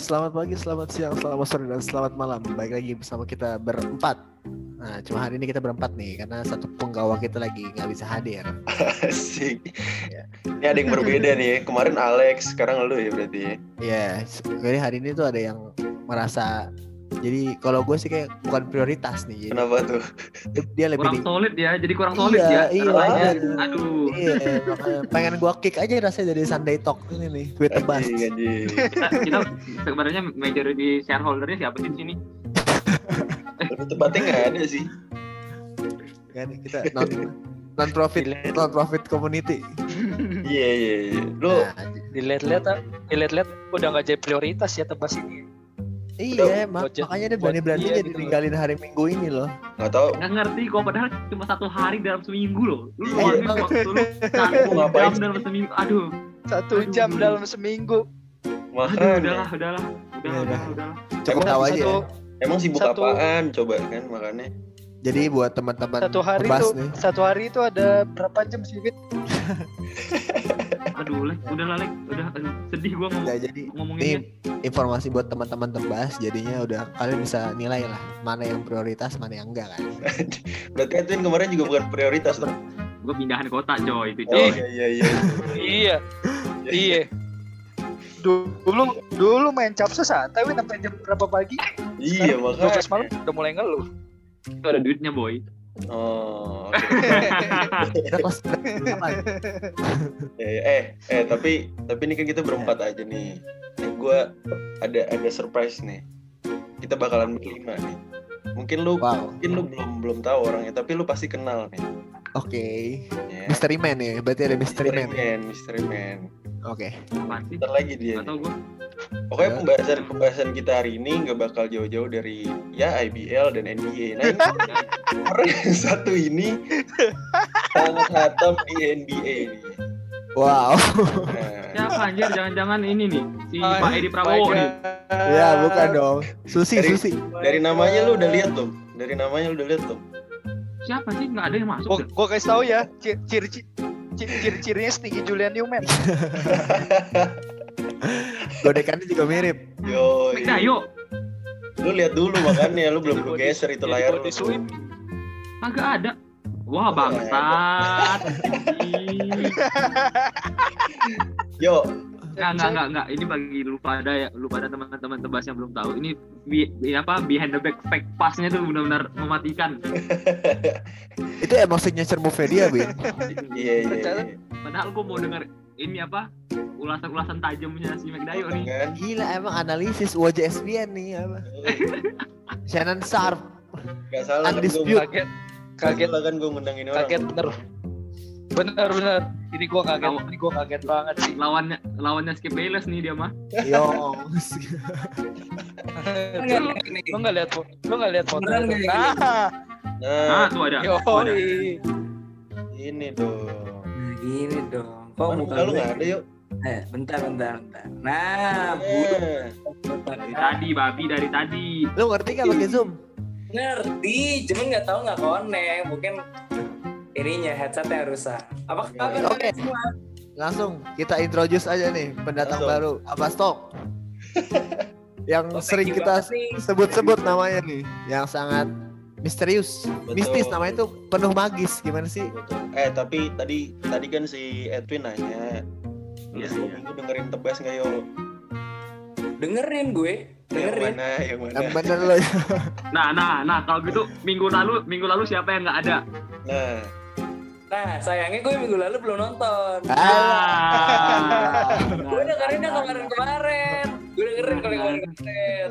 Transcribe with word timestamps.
selamat 0.00 0.32
pagi, 0.32 0.56
selamat 0.56 0.88
siang, 0.88 1.14
selamat 1.20 1.46
sore, 1.46 1.68
dan 1.68 1.82
selamat 1.84 2.12
malam. 2.16 2.40
Baik 2.56 2.72
lagi 2.72 2.96
bersama 2.96 3.28
kita 3.28 3.60
berempat. 3.60 4.16
Nah, 4.80 5.04
cuma 5.04 5.28
hari 5.28 5.36
ini 5.36 5.52
kita 5.52 5.60
berempat 5.60 5.92
nih, 5.92 6.24
karena 6.24 6.40
satu 6.40 6.64
penggawa 6.80 7.20
kita 7.20 7.36
lagi 7.36 7.68
nggak 7.76 7.92
bisa 7.92 8.08
hadir. 8.08 8.40
Asik. 9.04 9.60
Ini 10.48 10.64
ada 10.64 10.80
yang 10.80 10.88
berbeda 10.88 11.36
nih. 11.36 11.68
Kemarin 11.68 12.00
Alex, 12.00 12.56
sekarang 12.56 12.88
lu 12.88 12.96
ya 12.96 13.12
berarti. 13.12 13.40
ya? 13.44 13.54
Iya, 13.84 14.06
jadi 14.64 14.78
hari 14.80 14.96
ini 15.04 15.12
tuh 15.12 15.28
ada 15.28 15.36
yang 15.36 15.76
merasa 16.08 16.72
jadi 17.12 17.58
kalau 17.58 17.82
gue 17.82 17.96
sih 17.96 18.06
kayak 18.06 18.30
bukan 18.40 18.62
prioritas 18.66 19.26
nih. 19.26 19.38
Jadi 19.42 19.50
Kenapa 19.50 19.76
tuh? 19.82 20.02
dia 20.72 20.86
lebih 20.86 21.02
kurang 21.02 21.16
di- 21.16 21.26
solid 21.26 21.54
ya 21.54 21.70
jadi 21.74 21.92
kurang 21.92 22.14
solid 22.14 22.38
Iya, 22.38 22.46
ya 22.46 22.64
iya, 22.70 22.90
iya. 23.34 23.52
aduh 23.58 24.06
Iya, 24.12 24.34
pengen 25.06 25.34
gua 25.36 25.52
kick 25.56 25.74
aja 25.74 25.94
rasanya 26.00 26.30
dari 26.30 26.42
Sunday 26.44 26.76
Talk 26.76 27.02
ini 27.10 27.26
nih, 27.26 27.46
tweet 27.54 27.72
tebas. 27.72 28.06
Kita, 28.06 29.08
kita 29.20 29.38
sebenarnya 29.82 30.22
majority 30.32 31.02
shareholdernya 31.02 31.58
siapa 31.60 31.76
sih 31.78 31.88
di 31.88 31.98
sini 31.98 32.14
Lebih 33.60 33.86
tepatnya 33.88 34.20
nggak 34.22 34.42
ada 34.48 34.62
sih. 34.64 34.84
Kan 36.30 36.48
kita 36.62 36.78
non 36.90 37.08
non 37.74 37.90
profit 37.90 38.24
non 38.48 38.70
profit 38.70 39.02
community. 39.04 39.60
Iya 40.42 40.68
iya 40.70 40.96
iya. 41.10 41.22
Lu 41.36 41.52
Nah, 41.52 41.74
dilihat-lihat 42.10 42.64
ah, 42.66 42.78
dilihat-lihat 43.06 43.48
udah 43.70 43.88
nggak 43.90 44.04
jadi 44.06 44.18
prioritas 44.18 44.72
ya 44.72 44.84
tebas 44.84 45.14
ini 45.14 45.44
iya, 46.22 46.64
mak- 46.64 46.82
budget- 46.84 47.04
makanya 47.04 47.26
dia 47.26 47.34
buat 47.34 47.44
berani-beraninya 47.46 47.88
dia 47.88 47.98
gitu 47.98 48.08
ditinggalin 48.10 48.54
hari 48.54 48.74
Minggu 48.76 49.04
ini 49.06 49.28
loh. 49.28 49.48
nggak 49.74 49.90
tahu 49.90 50.08
nggak 50.12 50.30
ngerti 50.32 50.62
kok 50.66 50.82
padahal 50.82 51.08
cuma 51.26 51.44
satu 51.44 51.66
hari 51.66 51.98
dalam 51.98 52.20
seminggu 52.20 52.62
loh 52.62 52.80
lu 52.94 53.04
Iya, 53.04 53.14
luangin 53.16 53.42
emang. 53.42 53.56
waktu 53.58 53.80
lu 53.86 53.94
satu 54.34 54.70
jam 54.92 55.12
dalam 55.16 55.36
seminggu 55.40 55.72
aduh 55.74 56.06
satu 56.46 56.74
Aduh. 56.76 56.90
jam 56.90 57.10
dalam 57.14 57.42
seminggu 57.44 57.98
aduh 58.02 58.70
makanya. 58.70 59.18
udahlah 59.18 59.48
udahlah 59.50 59.82
Iya, 60.20 60.28
udah 60.36 60.40
udah 60.42 60.60
udah. 60.68 60.88
udah 60.92 61.20
Cukup 61.22 61.42
tahu 61.42 61.60
aja. 61.62 61.72
satu, 61.74 61.90
ya. 61.90 61.98
Emang 62.40 62.58
sibuk 62.58 62.80
Satu- 62.80 63.04
apaan 63.04 63.42
coba 63.50 63.74
kan 63.82 64.02
makanya. 64.06 64.46
Jadi 65.00 65.22
buat 65.28 65.52
teman-teman 65.52 66.00
satu 66.02 66.20
hari 66.20 66.44
itu 66.44 66.68
nih. 66.74 66.88
satu 66.94 67.20
hari 67.22 67.42
itu 67.46 67.56
ada 67.58 67.86
berapa 68.06 68.40
jam 68.44 68.60
sih 68.60 68.76
Wit? 71.10 71.18
aduh 71.18 71.26
lek 71.26 71.38
udah 71.50 71.66
lah 71.66 71.76
lek 71.76 71.90
udah 72.06 72.26
aduh, 72.30 72.52
sedih 72.70 72.92
gua 72.94 73.06
ngomong 73.10 73.24
Udah, 73.26 73.36
jadi 73.36 73.62
ngomongin 73.74 74.00
ini 74.00 74.12
informasi 74.60 75.06
buat 75.08 75.26
teman-teman 75.26 75.70
tebas 75.70 76.10
jadinya 76.16 76.62
udah 76.62 76.80
kalian 76.94 77.18
bisa 77.18 77.50
nilai 77.54 77.82
lah 77.84 78.00
mana 78.22 78.46
yang 78.46 78.62
prioritas 78.62 79.18
mana 79.18 79.34
yang 79.36 79.50
enggak 79.50 79.66
kan. 79.74 79.80
Berarti 80.76 80.94
Edwin 80.96 81.20
kemarin 81.20 81.48
juga 81.50 81.64
bukan 81.66 81.84
prioritas 81.90 82.38
dong. 82.38 82.54
gue 83.00 83.14
pindahan 83.16 83.48
kota 83.48 83.80
coy 83.80 84.12
itu 84.12 84.22
Oh 84.28 84.36
coy 84.36 84.52
iya 84.52 84.66
iya 84.68 84.86
iya. 84.92 85.06
iya 85.56 85.96
iya 86.68 87.00
dulu 88.20 88.92
dulu 89.16 89.48
main 89.50 89.72
capsa 89.72 90.04
santai 90.04 90.44
Wit 90.44 90.60
sampai 90.60 90.84
jam 90.84 90.92
berapa 91.00 91.24
pagi 91.24 91.56
Iya 91.96 92.36
dua 92.36 92.52
belas 92.54 92.84
makanya. 92.86 93.08
malam 93.08 93.24
udah 93.24 93.34
mulai 93.34 93.52
ngeluh 93.56 93.84
itu 94.46 94.66
ada 94.68 94.80
duitnya 94.80 95.08
boy 95.08 95.40
Oh. 95.88 96.68
oke. 97.86 97.98
Kita 98.04 98.16
kelas 98.20 98.38
berapa? 98.44 99.06
Eh, 100.36 100.58
eh 100.60 100.82
eh 101.08 101.22
tapi 101.24 101.72
tapi 101.88 102.00
ini 102.04 102.14
kan 102.18 102.26
kita 102.28 102.40
berempat 102.44 102.82
aja 102.82 103.02
nih. 103.06 103.40
Nih 103.80 103.92
gua 103.96 104.34
ada 104.84 105.06
ada 105.08 105.28
surprise 105.32 105.80
nih. 105.80 106.04
Kita 106.82 106.98
bakalan 106.98 107.40
berlima 107.40 107.78
nih. 107.80 107.96
Mungkin 108.56 108.82
lu 108.84 108.98
Wow. 109.00 109.32
mungkin 109.36 109.50
lu 109.56 109.62
belum 109.68 109.90
belum 110.04 110.18
tahu 110.20 110.38
orangnya 110.48 110.72
tapi 110.76 110.96
lu 110.98 111.04
pasti 111.06 111.30
kenal 111.30 111.70
nih. 111.72 111.84
Oke. 112.36 112.66
Ya. 113.30 113.46
Mystery 113.50 113.74
Man 113.80 113.98
ya, 113.98 114.22
berarti 114.22 114.42
ada 114.46 114.56
Mystery 114.58 114.90
Man. 114.94 115.10
Man, 115.10 115.38
Mystery 115.50 115.82
Man. 115.82 116.30
Oke. 116.68 116.92
sih 116.92 117.56
Bentar 117.56 117.70
lagi 117.72 117.94
dia. 117.96 118.20
Gak 118.20 118.22
nih. 118.22 118.28
tau 118.28 118.36
gue 118.38 118.79
Pokoknya 119.10 119.46
Ya. 119.48 119.56
pembahasan 119.56 119.98
pembahasan 120.06 120.48
kita 120.50 120.72
hari 120.76 120.94
ini 120.94 121.22
nggak 121.22 121.38
bakal 121.40 121.66
jauh-jauh 121.66 122.06
dari 122.06 122.46
ya 122.70 122.94
IBL 123.00 123.50
dan 123.52 123.66
NBA. 123.68 124.08
Nah, 124.16 124.24
ini 124.26 124.38
orang 125.24 125.46
yang 125.56 125.70
satu 125.72 126.12
ini 126.12 126.48
sangat 127.72 128.06
hatam 128.08 128.54
di 128.64 128.74
NBA 128.96 129.36
nih. 129.48 129.62
Wow. 130.32 130.78
Nah, 131.26 131.50
Siapa 131.70 132.02
anjir 132.04 132.26
jangan-jangan 132.28 132.80
ini 132.82 133.04
nih 133.08 133.22
si 133.48 133.56
Oh, 133.58 133.70
Pak 133.72 133.90
Edi 133.92 134.08
Prabowo 134.08 134.50
nih. 134.50 134.68
ya, 135.10 135.48
bukan 135.60 135.88
dong. 135.90 136.18
Susi, 136.44 136.78
Dari- 136.78 136.90
Susi. 136.92 137.10
dari 137.36 137.58
namanya 137.58 138.06
lu 138.06 138.14
udah 138.14 138.30
lihat 138.30 138.50
tuh. 138.52 138.70
Dari 138.94 139.14
namanya 139.14 139.50
lu 139.50 139.58
udah 139.58 139.68
lihat 139.68 139.82
tuh. 139.84 139.98
Siapa 140.80 141.10
sih? 141.12 141.26
Nggak 141.26 141.44
ada 141.44 141.56
yang 141.56 141.66
masuk. 141.68 141.86
gua, 141.88 141.98
gua 142.08 142.26
kasih 142.28 142.46
tahu 142.48 142.62
ya 142.62 142.80
ci- 142.98 143.18
ciri 143.24 143.48
ciri 143.50 143.66
ciri-cirinya 144.36 144.90
Stinky 144.90 145.20
Julian 145.22 145.50
Newman 145.50 145.80
Godekannya 148.64 149.06
juga 149.06 149.24
mirip. 149.24 149.56
Yo, 149.82 150.32
Nah, 150.40 150.58
yuk. 150.58 150.82
lu 151.80 151.96
lihat 151.96 152.12
dulu 152.12 152.36
makanya 152.40 152.92
lu 152.92 153.00
belum 153.00 153.24
lu 153.24 153.32
geser 153.34 153.72
itu 153.72 153.88
layar 153.88 154.20
lu. 154.20 154.28
Kagak 155.60 155.88
ada. 156.00 156.12
Wah, 156.64 156.92
bangsat. 156.92 158.20
Yo, 161.58 161.82
Nggak, 162.30 162.50
nggak, 162.56 162.70
nggak, 162.72 162.86
nggak. 162.94 163.06
Ini 163.10 163.24
bagi 163.26 163.60
lu 163.66 163.76
pada 163.76 164.12
ya, 164.16 164.28
lu 164.32 164.46
pada 164.46 164.70
teman-teman 164.70 165.18
tebas 165.18 165.44
yang 165.44 165.56
belum 165.58 165.74
tahu. 165.74 165.90
Ini 165.98 166.10
bi, 166.46 166.70
bi- 166.78 166.94
apa 166.94 167.20
behind 167.20 167.52
the 167.52 167.60
back 167.60 167.76
fake 167.90 168.06
pass-nya 168.16 168.48
tuh 168.48 168.62
benar-benar 168.62 169.10
mematikan. 169.12 169.76
Itu 171.44 171.54
emang 171.58 171.76
signature 171.76 172.16
move 172.16 172.38
dia, 172.46 172.70
Bin. 172.70 172.86
iya 173.52 173.82
iya. 173.82 173.92
iya. 173.92 174.12
Padahal 174.62 174.88
gua 174.94 175.04
mau 175.04 175.18
denger 175.18 175.42
ini 175.80 175.98
apa 175.98 176.28
ulasan-ulasan 176.76 177.40
tajamnya 177.40 177.96
si 177.96 178.12
McDayo 178.12 178.52
nih. 178.52 178.64
Kan? 178.64 178.88
Gila 178.94 179.24
emang 179.32 179.54
analisis 179.56 180.12
wajah 180.12 180.44
SBN 180.46 180.92
nih 180.92 181.08
apa. 181.18 181.40
Shannon 182.70 183.00
Sharp. 183.00 183.40
Gak 184.12 184.28
salah 184.28 184.52
kan 184.52 184.60
gue 184.60 184.68
Undisputed. 184.68 185.08
kaget 185.08 185.28
kaget 185.80 186.10
kan 186.12 186.34
gue 186.36 186.48
ngundang 186.50 186.76
ini 186.76 186.88
orang. 186.90 187.00
kaget 187.06 187.22
bener 187.26 187.46
bener 188.50 188.88
bener 188.90 189.20
ini 189.54 189.64
gua 189.64 189.82
kaget 189.86 190.10
ini 190.26 190.36
gua 190.36 190.50
kaget 190.52 190.82
banget 190.82 191.14
sih 191.22 191.34
Lawannya 191.38 191.78
lawannya 191.96 192.32
Skip 192.34 192.52
Bayless 192.52 192.84
nih 192.84 193.00
dia 193.00 193.14
mah. 193.14 193.30
Yo. 193.62 194.10
lu 197.08 197.16
nggak 197.16 197.34
lihat 197.34 197.50
foto 197.50 197.70
lu 197.86 197.94
nggak 197.96 198.12
lihat 198.12 198.26
foto 198.28 198.42
Beneran 198.42 198.62
itu? 198.66 198.74
nggak 198.74 198.82
ini? 198.82 198.98
nah 200.00 200.34
Ah, 200.34 200.46
tuh 200.48 200.62
ada. 200.66 200.78
yo 200.82 200.94
Tuh 201.00 201.16
ada. 201.22 201.32
Ini 202.74 203.08
dong. 203.12 203.38
Nah, 203.86 204.12
gini 204.18 204.58
dong. 204.68 204.99
Kok 205.20 205.28
Mana 205.28 205.40
muka 205.44 205.60
lu 205.60 205.70
nggak 205.76 205.88
ada 205.92 206.04
yuk? 206.08 206.22
Eh, 206.64 206.80
bentar, 206.88 207.18
bentar, 207.20 207.52
bentar. 207.60 207.84
Nah, 208.00 208.72
bu, 208.74 208.88
Nah, 210.00 210.16
Dari 210.16 210.32
tadi, 210.32 210.68
babi 210.72 211.04
dari 211.06 211.28
tadi. 211.28 211.66
Lu 211.92 212.08
ngerti 212.08 212.30
gak 212.34 212.48
pakai 212.48 212.68
Zoom? 212.68 212.90
ngerti, 213.50 214.18
cuman 214.46 214.64
nggak 214.70 214.84
tahu 214.86 214.98
nggak 215.04 215.18
connect. 215.18 215.82
Mungkin 215.86 216.12
ininya 217.12 217.52
headsetnya 217.52 218.08
rusak. 218.08 218.40
Apa 218.64 218.88
kabar 218.88 219.28
Oke. 219.28 219.36
kalian 219.36 219.54
semua? 219.54 219.82
Langsung 220.32 220.70
kita 220.96 221.18
introduce 221.18 221.66
aja 221.66 221.90
nih 221.90 222.16
pendatang 222.16 222.64
Langsung. 222.64 222.70
baru. 222.72 222.92
Apa 223.04 223.26
stok? 223.28 223.56
yang 225.32 225.52
Oh, 225.52 225.60
sering 225.60 225.92
kita 225.92 226.24
sebut-sebut 226.56 227.20
namanya 227.20 227.60
nih, 227.60 227.82
yang 228.06 228.24
sangat 228.24 228.70
misterius, 229.20 229.84
Betul. 230.04 230.14
mistis 230.16 230.46
namanya 230.48 230.82
itu 230.82 230.86
penuh 231.08 231.32
magis. 231.32 231.80
Gimana 231.80 232.08
sih? 232.08 232.26
betul. 232.28 232.58
Eh 232.72 232.88
tapi 232.90 233.28
tadi 233.36 233.58
tadi 233.82 234.06
kan 234.08 234.24
si 234.24 234.66
Edwin 234.68 235.04
nanya. 235.04 235.64
Iya, 236.30 236.46
sebelum 236.46 236.70
iya. 236.70 236.76
minggu 236.78 236.92
dengerin 236.94 237.26
tebas 237.28 237.56
nggak 237.58 237.74
yo? 237.74 237.88
Dengerin 239.40 239.86
gue, 239.90 240.14
Yang 240.46 240.52
dengerin. 240.52 240.82
mana? 240.94 241.08
Yang 241.18 241.38
mana? 241.40 241.56
Yang 241.58 241.72
bener 241.74 241.98
loh. 242.04 242.18
Nah, 242.92 243.06
nah, 243.14 243.34
nah, 243.40 243.58
kalau 243.64 243.80
gitu 243.82 244.02
minggu 244.22 244.46
lalu, 244.52 244.84
minggu 244.84 245.06
lalu 245.08 245.24
siapa 245.24 245.48
yang 245.56 245.64
nggak 245.64 245.78
ada? 245.86 245.96
Nah, 246.44 246.78
Nah, 247.70 248.02
sayangnya 248.02 248.42
gue 248.42 248.54
minggu 248.58 248.74
lalu 248.74 248.96
belum 248.98 249.16
nonton. 249.30 249.78
Ah. 249.94 251.78
Gue 251.86 252.22
dengerinnya 252.26 252.70
kemarin-kemarin. 252.74 253.86
Gue 254.18 254.24
dengerin 254.26 254.58
kalau 254.58 254.74
kemarin-kemarin. 254.74 255.68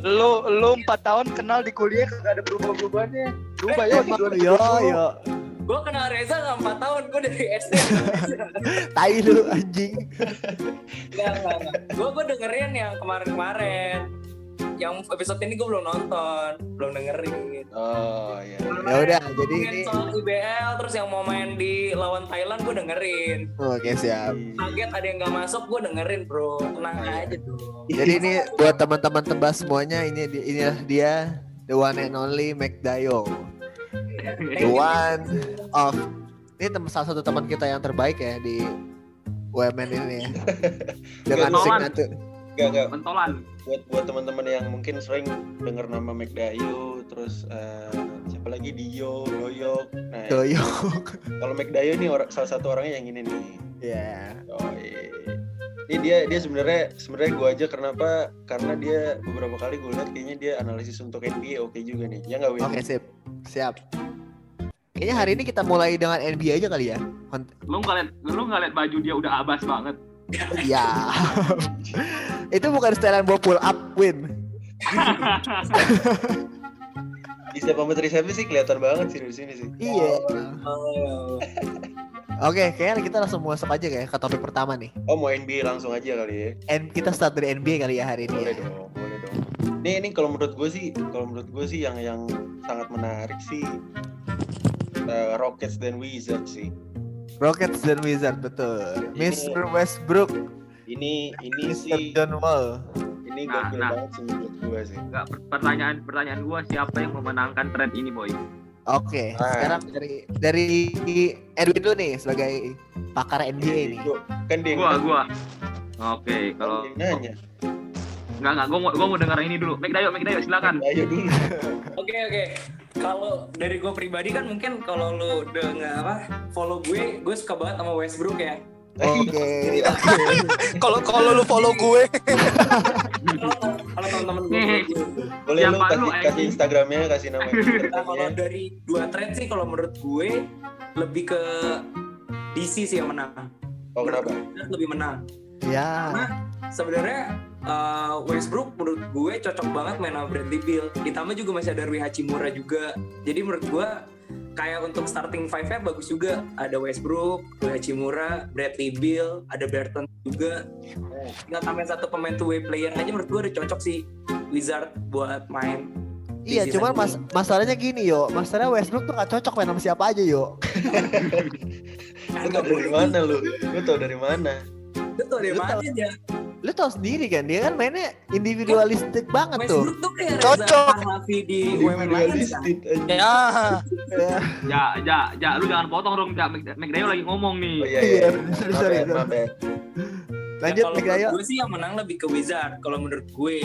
lu 0.00 0.30
lu 0.48 0.70
empat 0.80 1.04
tahun 1.04 1.26
kenal 1.36 1.60
di 1.60 1.68
kuliah 1.68 2.08
kagak 2.08 2.40
ada 2.40 2.42
berubah 2.48 2.72
berubahnya 2.80 3.36
berubah 3.60 3.84
ya 3.84 4.00
yo 4.40 4.56
yo. 4.88 5.06
Gue 5.62 5.78
kenal 5.84 6.10
Reza 6.10 6.36
nggak 6.42 6.74
4 6.74 6.82
tahun, 6.82 7.02
gue 7.06 7.20
dari 7.22 7.44
SD. 7.54 7.72
Tai 8.96 9.14
lu 9.22 9.46
anjing. 9.46 9.94
Enggak, 11.14 11.30
enggak, 11.38 11.54
enggak. 11.60 11.74
Gue 11.94 12.08
gue 12.08 12.24
dengerin 12.34 12.72
yang 12.74 12.92
kemarin-kemarin. 12.98 13.98
Yang 14.76 14.94
episode 15.08 15.38
ini 15.38 15.54
gue 15.54 15.64
belum 15.64 15.84
nonton, 15.84 16.50
belum 16.74 16.90
dengerin. 16.92 17.64
oh 17.72 18.36
ya. 18.38 18.58
Ya 18.82 18.94
udah, 18.98 19.20
jadi 19.22 19.54
ini 19.62 19.80
soal 19.86 20.10
IBL 20.10 20.70
terus 20.76 20.92
yang 20.92 21.06
mau 21.06 21.22
main 21.22 21.54
di 21.54 21.94
lawan 21.94 22.26
Thailand 22.26 22.60
gue 22.60 22.74
dengerin. 22.74 23.38
oke 23.54 23.90
siap. 23.94 24.34
Kaget 24.34 24.90
ada 24.90 25.06
yang 25.06 25.16
nggak 25.18 25.34
masuk 25.34 25.62
gue 25.66 25.80
dengerin 25.86 26.22
bro. 26.26 26.58
Tenang 26.58 26.96
Iya. 26.98 27.14
aja 27.22 27.36
tuh. 27.38 27.58
Jadi 27.88 28.12
ini 28.18 28.32
buat 28.56 28.74
teman-teman 28.76 29.22
tebas 29.22 29.54
semuanya 29.58 30.02
ini 30.02 30.26
inilah 30.26 30.76
dia 30.84 31.12
the 31.66 31.74
one 31.74 31.96
and 31.96 32.14
only 32.14 32.50
McDayo. 32.52 33.22
The 34.58 34.68
one 34.90 35.22
of 35.72 35.94
ini 36.58 36.68
tem 36.68 36.84
salah 36.86 37.10
satu 37.10 37.22
teman 37.22 37.46
kita 37.46 37.66
yang 37.66 37.78
terbaik 37.78 38.18
ya 38.18 38.38
di 38.38 38.62
UMN 39.50 39.88
ini 39.90 40.16
ya. 40.22 40.30
Dengan 41.22 41.50
signature 41.56 42.12
Gak 42.52 42.68
gak 42.76 42.88
pentolan. 42.92 43.40
buat 43.62 43.80
buat 43.94 44.04
teman-teman 44.10 44.44
yang 44.44 44.66
mungkin 44.74 44.98
sering 44.98 45.22
dengar 45.62 45.86
nama 45.86 46.10
McDayo 46.10 47.06
terus 47.06 47.46
eh, 47.46 47.94
siapa 48.26 48.52
lagi 48.52 48.74
Dio, 48.74 49.22
Doyok. 49.24 49.86
Nah, 50.10 50.26
Doyok. 50.26 51.04
kalau 51.40 51.54
McDayo 51.54 51.94
nih 51.94 52.10
orang 52.10 52.28
salah 52.28 52.50
satu 52.50 52.74
orangnya 52.74 52.98
yang 52.98 53.06
ini 53.08 53.20
nih. 53.22 53.44
Ya. 53.82 54.36
Oh 54.50 54.72
Ini 55.86 55.98
dia 55.98 56.16
dia 56.26 56.40
sebenarnya 56.42 56.94
sebenarnya 56.98 57.32
gue 57.38 57.48
aja 57.54 57.66
kenapa? 57.70 58.10
Karena 58.50 58.74
dia 58.74 59.00
beberapa 59.22 59.56
kali 59.58 59.78
gue 59.78 59.90
lihat 59.94 60.08
kayaknya 60.10 60.36
dia 60.38 60.52
analisis 60.58 60.98
untuk 60.98 61.22
NBA 61.22 61.62
oke 61.62 61.78
juga 61.80 62.10
nih. 62.10 62.20
Ya 62.26 62.42
nggak? 62.42 62.66
Oke, 62.66 62.82
sip. 62.82 63.02
Siap. 63.46 63.78
Kayaknya 64.92 65.16
hari 65.18 65.30
ini 65.34 65.42
kita 65.42 65.66
mulai 65.66 65.98
dengan 65.98 66.22
NBA 66.22 66.62
aja 66.62 66.70
kali 66.70 66.94
ya. 66.94 66.98
Lu 67.66 67.82
nggak 67.82 67.94
liat, 67.96 68.08
lu 68.22 68.42
nggak 68.46 68.60
liat 68.62 68.74
baju 68.74 68.96
dia 69.02 69.14
udah 69.18 69.32
abas 69.42 69.62
banget. 69.66 69.96
Ya. 70.62 70.86
Itu 72.48 72.68
bukan 72.68 72.92
setelan 72.92 73.24
bawa 73.24 73.38
pull 73.38 73.58
up 73.58 73.76
win. 73.94 74.28
Di 77.52 77.58
setiap 77.60 77.76
kompetisi 77.78 78.08
resepsi 78.08 78.32
sih 78.32 78.46
kelihatan 78.48 78.80
banget 78.80 79.06
sih 79.12 79.20
di 79.20 79.28
sini 79.30 79.52
sih. 79.52 79.68
Iya. 79.78 80.10
Oh, 80.64 81.36
Oke, 82.42 82.72
kayaknya 82.74 83.04
kita 83.04 83.16
langsung 83.20 83.44
masuk 83.44 83.68
aja 83.68 83.86
kayak 83.86 84.08
ke 84.08 84.18
topik 84.18 84.40
pertama 84.40 84.72
nih. 84.74 84.88
Oh 85.04 85.14
mau 85.14 85.28
NBA 85.28 85.62
langsung 85.62 85.92
aja 85.92 86.16
kali 86.16 86.34
ya? 86.34 86.48
And 86.66 86.90
kita 86.90 87.12
start 87.12 87.36
dari 87.36 87.52
NBA 87.52 87.78
kali 87.78 88.00
ya 88.00 88.08
hari 88.08 88.24
ini. 88.24 88.34
Boleh 88.34 88.54
Ya. 88.56 88.64
dong, 88.64 88.88
boleh 88.90 89.18
dong. 89.20 89.36
Nih 89.84 90.00
ini 90.00 90.08
kalau 90.10 90.32
menurut 90.32 90.56
gue 90.56 90.68
sih, 90.68 90.84
kalau 91.12 91.28
menurut 91.28 91.46
gue 91.46 91.64
sih 91.68 91.84
yang 91.84 92.00
yang 92.00 92.24
sangat 92.64 92.88
menarik 92.88 93.38
sih 93.44 93.62
eh, 95.04 95.34
Rockets 95.36 95.76
dan 95.76 96.00
Wizards 96.00 96.56
sih. 96.56 96.72
Rockets 97.42 97.82
dan 97.82 97.98
Wizards 98.00 98.38
betul. 98.38 98.78
Ini- 99.12 99.34
Mr. 99.34 99.66
Westbrook, 99.66 100.30
Ini 100.84 101.34
ini 101.36 101.62
Mr. 101.64 101.74
sih 101.74 102.02
John 102.12 102.38
Wall. 102.38 102.78
ini 103.26 103.48
Nah, 103.48 103.66
gokil 103.66 103.80
nah. 103.80 103.90
banget 103.90 104.10
sih 104.12 104.22
menurut 104.22 104.52
gue 104.60 104.80
sih. 104.84 104.98
Nggak, 105.00 105.24
per- 105.26 105.42
pertanyaan 105.48 105.96
pertanyaan 106.02 106.40
gua 106.44 106.58
siapa 106.62 106.96
yang 106.96 107.12
memenangkan 107.12 107.66
trade 107.72 107.94
ini 107.96 108.10
boy? 108.10 108.30
Oke, 108.84 109.34
Ah. 109.34 109.50
sekarang 109.52 109.80
dari 109.88 110.12
dari 110.28 110.66
Erwin 111.56 111.80
dulu 111.80 111.94
nih 111.96 112.12
sebagai 112.16 112.52
pakar 113.10 113.40
NBA 113.42 113.80
nih. 113.88 113.98
Gua- 114.00 114.22
Kan 114.44 114.58
dia 114.60 114.70
yang 114.70 114.78
Gua 114.78 114.90
nanya. 114.90 115.00
gua. 115.00 115.20
Oke, 116.12 116.30
Kan 116.30 116.58
kalau 116.58 116.78
yang 116.84 116.94
nanya. 116.96 117.32
nggak 118.36 118.52
nggak, 118.52 118.66
gua 118.68 118.78
mau 118.78 118.90
gua 118.92 119.06
mau 119.08 119.18
dengar 119.18 119.38
ini 119.40 119.56
dulu. 119.56 119.74
Make 119.78 119.90
Dayo, 119.92 120.08
Make 120.10 120.24
Dayo, 120.24 120.38
silakan. 120.40 120.74
Ayo 120.84 121.02
dulu. 121.04 121.26
Oke 121.98 122.14
oke. 122.20 122.44
Kalau 122.92 123.48
dari 123.56 123.80
gue 123.80 123.92
pribadi 123.96 124.28
kan 124.36 124.44
mungkin 124.44 124.84
kalau 124.84 125.16
lu 125.16 125.48
udah 125.48 125.66
nggak 125.72 125.94
apa 126.04 126.14
follow 126.52 126.84
gue, 126.84 127.24
gue 127.24 127.34
suka 127.36 127.56
banget 127.56 127.80
sama 127.80 127.92
Westbrook 127.96 128.38
ya. 128.38 128.60
Oke. 129.00 129.80
Kalau 130.84 131.00
kalau 131.00 131.32
lu 131.32 131.44
follow 131.48 131.72
gue, 131.72 132.04
Kalau 133.96 134.06
teman-teman 134.12 134.42
gue. 134.52 134.60
Nih. 134.60 134.84
Boleh 135.48 135.62
lu 135.72 135.78
kasih, 135.80 135.96
lu, 135.96 136.08
kasih? 136.12 136.42
Instagramnya, 136.52 137.00
kasih 137.08 137.28
nama 137.32 137.48
Nah, 137.48 137.56
kalau 138.04 138.28
Instagramnya. 138.28 138.36
dari 138.36 138.62
dua 138.84 139.08
trade 139.08 139.32
sih 139.32 139.46
kalau 139.48 139.64
menurut 139.64 139.96
gue 139.96 140.44
lebih 141.00 141.32
ke 141.32 141.42
DC 142.52 142.84
sih 142.84 143.00
yang 143.00 143.08
menang. 143.08 143.32
Oh 143.96 144.04
kenapa? 144.04 144.28
Lebih 144.68 144.92
menang. 144.92 145.24
Ya. 145.66 146.14
Sebenarnya 146.72 147.36
uh, 147.66 148.24
Westbrook 148.26 148.74
menurut 148.78 149.02
gue 149.12 149.32
cocok 149.44 149.66
banget 149.70 149.96
main 150.00 150.14
sama 150.14 150.26
Bradley 150.30 150.60
Beal. 150.62 150.86
Ditambah 151.04 151.34
juga 151.38 151.50
masih 151.60 151.70
ada 151.76 151.84
Rui 151.86 152.00
Hachimura 152.00 152.48
juga. 152.50 152.96
Jadi 153.22 153.40
menurut 153.44 153.64
gue 153.68 153.88
kayak 154.52 154.84
untuk 154.84 155.04
starting 155.08 155.48
five-nya 155.48 155.80
bagus 155.80 156.08
juga. 156.08 156.44
Ada 156.56 156.76
Westbrook, 156.80 157.44
Rui 157.62 157.72
Hachimura, 157.72 158.48
Bradley 158.52 158.90
Beal, 158.96 159.44
ada 159.52 159.64
Burton 159.68 160.04
juga. 160.24 160.66
Tinggal 161.46 161.62
tambahin 161.62 161.88
satu 161.88 162.08
pemain 162.08 162.34
two 162.34 162.50
way 162.50 162.60
player 162.64 162.92
aja 162.92 163.10
menurut 163.10 163.28
gue 163.28 163.40
udah 163.48 163.54
cocok 163.62 163.80
sih 163.80 163.98
Wizard 164.50 164.92
buat 165.12 165.48
main. 165.48 166.02
Iya, 166.42 166.66
cuman 166.74 166.90
season 166.90 166.98
mas 166.98 167.12
masalahnya 167.30 167.78
gini 167.78 168.02
yo, 168.02 168.26
masalahnya 168.34 168.74
Westbrook 168.74 169.06
tuh 169.06 169.14
gak 169.14 169.30
cocok 169.30 169.62
main 169.62 169.68
sama 169.70 169.80
siapa 169.80 170.02
aja 170.10 170.22
yo. 170.26 170.58
Lu 172.42 172.48
tau 172.50 172.62
dari 172.66 172.90
mana 172.90 173.18
lu? 173.22 173.38
Lu 173.44 173.80
tau 173.86 173.98
dari 173.98 174.18
mana? 174.18 174.52
Betul 175.12 175.38
dari 175.38 175.50
Lu 175.50 175.58
mana 175.58 175.72
tau- 175.72 175.82
aja. 175.84 176.08
Lu 176.62 176.70
tau 176.70 176.88
sendiri 176.88 177.26
kan 177.26 177.42
dia 177.42 177.58
kan 177.60 177.74
mainnya 177.74 178.14
individualistik 178.30 179.26
banget 179.28 179.66
tuh. 179.66 179.82
Tuh 179.92 180.12
kayak 180.14 180.38
Cocok. 180.38 180.94
Reza 180.94 181.16
di 181.26 181.60
kan. 181.60 181.74
Individualistik 181.74 182.78
aja. 182.84 183.02
ya 183.04 183.34
Ya. 184.08 184.36
Ja, 184.64 184.82
ja, 185.00 185.18
ja, 185.34 185.50
lu 185.56 185.66
jangan 185.66 185.88
potong 185.88 186.14
dong, 186.14 186.30
ja. 186.32 186.46
Make 186.46 186.76
Make 186.76 186.92
Dayo 186.92 187.06
lagi 187.08 187.22
ngomong 187.22 187.58
nih. 187.58 187.76
Oh 187.76 187.88
iya, 187.88 188.00
Iya, 188.00 188.10
iya. 188.22 188.28
sorry, 188.70 188.94
ya, 188.94 189.04
sorry. 189.04 189.34
ya. 189.34 189.46
Lanjut 190.54 190.78
Ya, 190.78 190.84
kalau 190.84 190.94
Nick 190.94 191.02
Dayo. 191.04 191.18
menurut 191.24 191.34
gue 191.34 191.44
sih 191.44 191.56
yang 191.58 191.70
menang 191.70 191.92
lebih 191.96 192.16
ke 192.16 192.26
Wizard 192.28 192.72
kalau 192.78 192.98
menurut 193.00 193.26
gue 193.26 193.56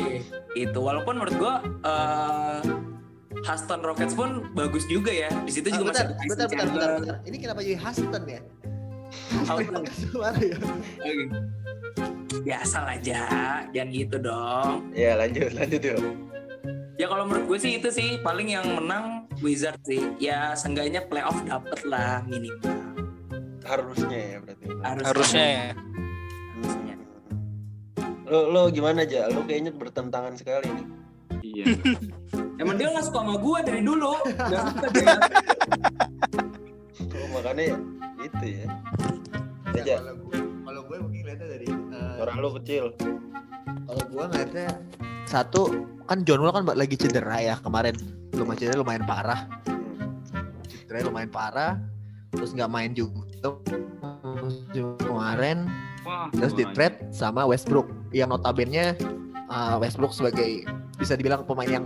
itu 0.56 0.80
walaupun 0.80 1.14
menurut 1.16 1.36
gue 1.36 1.54
eh 1.84 2.62
Houston 3.40 3.80
Rockets 3.80 4.12
pun 4.12 4.30
bagus 4.52 4.82
juga 4.88 5.14
ya 5.14 5.30
di 5.46 5.52
situ 5.54 5.70
Ah, 5.70 5.78
juga 5.78 5.94
bentar, 5.94 6.06
masih 6.10 6.18
ada 6.18 6.18
Tyson 6.18 6.34
bentar, 6.34 6.48
bentar, 6.50 6.66
bentar, 6.66 6.90
bentar. 6.98 7.18
Ini 7.24 7.38
kenapa 7.38 7.60
jadi 7.62 7.78
Huston 7.78 8.24
ya? 8.26 8.42
Ya? 9.28 9.42
Oke. 9.52 10.48
biasa 12.44 12.80
aja 12.88 13.22
jangan 13.76 13.90
gitu 13.92 14.18
dong 14.18 14.88
Iya 14.96 15.20
lanjut, 15.20 15.52
lanjut 15.52 15.82
yuk. 15.84 16.00
ya 16.96 17.06
kalau 17.06 17.28
menurut 17.28 17.46
gue 17.46 17.60
sih 17.60 17.72
itu 17.76 17.90
sih 17.92 18.10
paling 18.24 18.56
yang 18.56 18.64
menang 18.72 19.28
Wizard 19.44 19.78
sih 19.84 20.16
ya 20.18 20.56
seenggaknya 20.56 21.04
playoff 21.06 21.36
dapet 21.44 21.84
lah 21.84 22.24
minimal 22.24 22.96
Harusnya 23.68 24.16
ya 24.16 24.38
berarti. 24.40 24.66
Harus 24.80 25.04
harusnya 25.04 25.44
ya. 25.44 25.68
harusnya 26.56 26.96
Lo 28.28 28.40
lo 28.48 28.62
gimana 28.72 29.04
aja? 29.04 29.28
Lo 29.28 29.44
kayaknya 29.44 29.76
bertentangan 29.76 30.40
sekali 30.40 30.72
nih. 30.72 30.88
Iya. 31.44 31.66
emang 32.62 32.76
dia 32.76 32.88
nggak 32.90 33.06
suka 33.06 33.20
sama 33.22 33.36
gue 33.38 33.58
dari 33.64 33.82
dulu 33.84 34.14
nggak 34.50 34.64
suka 34.72 34.88
dia 34.94 35.18
Oh, 37.08 37.28
makanya 37.34 37.76
itu 38.22 38.46
ya. 38.46 38.68
Ya, 39.76 39.82
Aja. 39.84 39.96
kalau 40.02 40.16
gue, 40.26 40.38
kalau 40.66 40.82
gue 40.90 40.98
mungkin 41.04 41.22
lihatnya 41.28 41.48
dari 41.48 41.68
eh, 41.70 42.14
Suara 42.18 42.34
lo 42.40 42.50
kecil. 42.58 42.84
kalau 43.88 44.04
gue 44.10 44.24
ngeliatnya 44.32 44.68
satu 45.28 45.62
kan 46.08 46.24
John 46.24 46.40
Wall 46.40 46.56
kan 46.56 46.64
lagi 46.66 46.96
cedera 46.96 47.38
ya 47.44 47.56
kemarin. 47.60 47.96
Lumayan 48.34 48.58
cedera 48.58 48.80
lumayan 48.80 49.04
parah. 49.04 49.48
Cedera 50.68 51.04
lumayan 51.04 51.32
parah. 51.32 51.74
Terus 52.32 52.56
nggak 52.56 52.72
main 52.72 52.92
juga. 52.96 53.28
Kemarin. 55.04 55.68
Wah, 56.08 56.32
terus 56.32 56.56
di 56.56 56.64
gua 56.64 56.74
trade 56.74 56.98
sama 57.12 57.44
Westbrook. 57.44 57.92
Yang 58.16 58.40
notabene 58.40 58.96
uh, 59.52 59.76
Westbrook 59.84 60.16
sebagai 60.16 60.64
bisa 60.96 61.20
dibilang 61.20 61.44
pemain 61.44 61.68
yang 61.68 61.86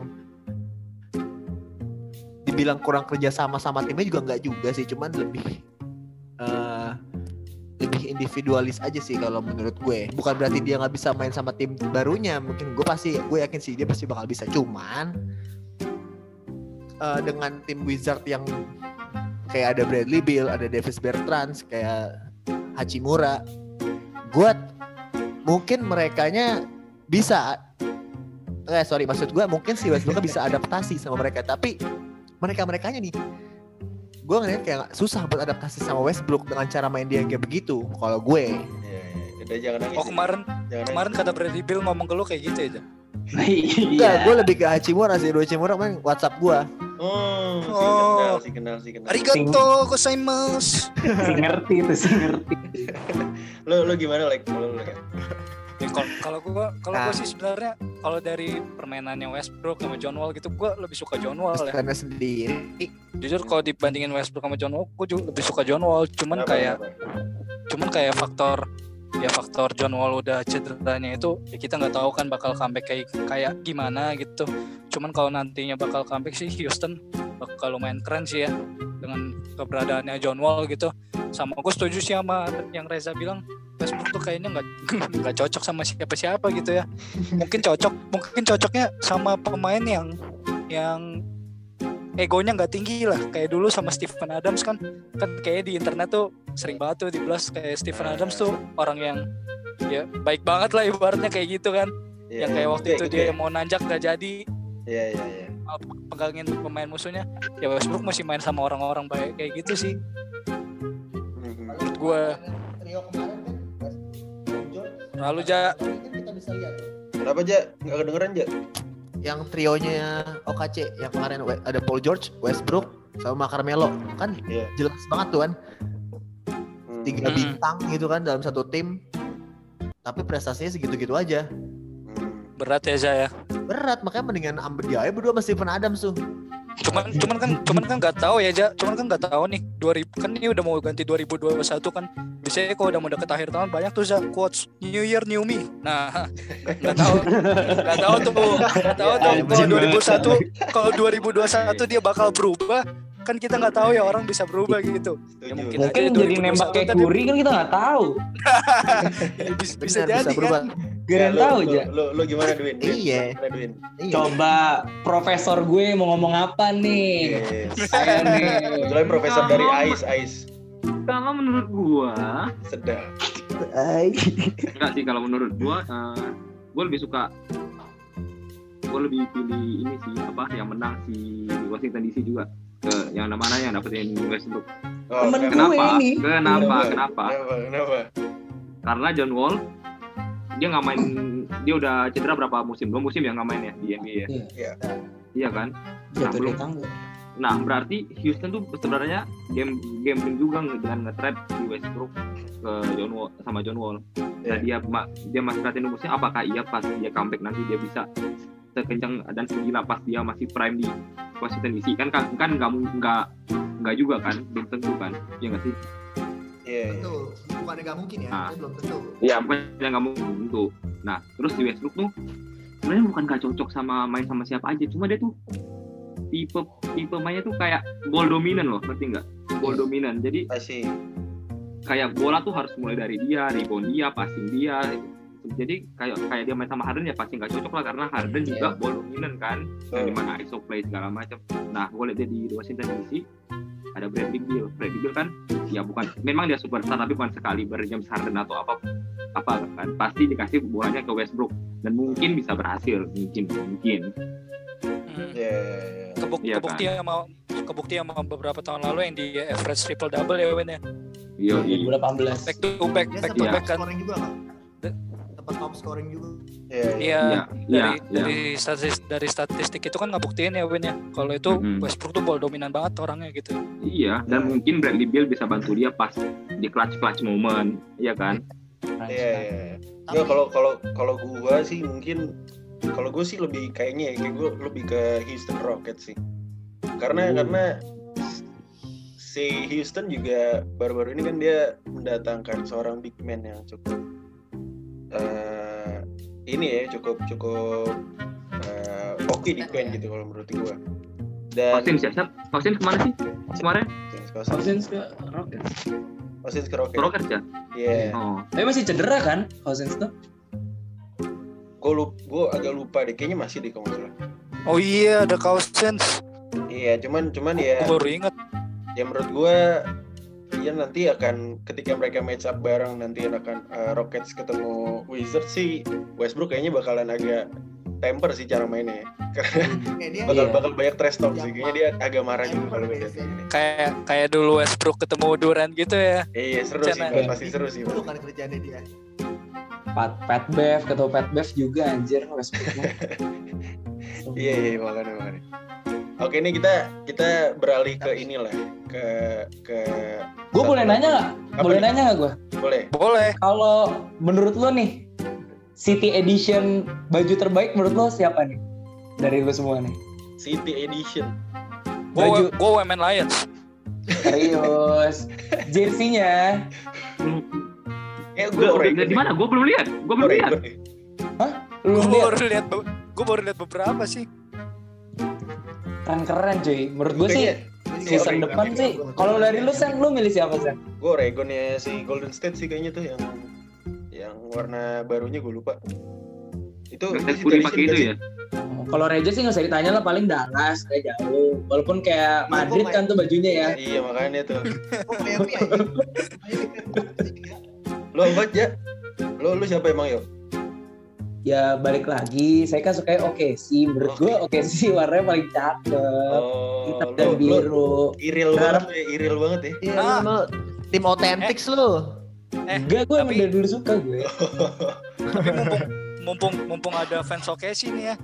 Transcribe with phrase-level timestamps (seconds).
[2.45, 4.85] dibilang kurang kerja sama sama timnya juga nggak juga sih.
[4.85, 5.65] Cuman lebih
[6.41, 6.97] uh,
[7.81, 10.09] lebih individualis aja sih kalau menurut gue.
[10.13, 12.37] Bukan berarti dia nggak bisa main sama tim barunya.
[12.37, 14.45] Mungkin gue pasti gue yakin sih dia pasti bakal bisa.
[14.49, 15.17] Cuman
[17.01, 18.45] uh, dengan tim Wizard yang
[19.49, 22.15] kayak ada Bradley Beal ada Davis Bertrands kayak
[22.77, 23.41] Hachimura
[24.31, 24.51] gue
[25.43, 26.63] mungkin merekanya
[27.09, 27.57] bisa.
[28.69, 31.41] Eh sorry maksud gue mungkin si Westbrook bisa adaptasi sama mereka.
[31.41, 31.81] Tapi
[32.37, 33.13] mereka merekanya nih
[34.31, 37.83] gue ngeliat kayak susah buat adaptasi sama Westbrook dengan cara main dia yang kayak begitu
[37.99, 39.03] kalau gue iya.
[39.43, 39.97] Udah jangan nangis.
[39.99, 40.39] Oh kemarin
[40.71, 42.81] Jangan kemarin kata Bradley Bill ngomong ke lu kayak gitu aja.
[43.91, 44.23] enggak Iya.
[44.23, 46.79] gue lebih ke Hachimura sih Hachimura main WhatsApp gue nangis.
[47.01, 48.15] Oh, si Oh.
[48.15, 49.07] kenal, si kenal, si kenal.
[49.11, 50.87] Arigato gozaimasu.
[50.95, 52.55] si ngerti itu si ngerti
[53.67, 54.47] Lo lo gimana like?
[54.47, 54.95] Kalau lo like?
[55.81, 57.05] Ya, Kalau kalau gua kalau Nah.
[57.09, 61.41] gua sih sebenarnya kalau dari permainannya Westbrook sama John Wall gitu gua lebih suka John
[61.41, 61.73] Wall ya.
[61.73, 62.53] karena sendiri
[63.17, 66.05] Jujur kalau dibandingin Westbrook sama John Wall, gua juga lebih suka John Wall.
[66.09, 66.77] Cuman kayak
[67.69, 68.57] cuman kayak faktor
[69.19, 73.09] ya faktor John Wall udah cederanya itu ya kita nggak tahu kan bakal comeback kayak
[73.25, 74.45] kayak gimana gitu.
[74.89, 77.01] Cuman kalau nantinya bakal comeback sih Houston
[77.41, 78.51] bakal lumayan keren sih ya
[79.01, 80.93] dengan keberadaannya John Wall gitu.
[81.31, 82.43] sama gue setuju sih sama
[82.75, 83.39] yang Reza bilang
[83.81, 84.65] Westbrook tuh kayaknya nggak
[85.23, 86.83] nggak cocok sama siapa-siapa gitu ya.
[87.33, 90.13] Mungkin cocok mungkin cocoknya sama pemain yang
[90.69, 91.23] yang
[92.19, 93.17] egonya nggak tinggi lah.
[93.33, 94.77] Kayak dulu sama Stephen Adams kan
[95.17, 98.97] kan kayak di internet tuh sering banget tuh di blast kayak Stephen Adams tuh orang
[99.01, 99.17] yang
[99.89, 101.89] ya baik banget lah ibaratnya kayak gitu kan.
[102.31, 103.33] Iya, yang kayak waktu iya, itu gitu dia ya.
[103.33, 104.35] mau nanjak nggak jadi.
[104.85, 105.47] Iya iya iya.
[105.60, 105.60] malah
[106.11, 107.23] pegangin pemain musuhnya
[107.59, 109.93] ya Westbrook masih main sama orang-orang baik kayak gitu sih
[111.41, 112.21] menurut gue
[112.83, 113.93] trio kemarin kan
[115.21, 116.89] lalu ja kita bisa lihat tuh.
[117.13, 118.45] Kenapa aja nggak kedengeran aja?
[119.21, 122.89] yang trionya OKC yang kemarin ada Paul George, Westbrook,
[123.21, 124.65] sama Carmelo kan Iya.
[124.81, 125.51] jelas banget tuh kan
[126.49, 127.03] Hmm.
[127.05, 127.37] tiga Hmm.
[127.37, 128.97] bintang gitu kan dalam satu tim
[130.01, 131.45] tapi prestasinya segitu-gitu aja.
[132.61, 133.27] Berat ya Za ya
[133.65, 136.13] berat makanya mendingan ambil dia aja berdua sama Stephen Adams tuh.
[136.81, 140.23] Cuman cuman kan cuman kan nggak tahu ya Ja cuman kan nggak tahu nih 2000
[140.23, 141.57] kan ini udah mau ganti 2021
[141.89, 142.05] kan.
[142.41, 145.67] Biasanya kalau udah mau deket akhir tahun banyak tuh Za quotes New Year New Me.
[145.83, 146.29] Nah
[146.81, 147.15] nggak tahu.
[147.75, 149.89] Nggak tahu tuh nggak tahu tuh Ya, kalau bener.
[149.89, 152.81] 2001 kalau 2021 dia bakal berubah
[153.21, 155.45] kan kita nggak tahu ya orang bisa berubah gitu Setuju.
[155.45, 158.05] Ya, mungkin Mungkin aja jadi 2021 nembak kayak Kuri kan kita nggak tahu.
[159.37, 160.65] Ya, bisa, bisa Bener, jadi berubah kan
[161.11, 161.81] Gak lu, tahu aja.
[161.91, 162.75] Lu, lu gimana Dwin?
[162.79, 162.95] Dwin?
[162.95, 163.21] Iya.
[163.35, 163.71] Gimana, Dwin?
[163.99, 164.53] iya Coba
[165.03, 167.41] profesor gue mau ngomong apa nih?
[167.75, 167.91] Yes.
[167.91, 168.45] Ayo nih.
[168.87, 170.33] Kebetulan profesor dari Ais Ais
[171.03, 172.13] Kalau menurut gua,
[172.65, 173.01] sedap.
[173.61, 176.29] enggak sih kalau menurut gua eh,
[176.73, 177.29] gua lebih suka
[178.89, 182.49] gua lebih pilih ini sih apa yang menang si Washington DC juga
[182.81, 184.65] ke yang mana yang dapetin Westbrook.
[185.11, 185.69] Oh, Temen kenapa?
[185.69, 185.95] gue Kenapa?
[185.95, 186.09] ini.
[186.17, 186.77] Kenapa?
[186.89, 187.25] Kenapa?
[187.29, 187.53] Kenapa?
[187.61, 187.97] Kenapa?
[188.81, 189.55] Karena John Wall
[190.57, 191.01] dia nggak main
[191.61, 192.89] dia udah cedera berapa musim?
[192.89, 194.27] Dua musim ya nggak main ya di NBA ya.
[194.57, 194.71] Iya.
[195.37, 195.67] Iya kan?
[196.17, 196.53] Jatuh belum.
[196.53, 196.87] dari tangga.
[197.41, 199.23] Nah berarti Houston tuh sebenarnya
[199.53, 202.11] game gambling juga dengan nge-trade si Westbrook
[202.61, 203.97] ke John Wall sama John Wall.
[204.41, 204.81] Nah Iya.
[204.81, 208.09] dia dia masih perhatiin rumusnya apakah iya pas dia comeback nanti dia bisa
[208.71, 210.87] sekencang dan segila pas dia masih prime di
[211.41, 212.69] Washington DC kan kan kan nggak
[213.01, 213.23] nggak
[213.81, 214.35] nggak juga kan?
[214.53, 215.11] Belum tentu kan?
[215.41, 215.73] Ya nggak sih?
[216.63, 216.85] Iya.
[216.85, 216.85] iya.
[217.01, 217.21] Betul.
[217.61, 218.29] bukan nggak mungkin ya.
[218.29, 218.37] Ah.
[218.49, 218.97] tapi belum tentu.
[219.19, 220.25] Iya bukan yang nggak mungkin.
[220.47, 220.63] Tentu
[221.01, 222.09] nah terus si Westbrook tuh
[222.81, 224.85] sebenarnya bukan gak cocok sama main sama siapa aja.
[224.89, 225.33] Cuma dia tuh
[226.29, 226.61] tipe
[226.93, 227.81] tipe mainnya tuh kayak
[228.13, 228.81] ball dominan loh.
[228.81, 229.25] Ngerti nggak?
[229.59, 230.45] Ball dominan jadi
[231.85, 234.81] kayak bola tuh harus mulai dari dia, rebound dia, passing dia.
[235.41, 238.67] Jadi kayak kayak dia main sama Harden ya pasti nggak cocok lah karena Harden juga
[238.77, 239.57] ball dominant kan,
[239.89, 241.41] yang di mana ISO play segala macam.
[241.73, 243.25] Nah, gue lihat dia di Washington DC
[243.97, 244.69] ada Bradley Beal.
[244.77, 245.27] Bradley Beal kan
[245.71, 248.73] ya bukan memang dia superstar tapi bukan sekali James Harden atau apa
[249.35, 251.51] apa kan pasti dikasih bolanya ke Westbrook
[251.83, 254.01] dan mungkin bisa berhasil mungkin mungkin
[255.11, 255.27] Hmm.
[255.35, 255.51] Iya.
[255.51, 255.59] iya,
[255.91, 256.07] iya.
[256.15, 257.13] Kebuk, Iya kebukti sama
[257.51, 260.79] kebukti sama beberapa tahun lalu yang di average triple double ya Win ya
[261.41, 262.47] Yo, 2018.
[262.47, 263.77] back to back back to back kan
[265.55, 266.29] top scoring juga
[266.71, 266.87] Iya.
[266.87, 266.87] iya.
[266.95, 268.11] iya iya, iya, dari iya.
[268.15, 271.83] dari statistik dari statistik itu kan nggak buktiin ya Win ya kalau itu Mhm.
[271.83, 275.91] Westbrook tuh ball dominan banget orangnya gitu Iya, dan mungkin Bradley Beal bisa bantu dia
[275.91, 276.15] pas
[276.47, 278.39] di clutch clutch moment, iya kan?
[279.03, 279.75] Iya, iya.
[280.07, 282.37] Nggak, kalau kalau kalau gua sih mungkin
[282.93, 286.17] kalau gue sih lebih kayaknya ya kayak gue lebih ke Houston Rockets sih.
[286.97, 287.35] Karena Hmm.
[287.41, 287.63] karena
[289.17, 293.97] si Houston juga baru-baru ini kan dia mendatangkan seorang big man yang cukup
[295.11, 295.95] eh
[296.47, 297.93] ini ya cukup cukup
[298.65, 300.75] eh, oke di Queen gitu kalau menurut gua.
[301.51, 302.27] Dan Austin siap siap.
[302.55, 303.11] Austin ke mana sih
[303.59, 303.83] kemarin?
[304.31, 304.99] Cousins, Cousins ke
[305.35, 305.71] Rockets.
[306.41, 306.95] Cousins ke Rockets.
[306.95, 307.39] Ke Rockets ya?
[307.75, 308.15] Iya.
[308.15, 310.11] Oh, Tapi masih cedera kan Cousins tuh?
[311.81, 313.11] Gue lup, gue agak lupa deh.
[313.11, 314.13] Kayaknya masih deh kalau salah.
[314.63, 316.21] oh iya ada Cousins
[316.71, 317.83] Iya, cuman cuman ya.
[317.83, 318.35] Gua baru inget
[318.95, 319.57] ya menurut gue
[320.59, 325.87] ya nanti akan ketika mereka match up bareng nanti akan uh, Rockets ketemu Wizards sih
[326.19, 327.47] Westbrook kayaknya bakalan agak
[328.01, 329.07] temper sih cara mainnya ya.
[329.37, 329.63] karena
[330.11, 330.51] dia bakal Iya.
[330.51, 333.21] bakal banyak trash talk sih kayaknya dia agak marah juga kalau dia lihat sih.
[333.23, 337.13] ini kayak kayak dulu Westbrook ketemu Durant gitu ya iya seru sih Cana.
[337.15, 337.29] Bang.
[337.31, 338.05] pasti seru sih itu Bang.
[338.11, 338.81] kan kerjaannya dia
[339.91, 342.63] Pat Pat Bev, ketua Pat Bev juga anjir Westbrook.
[344.39, 345.41] iya iya makanya makanya
[346.21, 348.53] oke ini kita kita beralih ke inilah
[348.87, 349.05] ke
[349.65, 349.79] ke
[350.51, 351.63] Gue boleh nanya nggak?
[351.63, 351.83] Boleh nih?
[351.87, 352.31] nanya nggak gue?
[352.61, 355.07] boleh boleh Kalau menurut lo nih
[355.73, 358.59] City Edition baju terbaik menurut lo siapa nih?
[359.17, 359.95] Dari lo semua nih.
[360.37, 361.25] City Edition
[362.11, 363.47] gue Baju gue Women Lions
[364.21, 365.29] serius.
[365.69, 366.59] Jersinya
[368.39, 369.35] eh gue Oregon di mana?
[369.35, 369.85] Gue belum lihat.
[370.07, 370.51] Gue belum lihat.
[371.85, 372.65] Lu gue lihat baru lihat
[373.11, 374.25] gue baru lihat beberapa sih
[376.05, 376.81] keren-keren cuy.
[376.91, 377.43] Menurut gue sih
[378.05, 378.43] season Oregon.
[378.49, 378.91] depan sih.
[379.17, 380.77] Kalau dari lu Sen, lu milih siapa Sen?
[380.97, 383.21] Gue Oregon ya si Golden State sih kayaknya tuh yang
[384.11, 385.77] yang warna barunya gue lupa.
[386.91, 388.15] Itu putih pakai itu ya.
[388.91, 391.63] Kalau Reja sih nggak usah ditanya lah, paling Dallas kayak jauh.
[391.71, 393.67] Walaupun kayak Madrid kan tuh bajunya ya.
[393.79, 394.59] Iya makanya tuh.
[398.11, 398.75] Lu apa aja?
[399.39, 400.19] Lu lu siapa emang yo?
[401.41, 403.89] Ya balik lagi, saya kan suka oke sih.
[403.89, 404.21] Menurut Oke.
[404.23, 406.37] gua oke sih warnanya paling cakep.
[406.37, 407.93] Oh, Hitam dan lu biru.
[408.19, 409.73] iril banget ya, iril banget ya.
[409.81, 410.19] Iya, Ah.
[410.21, 410.37] lu
[410.87, 411.91] tim otentik lu.
[412.61, 414.21] Eh, Enggak, gue emang tapi- dari dulu suka gue.
[415.31, 415.81] Tapi mumpung
[416.21, 418.15] mumpung mumpung ada fans OKC nih ya.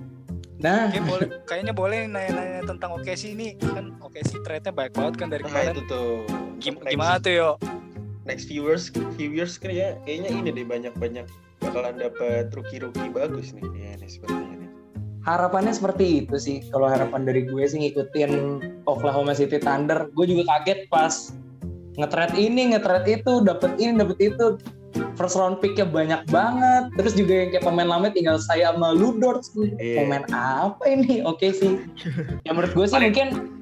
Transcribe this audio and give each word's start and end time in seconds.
Nah, 0.58 0.90
Kayak 0.90 1.06
boleh, 1.06 1.28
kayaknya 1.44 1.74
boleh 1.74 2.00
nanya-nanya 2.06 2.62
tentang 2.66 2.90
OKC 2.92 3.32
ini 3.32 3.54
kan 3.58 3.98
OKC 4.00 4.42
trade-nya 4.42 4.70
baik 4.72 4.92
banget 4.92 5.14
kan 5.16 5.28
dari 5.28 5.42
Nah 5.42 5.50
kemarin. 5.52 5.74
itu 5.74 5.82
tuh. 5.86 6.10
Gim- 6.58 6.78
Next- 6.78 6.92
gimana 6.92 7.16
tuh 7.18 7.32
yo? 7.32 7.50
Next 8.26 8.46
viewers, 8.46 8.90
viewers 9.16 9.56
kan 9.56 9.70
ya 9.70 9.96
kayaknya 10.04 10.30
ini 10.36 10.50
deh 10.52 10.66
banyak-banyak 10.66 11.26
bakalan 11.62 11.98
dapat 11.98 12.54
rookie-rookie 12.54 13.10
bagus 13.12 13.54
nih 13.58 13.66
ya 13.76 13.92
nih 13.98 14.10
sepertinya 14.10 14.56
nih. 14.62 14.72
harapannya 15.28 15.76
seperti 15.76 16.24
itu 16.24 16.36
sih. 16.40 16.58
Kalau 16.72 16.88
harapan 16.88 17.28
dari 17.28 17.44
gue 17.44 17.64
sih 17.68 17.84
ngikutin 17.84 18.32
Oklahoma 18.88 19.36
City 19.36 19.60
Thunder. 19.60 20.08
Gue 20.16 20.24
juga 20.24 20.48
kaget 20.56 20.88
pas 20.88 21.36
nge-trade 22.00 22.40
ini, 22.40 22.72
nge-trade 22.72 23.20
itu, 23.20 23.44
dapet 23.44 23.76
ini, 23.76 24.00
dapet 24.00 24.18
itu. 24.24 24.56
First 25.20 25.36
round 25.36 25.60
pick-nya 25.60 25.84
banyak 25.84 26.24
banget. 26.32 26.90
Terus 26.96 27.14
juga 27.14 27.34
yang 27.44 27.50
kayak 27.52 27.66
pemain 27.68 27.90
lama 27.92 28.08
tinggal 28.10 28.40
saya 28.40 28.72
sama 28.72 28.96
Ludort. 28.96 29.44
Iya. 29.78 30.08
Pemain 30.08 30.24
apa 30.32 30.84
ini? 30.88 31.22
Oke 31.28 31.52
sih. 31.52 31.76
Ya 32.48 32.56
menurut 32.56 32.72
gue 32.72 32.86
sih 32.88 32.96
mungkin 32.96 33.57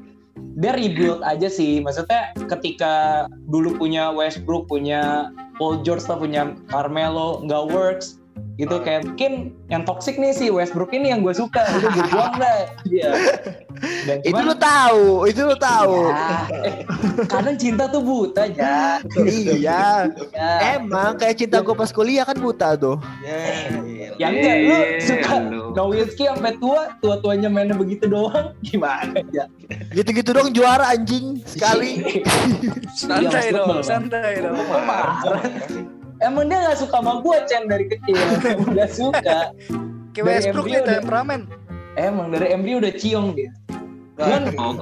dia 0.56 0.72
rebuild 0.76 1.22
aja 1.24 1.52
sih. 1.52 1.84
Maksudnya 1.84 2.32
ketika 2.48 3.26
dulu 3.52 3.76
punya 3.76 4.12
Westbrook, 4.12 4.72
punya 4.72 5.32
Paul 5.60 5.84
George, 5.84 6.04
punya 6.08 6.56
Carmelo, 6.72 7.44
nggak 7.44 7.64
works 7.72 8.25
gitu 8.56 8.72
Ah. 8.72 8.82
kayak 8.82 9.02
mungkin 9.04 9.32
yang 9.68 9.84
toxic 9.84 10.16
nih 10.16 10.32
si 10.32 10.48
Westbrook 10.48 10.90
ini 10.90 11.12
yang 11.12 11.20
gue 11.20 11.32
suka 11.32 11.60
itu 11.68 11.88
gue 11.90 12.04
buang 12.08 12.36
deh 12.36 12.62
dia 12.86 13.12
dan 14.08 14.18
Itu 14.24 14.40
lu 14.40 14.56
tahu, 14.56 15.28
itu 15.28 15.42
lu 15.44 15.58
tahu. 15.58 16.08
Ya, 16.08 16.48
eh, 16.64 16.76
kadang 17.28 17.60
cinta 17.60 17.84
tuh 17.86 18.00
buta 18.00 18.48
ya 18.48 19.04
iya. 19.20 20.08
ya, 20.32 20.48
Emang 20.74 21.20
kayak 21.20 21.36
cinta 21.36 21.60
gue 21.60 21.76
pas 21.76 21.92
kuliah 21.92 22.24
kan 22.24 22.40
buta 22.40 22.80
tuh. 22.80 22.96
Ya, 23.20 23.36
iya. 23.84 24.08
ya 24.16 24.28
enggak 24.32 24.56
lu 24.58 24.72
Eh, 24.72 25.04
suka. 25.04 25.34
Nowitzki 25.76 26.24
sampai 26.24 26.56
tua 26.56 26.96
tua 26.98 27.20
tuanya 27.20 27.52
mainnya 27.52 27.76
begitu 27.76 28.08
doang 28.08 28.56
gimana 28.64 29.20
ya 29.30 29.52
Gitu-gitu 29.92 30.32
dong 30.32 30.56
juara 30.56 30.96
anjing 30.96 31.44
sekali. 31.44 32.00
Santai 32.96 33.52
Iya, 33.52 33.60
dong, 33.60 33.68
Mas 33.76 33.84
Lukman. 33.84 33.84
santai 33.84 34.34
dong. 34.40 34.56
Emang 36.18 36.46
dia 36.46 36.60
nggak 36.62 36.78
suka 36.78 36.96
sama 36.96 37.20
gue 37.20 37.38
Chen 37.46 37.64
dari 37.66 37.86
kecil 37.86 38.16
nggak 38.72 38.90
suka 38.90 39.52
Kayak 40.12 40.16
Dari 40.16 40.28
Westbrook 40.42 40.66
udah- 40.66 41.00
temperamen. 41.02 41.42
emang 41.96 42.28
dari 42.30 42.48
MD 42.52 42.68
udah 42.78 42.94
ciong 42.94 43.28
dia 43.34 43.52
Nah, 44.16 44.48
Oh, 44.56 44.80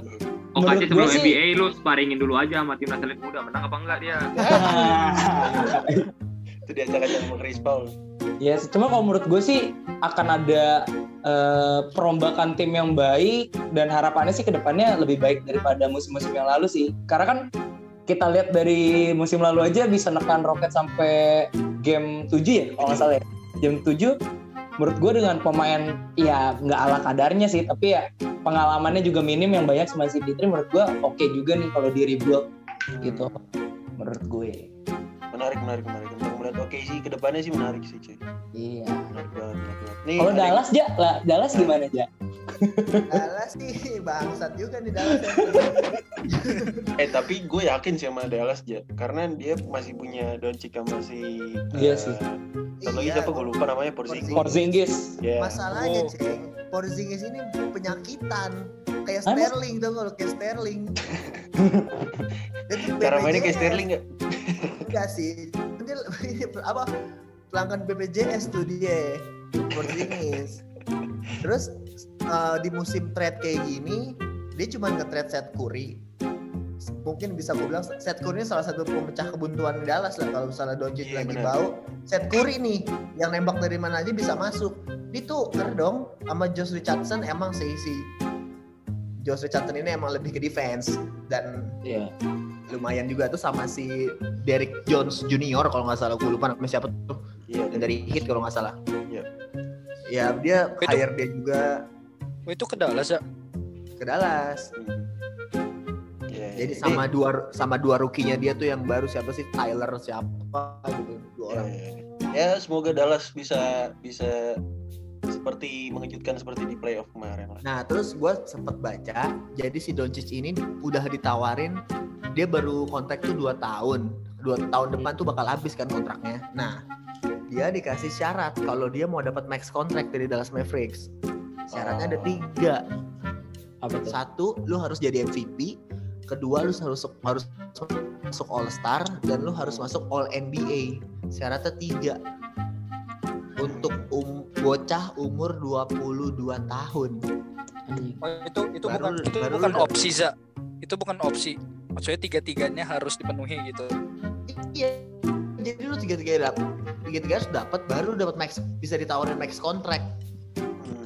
oh 0.53 0.61
kasih 0.63 0.85
sebelum 0.85 1.09
sih- 1.09 1.25
NBA 1.25 1.57
lu 1.57 1.73
sparingin 1.73 2.17
dulu 2.17 2.37
aja 2.37 2.61
sama 2.61 2.77
timnas 2.77 3.01
elit 3.01 3.17
muda 3.17 3.41
menang 3.41 3.65
apa 3.65 3.75
enggak 3.75 3.97
dia? 3.99 4.17
itu 6.63 6.71
diacak-acak 6.71 7.19
sama 7.19 7.35
Chris 7.37 7.57
Paul. 7.57 7.89
Ya, 8.37 8.55
cuma 8.63 8.87
kalau 8.87 9.03
menurut 9.03 9.25
gue 9.25 9.41
sih 9.41 9.59
akan 9.99 10.27
ada 10.37 10.85
eh, 11.23 11.79
perombakan 11.91 12.53
tim 12.53 12.71
yang 12.71 12.93
baik 12.93 13.51
dan 13.71 13.89
harapannya 13.89 14.31
sih 14.31 14.41
ke 14.41 14.51
depannya 14.51 14.95
lebih 14.95 15.17
baik 15.17 15.43
daripada 15.43 15.87
musim-musim 15.87 16.31
yang 16.31 16.45
lalu 16.45 16.67
sih. 16.67 16.93
Karena 17.03 17.25
kan 17.25 17.37
kita 18.03 18.27
lihat 18.27 18.51
dari 18.51 19.11
musim 19.15 19.39
lalu 19.39 19.63
aja 19.63 19.87
bisa 19.87 20.11
nekan 20.11 20.43
Rocket 20.43 20.75
sampai 20.75 21.47
game 21.83 22.27
7 22.27 22.43
ya 22.43 22.65
kalau 22.75 22.87
nggak 22.91 22.99
salah 22.99 23.15
ya. 23.19 23.23
Game 23.63 23.79
7 23.85 24.19
menurut 24.81 24.97
gue 24.97 25.11
dengan 25.21 25.37
pemain 25.39 25.95
ya 26.17 26.57
nggak 26.57 26.79
ala 26.79 26.97
kadarnya 27.05 27.45
sih 27.45 27.63
tapi 27.63 27.93
ya 27.93 28.09
pengalamannya 28.41 29.05
juga 29.05 29.21
minim 29.21 29.53
yang 29.53 29.69
banyak 29.69 29.85
sama 29.85 30.09
si 30.09 30.17
Fitri 30.19 30.49
menurut 30.49 30.67
gue 30.73 30.85
oke 31.05 31.21
juga 31.21 31.53
nih 31.55 31.69
kalau 31.71 31.93
di 31.93 32.01
rebuild 32.09 32.49
gitu 33.05 33.29
menurut 34.01 34.23
gue 34.27 34.73
Menarik, 35.33 35.57
menarik, 35.65 35.83
menarik. 35.89 36.07
Untuk 36.13 36.35
melihat 36.37 36.57
oke 36.61 36.77
sih 36.77 36.97
ke 37.01 37.09
depannya 37.09 37.41
sih 37.41 37.49
menarik 37.49 37.81
sih 37.81 37.97
cuy. 37.97 38.15
iya 38.53 38.85
Menarik 38.85 39.33
banget, 39.33 39.55
menarik 39.57 39.79
banget. 39.81 39.97
Nih, 40.05 40.17
kalau 40.21 40.33
Dallas 40.37 40.67
ja 40.69 40.85
lah 41.01 41.15
Dallas 41.25 41.51
gimana 41.57 41.85
ja 41.89 42.05
Dallas 43.09 43.53
sih 43.55 43.99
bangsat 43.99 44.55
juga 44.59 44.79
nih 44.83 44.93
Dallas. 44.93 45.23
Eh 47.01 47.11
tapi 47.11 47.43
gue 47.43 47.67
yakin 47.67 47.99
sih 47.99 48.07
sama 48.07 48.31
Dallas 48.31 48.63
ya, 48.63 48.79
karena 48.95 49.27
dia 49.35 49.59
masih 49.67 49.91
punya 49.91 50.39
Doncic 50.39 50.71
sama 50.71 51.03
si. 51.03 51.19
Iya 51.75 51.95
eh, 51.95 51.97
sih. 51.99 52.15
Satu 52.79 52.99
lagi 52.99 53.11
siapa 53.11 53.31
gue 53.31 53.45
lupa 53.51 53.63
namanya 53.67 53.91
Porzingis. 53.91 54.31
Porzingis 54.31 54.93
Ya. 55.19 55.43
Masalahnya 55.43 56.07
Oh. 56.07 56.11
ceng, 56.11 56.55
Porzingis 56.71 57.27
ini 57.27 57.43
penyakitan 57.75 58.71
kayak 59.03 59.27
Emang? 59.27 59.35
Sterling 59.35 59.75
tuh 59.83 59.91
kalau 59.91 60.11
kayak 60.15 60.31
Sterling. 60.31 60.81
Cara 63.03 63.15
mainnya 63.19 63.41
kayak. 63.43 63.57
Sterling 63.59 63.87
gak? 63.99 64.03
Enggak 64.87 65.07
sih. 65.11 65.51
Dia 65.83 65.95
ini 66.23 66.47
apa 66.71 66.87
pelanggan 67.51 67.83
BPJS 67.83 68.47
tuh 68.47 68.63
dia 68.63 69.19
Porzingis. 69.75 70.63
Terus 71.43 71.71
eh, 72.23 72.57
di 72.59 72.69
musim 72.69 73.11
trade 73.11 73.37
kayak 73.39 73.59
gini 73.63 74.15
dia 74.53 74.67
cuma 74.69 74.89
nge-trade 74.89 75.29
Seth 75.29 75.49
Curry. 75.53 75.97
Mungkin 77.03 77.33
bisa 77.33 77.55
gue 77.55 77.65
bilang 77.65 77.81
Seth 77.81 78.19
Curry 78.19 78.43
ini 78.43 78.47
salah 78.47 78.61
satu 78.61 78.83
pemecah 78.83 79.31
kebuntuan 79.31 79.81
Dallas 79.81 80.19
lah 80.19 80.27
kalau 80.29 80.51
misalnya 80.51 80.75
Doncic 80.75 81.09
Iya, 81.09 81.15
lagi 81.19 81.29
benar. 81.31 81.45
bau. 81.47 81.65
Seth 82.03 82.27
Curry 82.27 82.59
nih 82.59 82.79
yang 83.15 83.31
nembak 83.31 83.57
dari 83.57 83.75
mana 83.75 84.03
aja 84.03 84.11
bisa 84.11 84.35
masuk. 84.35 84.75
Ditukar 85.09 85.73
dong 85.73 86.09
sama 86.25 86.49
Josh 86.49 86.73
Richardson 86.73 87.21
emang 87.21 87.53
sih 87.53 87.73
si 87.77 87.93
Josh 89.21 89.41
Richardson 89.41 89.77
ini 89.77 89.93
emang 89.93 90.11
lebih 90.11 90.35
ke 90.35 90.39
defense 90.41 90.97
dan 91.29 91.69
Iya. 91.81 92.09
lumayan 92.69 93.05
juga 93.05 93.29
tuh 93.29 93.37
sama 93.37 93.63
si 93.63 94.09
Derrick 94.43 94.83
Jones 94.83 95.21
Junior 95.23 95.69
kalau 95.69 95.85
nggak 95.85 95.99
salah 95.99 96.17
gue 96.17 96.27
lupa 96.27 96.51
namanya 96.51 96.67
siapa 96.67 96.89
tuh 97.07 97.21
Iya. 97.45 97.69
yang 97.69 97.79
dari 97.79 98.03
Heat 98.09 98.25
kalau 98.25 98.41
nggak 98.41 98.51
salah 98.51 98.73
Iya. 99.07 99.23
ya 100.09 100.25
dia 100.35 100.57
hire 100.83 101.13
dia 101.13 101.27
juga 101.29 101.61
Wah, 102.43 102.51
itu 102.51 102.65
ke 102.67 102.75
Dallas 102.75 103.09
ya. 103.09 103.19
ke 103.93 104.03
Dallas 104.03 104.73
Hmm. 104.75 105.07
Iya, 106.27 106.49
jadi 106.65 106.73
ini- 106.73 106.81
sama 106.81 107.05
dua 107.05 107.47
sama 107.53 107.77
dua 107.77 108.01
rukinya 108.01 108.33
dia 108.33 108.57
tuh 108.57 108.65
yang 108.65 108.83
baru 108.83 109.05
siapa 109.05 109.29
sih 109.31 109.45
Tyler 109.53 109.87
siapa 110.01 110.81
gitu 110.89 111.21
dua 111.37 111.47
orang 111.55 111.67
ya, 111.69 111.77
ya. 111.77 112.03
Ya, 112.33 112.49
semoga 112.57 112.89
Dallas 112.89 113.29
bisa 113.29 113.93
bisa 114.01 114.57
seperti 115.23 115.93
mengejutkan 115.93 116.35
seperti 116.35 116.65
di 116.65 116.75
playoff 116.75 117.05
kemarin 117.13 117.53
lah. 117.53 117.61
Nah 117.61 117.79
terus 117.85 118.17
gue 118.17 118.33
sempet 118.49 118.81
baca, 118.81 119.29
jadi 119.53 119.77
si 119.77 119.93
Doncic 119.93 120.33
ini 120.33 120.51
udah 120.81 121.05
ditawarin, 121.05 121.79
dia 122.33 122.49
baru 122.49 122.89
kontrak 122.89 123.21
tuh 123.21 123.37
2 123.37 123.53
tahun, 123.61 124.09
dua 124.41 124.57
tahun 124.67 124.97
depan 124.97 125.13
tuh 125.15 125.25
bakal 125.29 125.45
habis 125.45 125.77
kan 125.77 125.85
kontraknya. 125.85 126.41
Nah 126.57 126.81
dia 127.47 127.69
dikasih 127.69 128.09
syarat 128.09 128.57
kalau 128.57 128.89
dia 128.89 129.05
mau 129.05 129.21
dapat 129.21 129.45
max 129.45 129.69
kontrak 129.69 130.09
dari 130.09 130.25
Dallas 130.25 130.49
Mavericks. 130.49 131.13
Syaratnya 131.73 132.05
ada 132.13 132.19
tiga, 132.21 132.75
Apa 133.81 133.97
tuh? 133.99 134.05
satu 134.07 134.45
lu 134.69 134.77
harus 134.77 135.01
jadi 135.01 135.25
MVP, 135.25 135.75
kedua 136.29 136.61
lu 136.63 136.71
harus 136.71 137.09
harus 137.25 137.49
masuk 138.23 138.47
All 138.47 138.69
Star 138.69 139.01
dan 139.25 139.41
lu 139.41 139.49
harus 139.51 139.81
masuk 139.81 140.05
All 140.13 140.29
NBA. 140.29 141.01
Syaratnya 141.33 141.73
tiga. 141.81 142.15
Untuk 143.57 143.95
um, 144.11 144.43
bocah 144.59 145.15
umur 145.15 145.55
22 145.57 146.35
tahun. 146.67 147.11
Oh, 148.19 148.27
itu 148.43 148.61
itu 148.75 148.85
Baru- 148.87 148.95
bukan 148.99 149.13
itu 149.23 149.37
baru 149.39 149.53
bukan 149.57 149.73
opsi 149.79 150.09
za. 150.11 150.29
Itu 150.83 150.93
bukan 150.99 151.17
opsi. 151.23 151.55
Maksudnya 151.93 152.19
tiga-tiganya 152.19 152.83
harus 152.83 153.15
dipenuhi 153.15 153.55
gitu. 153.71 153.85
Iya. 154.75 154.99
Jadi 155.63 155.79
lu 155.87 155.95
tiga 155.95 156.15
tiga 156.19 156.51
dapat, 156.51 156.65
tiga 157.07 157.19
tiga 157.23 157.33
harus 157.39 157.49
dapat, 157.55 157.79
baru 157.87 158.19
dapat 158.19 158.35
max 158.35 158.59
bisa 158.83 158.99
ditawarin 158.99 159.39
max 159.39 159.63
kontrak. 159.63 160.03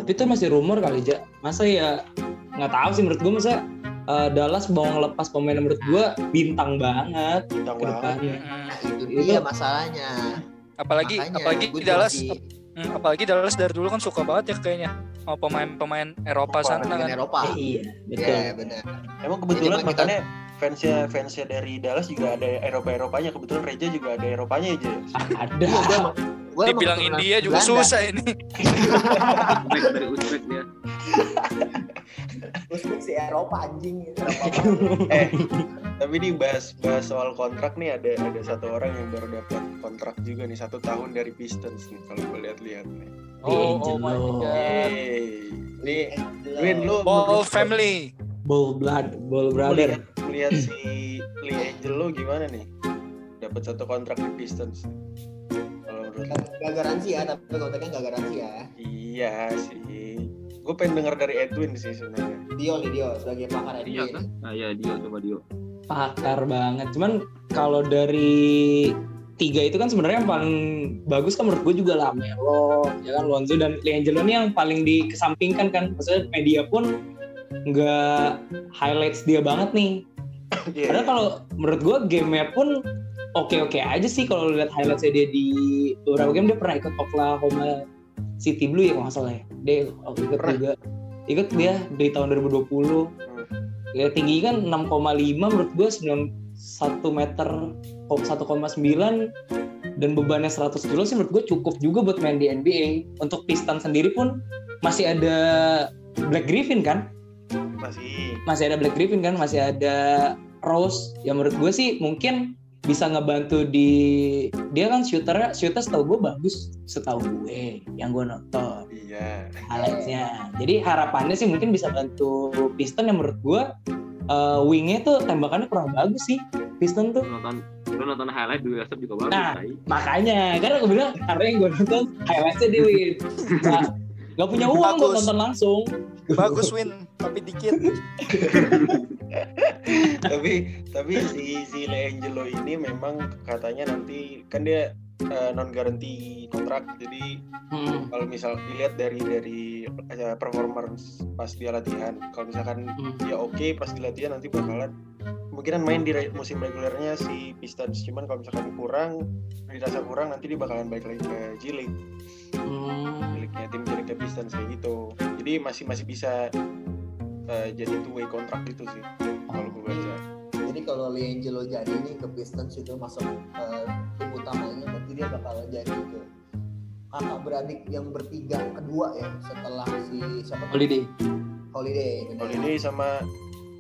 Tapi 0.07 0.15
itu 0.15 0.23
masih 0.23 0.47
rumor 0.55 0.79
kali 0.79 1.03
ja. 1.03 1.19
Masa 1.43 1.67
ya 1.67 1.99
nggak 2.55 2.71
tahu 2.71 2.89
sih 2.95 3.03
menurut 3.03 3.19
gue 3.19 3.33
masa 3.43 3.59
eh, 4.07 4.29
Dallas 4.31 4.71
mau 4.71 4.87
ngelepas 4.87 5.27
pemain 5.35 5.59
menurut 5.59 5.75
gue 5.83 6.03
bintang 6.31 6.79
banget 6.79 7.43
bintang 7.51 7.75
ke 7.75 7.85
depannya. 7.91 8.35
Nah 8.39 8.77
itu 8.87 9.03
dia 9.03 9.43
masalahnya. 9.43 10.39
Apalagi 10.79 11.19
Makanya 11.19 11.35
apalagi 11.43 11.65
Dallas 11.83 12.15
Hmm, 12.77 12.93
apalagi 12.93 13.25
Dallas 13.27 13.57
dari 13.57 13.73
dulu 13.73 13.89
kan 13.89 13.99
suka 13.99 14.21
banget 14.23 14.53
ya 14.53 14.55
kayaknya 14.63 14.91
sama 15.25 15.35
pemain-pemain 15.41 16.13
Eropa 16.23 16.61
sana 16.63 16.85
kan. 16.87 17.09
Eropa. 17.09 17.51
iya 17.57 17.83
Iya, 18.07 18.53
benar. 18.55 18.79
Emang 19.25 19.43
kebetulan 19.43 19.81
Jadi, 19.83 19.89
makanya 19.91 20.19
fansnya 20.61 20.95
fansnya 21.11 21.51
dari 21.51 21.83
Dallas 21.83 22.07
juga 22.07 22.39
ada 22.39 22.63
Eropa 22.63 22.95
Eropanya 22.95 23.35
kebetulan 23.35 23.63
Reja 23.67 23.91
juga 23.91 24.15
ada 24.15 24.23
Eropanya 24.29 24.77
aja. 24.77 24.93
ada 25.35 25.65
Iya, 25.67 26.46
gua 26.57 26.65
Dibilang 26.67 26.97
India 26.99 27.37
juga 27.37 27.61
Belanda. 27.61 27.69
susah 27.69 28.01
ini. 28.03 28.25
Uzbek 29.69 29.93
dari 29.93 30.07
Uzbek 30.09 30.43
dia. 30.43 30.63
Uzbek 32.67 32.99
sih 32.99 33.13
Eropa 33.13 33.69
anjing. 33.69 34.09
Eropa 34.09 34.45
eh, 35.13 35.29
tapi 35.97 36.15
nih 36.17 36.33
bahas 36.33 36.73
bahas 36.75 37.05
soal 37.05 37.33
kontrak 37.33 37.77
nih 37.77 37.93
ada 37.93 38.17
ada 38.17 38.41
satu 38.41 38.73
orang 38.73 38.89
yang 38.91 39.07
baru 39.11 39.27
dapat 39.37 39.63
kontrak 39.79 40.15
juga 40.21 40.43
nih 40.43 40.57
satu 40.57 40.81
tahun 40.81 41.13
dari 41.13 41.29
Pistons 41.31 41.87
nih 41.87 42.01
kalau 42.07 42.21
gue 42.25 42.39
lihat-lihat 42.43 42.85
nih. 42.85 43.09
Oh, 43.45 43.77
oh 43.77 43.95
my 43.95 44.11
D'Angelo. 44.11 44.33
god. 44.41 44.49
Yeay. 44.49 45.25
Nih, 45.77 46.03
Win 46.57 46.77
lu 46.83 47.05
Ball 47.05 47.45
family. 47.45 48.17
ball 48.43 48.73
blood 48.73 49.13
ball 49.29 49.51
lu 49.51 49.53
brother 49.53 49.93
lihat, 49.93 50.01
lihat 50.25 50.53
si 50.55 51.19
Lee 51.43 51.53
Angelo 51.53 52.09
gimana 52.09 52.49
nih? 52.49 52.65
Dapat 53.37 53.61
satu 53.63 53.85
kontrak 53.85 54.17
di 54.17 54.31
Pistons. 54.35 54.87
Gak 56.57 56.73
garansi 56.73 57.09
ya, 57.13 57.21
tapi 57.23 57.41
kontaknya 57.51 57.89
gak 57.93 58.05
garansi 58.05 58.35
ya. 58.37 58.51
Iya 58.77 59.35
sih. 59.55 60.17
Gue 60.59 60.73
pengen 60.73 60.99
denger 60.99 61.15
dari 61.15 61.35
Edwin 61.39 61.73
sih 61.73 61.91
sebenarnya. 61.91 62.37
Dio 62.53 62.73
nih 62.79 62.91
Dio 62.91 63.09
sebagai 63.17 63.45
pakar 63.47 63.75
Iya 63.79 64.03
NBA. 64.03 64.05
kan? 64.11 64.23
Ah 64.41 64.51
iya 64.51 64.67
Dio 64.73 64.93
coba 64.99 65.19
Dio. 65.19 65.39
pakar 65.87 66.43
banget 66.43 66.91
cuman 66.91 67.23
kalau 67.47 67.79
dari 67.79 68.91
tiga 69.37 69.63
itu 69.63 69.79
kan 69.79 69.87
sebenarnya 69.87 70.19
yang 70.19 70.27
paling 70.27 70.53
bagus 71.07 71.39
kan 71.39 71.47
menurut 71.47 71.63
gue 71.63 71.79
juga 71.79 71.95
Lamelo 71.95 72.83
ya 73.07 73.15
kan 73.15 73.23
Lonzo 73.23 73.55
dan 73.55 73.79
Liangelo 73.79 74.19
ini 74.19 74.35
yang 74.35 74.47
paling 74.51 74.83
dikesampingkan 74.83 75.71
kan 75.71 75.95
maksudnya 75.95 76.27
media 76.35 76.67
pun 76.67 76.99
nggak 77.63 78.43
highlights 78.75 79.23
dia 79.23 79.39
banget 79.39 79.71
nih 79.71 80.03
Iya. 80.71 80.91
Padahal 80.91 81.05
kalau 81.05 81.25
menurut 81.55 81.79
gue 81.79 81.97
gamenya 82.11 82.51
pun 82.51 82.83
oke-oke 83.33 83.79
aja 83.79 84.07
sih 84.07 84.23
kalau 84.23 84.51
lihat 84.51 84.67
highlightsnya 84.67 85.11
dia 85.13 85.25
di 85.27 85.47
beberapa 86.07 86.31
game 86.31 86.47
dia 86.47 86.57
pernah 86.57 86.75
ikut 86.79 86.93
Oklahoma 86.95 87.83
City 88.39 88.71
Blue 88.71 88.87
ya 88.87 88.95
kalau 88.95 89.03
nggak 89.11 89.15
salah 89.19 89.33
ya. 89.35 89.43
Dia 89.67 89.75
ikut 89.91 90.39
Pernah. 90.39 90.55
juga. 90.55 90.71
Ikut 91.27 91.47
dia 91.59 91.73
dari 91.99 92.09
tahun 92.15 92.31
2020. 92.31 93.11
Ya 93.91 94.07
tinggi 94.13 94.39
kan 94.39 94.63
6,5 94.63 94.87
menurut 95.35 95.69
gue 95.75 95.89
91 95.89 96.31
meter 97.11 97.49
kok 98.07 98.21
1,9 98.23 99.97
dan 99.97 100.09
bebannya 100.13 100.51
100 100.51 100.77
kilo 100.85 101.01
sih 101.03 101.17
menurut 101.17 101.41
gue 101.41 101.43
cukup 101.49 101.75
juga 101.81 101.99
buat 102.05 102.19
main 102.23 102.39
di 102.39 102.47
NBA. 102.47 103.19
Untuk 103.19 103.43
Piston 103.49 103.81
sendiri 103.81 104.13
pun 104.15 104.39
masih 104.85 105.17
ada 105.17 105.37
Black 106.29 106.47
Griffin 106.47 106.85
kan? 106.85 107.11
Masih. 107.77 108.35
masih 108.43 108.73
ada 108.73 108.75
Black 108.79 108.97
Griffin 108.97 109.23
kan, 109.23 109.35
masih 109.37 109.71
ada 109.71 109.95
Rose. 110.63 111.15
Ya 111.23 111.35
menurut 111.35 111.55
gue 111.57 111.71
sih 111.73 111.97
mungkin 111.99 112.55
bisa 112.85 113.09
ngebantu 113.09 113.65
di 113.67 113.89
dia 114.71 114.87
kan 114.87 115.01
shooternya 115.03 115.51
shooter 115.51 115.81
setahu 115.81 116.15
gue 116.15 116.19
bagus 116.23 116.71
setahu 116.85 117.19
gue 117.19 117.83
yang 117.97 118.13
gue 118.13 118.23
nonton 118.23 118.85
Iya. 118.91 119.49
highlightsnya 119.67 120.53
jadi 120.61 120.85
harapannya 120.85 121.33
sih 121.33 121.49
mungkin 121.49 121.73
bisa 121.73 121.89
bantu 121.89 122.53
Piston 122.77 123.09
yang 123.09 123.17
menurut 123.19 123.39
gue 123.41 123.61
eh, 124.29 124.59
wingnya 124.63 125.01
tuh 125.03 125.19
tembakannya 125.25 125.67
kurang 125.67 125.91
bagus 125.97 126.21
sih 126.27 126.37
Piston 126.77 127.11
tuh 127.11 127.25
nonton 127.25 127.65
lu 127.87 128.03
nonton 128.05 128.29
highlight 128.29 128.61
di 128.61 128.77
WhatsApp 128.77 128.99
juga 129.01 129.13
bagus. 129.25 129.31
Nah. 129.33 129.53
Makanya 129.89 130.61
karena 130.61 130.75
gue 130.83 130.89
bilang 130.91 131.11
karena 131.17 131.43
yang 131.49 131.57
gue 131.63 131.69
nonton 131.81 132.01
highlightsnya 132.29 132.69
di 132.69 132.79
win 132.85 133.09
nggak 133.63 133.83
nggak 134.37 134.49
punya 134.53 134.67
uang 134.69 134.95
Bagus. 135.01 135.15
nonton 135.25 135.37
langsung 135.39 135.81
Bagus 136.27 136.69
win, 136.75 137.07
tapi 137.17 137.39
dikit. 137.39 137.73
tapi 140.25 140.83
tapi 140.91 141.13
si 141.31 141.63
si 141.67 141.85
Leangelo 141.87 142.47
ini 142.47 142.79
memang 142.79 143.43
katanya 143.43 143.91
nanti 143.95 144.43
kan 144.47 144.63
dia 144.63 144.93
non 145.55 145.73
garanti 145.73 146.45
kontrak 146.53 146.85
jadi 147.01 147.41
Hmm, 147.67 148.07
kalau 148.07 148.23
misal 148.23 148.55
dilihat 148.71 148.95
dari 148.95 149.19
dari 149.19 149.83
eh, 149.83 150.35
performance 150.39 151.19
pas 151.35 151.51
dia 151.51 151.75
latihan 151.75 152.15
kalau 152.31 152.47
misalkan 152.47 152.87
hmm. 152.87 153.19
dia 153.27 153.35
oke 153.35 153.75
pas 153.75 153.91
di 153.91 153.99
latihan 153.99 154.31
nanti 154.31 154.47
bakalan 154.47 154.95
kemungkinan 155.51 155.83
main 155.83 156.07
di 156.07 156.15
musim 156.31 156.63
regulernya 156.63 157.19
si 157.19 157.51
Pistons 157.59 158.07
cuman 158.07 158.23
kalau 158.23 158.39
misalkan 158.39 158.71
kurang 158.79 159.11
dirasa 159.67 159.99
kurang 159.99 160.31
nanti 160.31 160.47
dia 160.47 160.55
bakalan 160.55 160.87
balik 160.87 161.11
lagi 161.11 161.27
ke 161.27 161.39
G 161.59 161.63
League 161.75 161.99
Hmm. 162.55 163.35
miliknya 163.35 163.67
tim 163.67 163.83
miliknya 163.83 164.15
Pistons 164.15 164.55
kayak 164.55 164.79
gitu 164.79 165.11
jadi 165.43 165.59
masih 165.59 165.83
masih 165.83 166.07
bisa 166.07 166.47
eh, 167.47 167.67
jadi 167.73 168.03
two 168.03 168.13
way 168.13 168.27
kontrak 168.27 168.63
gitu 168.67 168.83
sih 168.91 169.01
kalau 169.47 169.67
gue 169.71 169.83
baca 169.83 170.15
Jadi 170.67 170.83
kalau 170.83 171.09
Liangelo 171.15 171.63
jadi 171.63 171.89
nih 171.89 172.19
ke 172.19 172.27
Pistons 172.35 172.75
itu 172.75 172.93
masuk 172.99 173.23
eh, 173.55 173.85
tim 174.19 174.29
utamanya 174.35 174.85
berarti 174.85 175.11
dia 175.15 175.27
bakal 175.31 175.55
jadi 175.71 175.95
ke 175.95 176.19
kakak 177.07 177.39
beradik 177.41 177.79
yang 177.87 178.11
bertiga 178.11 178.59
kedua 178.75 179.15
ya 179.15 179.31
setelah 179.39 179.87
si 180.11 180.19
siapa 180.43 180.63
tuh? 180.67 180.75
Holiday 180.75 181.01
Holiday. 181.71 182.13
bener. 182.27 182.41
Holiday 182.43 182.75
sama 182.75 183.23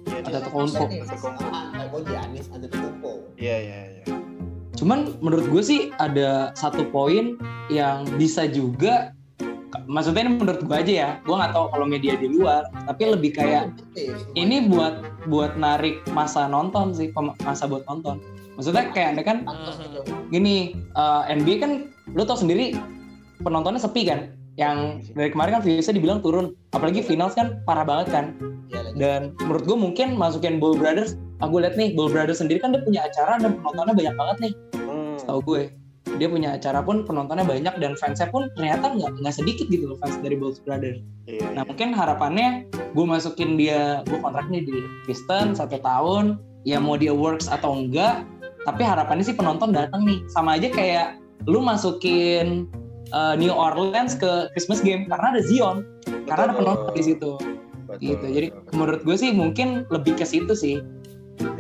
Antetokounmpo. 0.07 0.87
Antetokounmpo. 0.87 1.45
Ah, 1.51 1.91
oh 1.91 2.01
Giannis 2.07 2.47
Antetokounmpo. 2.55 3.35
iya 3.35 3.57
iya 3.59 3.79
iya 3.99 4.03
Cuman 4.77 5.17
menurut 5.25 5.49
gue 5.49 5.63
sih 5.65 5.81
ada 5.97 6.53
satu 6.53 6.85
poin 6.93 7.33
yang 7.73 8.05
bisa 8.15 8.45
juga 8.45 9.16
maksudnya 9.87 10.27
ini 10.27 10.31
menurut 10.39 10.61
gue 10.63 10.77
aja 10.77 10.93
ya, 10.93 11.09
gue 11.23 11.35
nggak 11.35 11.53
tahu 11.53 11.65
kalau 11.71 11.85
media 11.87 12.15
di 12.15 12.27
luar, 12.31 12.67
tapi 12.87 13.03
lebih 13.11 13.35
kayak 13.35 13.71
Kompetitif 13.71 14.15
semuanya. 14.15 14.39
ini 14.39 14.57
buat 14.71 14.95
buat 15.27 15.51
narik 15.59 15.95
masa 16.15 16.47
nonton 16.47 16.95
sih, 16.95 17.11
masa 17.43 17.67
buat 17.67 17.83
nonton. 17.87 18.23
Maksudnya 18.55 18.89
kayak 18.89 19.09
ada 19.17 19.21
kan 19.21 19.37
gitu. 19.45 20.01
gini, 20.33 20.73
eh, 20.95 21.21
NBA 21.29 21.55
kan 21.61 21.71
lo 22.15 22.23
tau 22.23 22.39
sendiri 22.39 22.73
penontonnya 23.43 23.77
sepi 23.77 24.07
kan, 24.07 24.33
yang 24.57 25.03
dari 25.13 25.29
kemarin 25.29 25.61
kan 25.61 25.63
viewsnya 25.63 25.93
dibilang 25.93 26.19
turun, 26.23 26.57
apalagi 26.73 27.05
finals 27.05 27.37
kan 27.37 27.61
parah 27.67 27.85
banget 27.85 28.07
kan. 28.09 28.25
Ya, 28.67 28.83
lagi. 28.83 28.97
Dan 28.97 29.21
menurut 29.43 29.63
gue 29.63 29.77
mungkin 29.77 30.17
masukin 30.17 30.57
Ball 30.57 30.75
Brothers, 30.75 31.15
aku 31.39 31.61
lihat 31.61 31.77
nih 31.77 31.93
Ball 31.93 32.09
Brothers 32.09 32.41
sendiri 32.41 32.57
kan 32.57 32.73
dia 32.73 32.81
punya 32.81 33.05
acara 33.05 33.37
dan 33.37 33.61
penontonnya 33.61 33.93
banyak 33.93 34.15
banget 34.17 34.37
nih. 34.49 34.53
Hmm. 34.87 35.19
tahu 35.27 35.39
gue 35.43 35.61
dia 36.15 36.27
punya 36.31 36.55
acara 36.55 36.79
pun 36.79 37.03
penontonnya 37.03 37.43
banyak 37.43 37.75
dan 37.83 37.93
fansnya 37.99 38.31
pun 38.31 38.47
ternyata 38.55 38.95
nggak 38.95 39.19
nggak 39.19 39.35
sedikit 39.35 39.67
gitu 39.67 39.91
loh 39.91 39.97
fans 39.99 40.15
dari 40.23 40.39
Bulls 40.39 40.63
Brothers. 40.63 41.03
Iya, 41.27 41.51
Nah 41.51 41.63
iya. 41.63 41.67
mungkin 41.67 41.91
harapannya 41.91 42.47
gue 42.71 43.05
masukin 43.05 43.59
dia 43.59 44.01
gue 44.07 44.17
kontraknya 44.17 44.63
di 44.63 44.87
Piston 45.03 45.53
satu 45.53 45.83
tahun 45.83 46.39
ya 46.63 46.79
mau 46.79 46.95
dia 46.95 47.11
works 47.11 47.51
atau 47.51 47.75
enggak 47.75 48.23
tapi 48.63 48.83
harapannya 48.83 49.23
sih 49.23 49.35
penonton 49.35 49.71
datang 49.71 50.03
nih 50.03 50.19
sama 50.31 50.59
aja 50.59 50.67
kayak 50.71 51.19
lu 51.47 51.63
masukin 51.63 52.67
uh, 53.15 53.35
New 53.39 53.51
Orleans 53.53 54.17
ke 54.19 54.51
Christmas 54.55 54.83
game 54.83 55.07
karena 55.07 55.37
ada 55.37 55.41
Zion 55.43 55.87
karena 56.27 56.51
ada 56.51 56.53
Betul. 56.55 56.59
penonton 56.63 56.93
di 56.95 57.03
situ 57.03 57.31
Betul, 57.87 57.99
gitu 58.03 58.25
jadi 58.27 58.47
betul. 58.51 58.71
menurut 58.75 59.01
gue 59.07 59.15
sih 59.15 59.31
mungkin 59.31 59.87
lebih 59.87 60.19
ke 60.19 60.25
situ 60.27 60.51
sih 60.51 60.83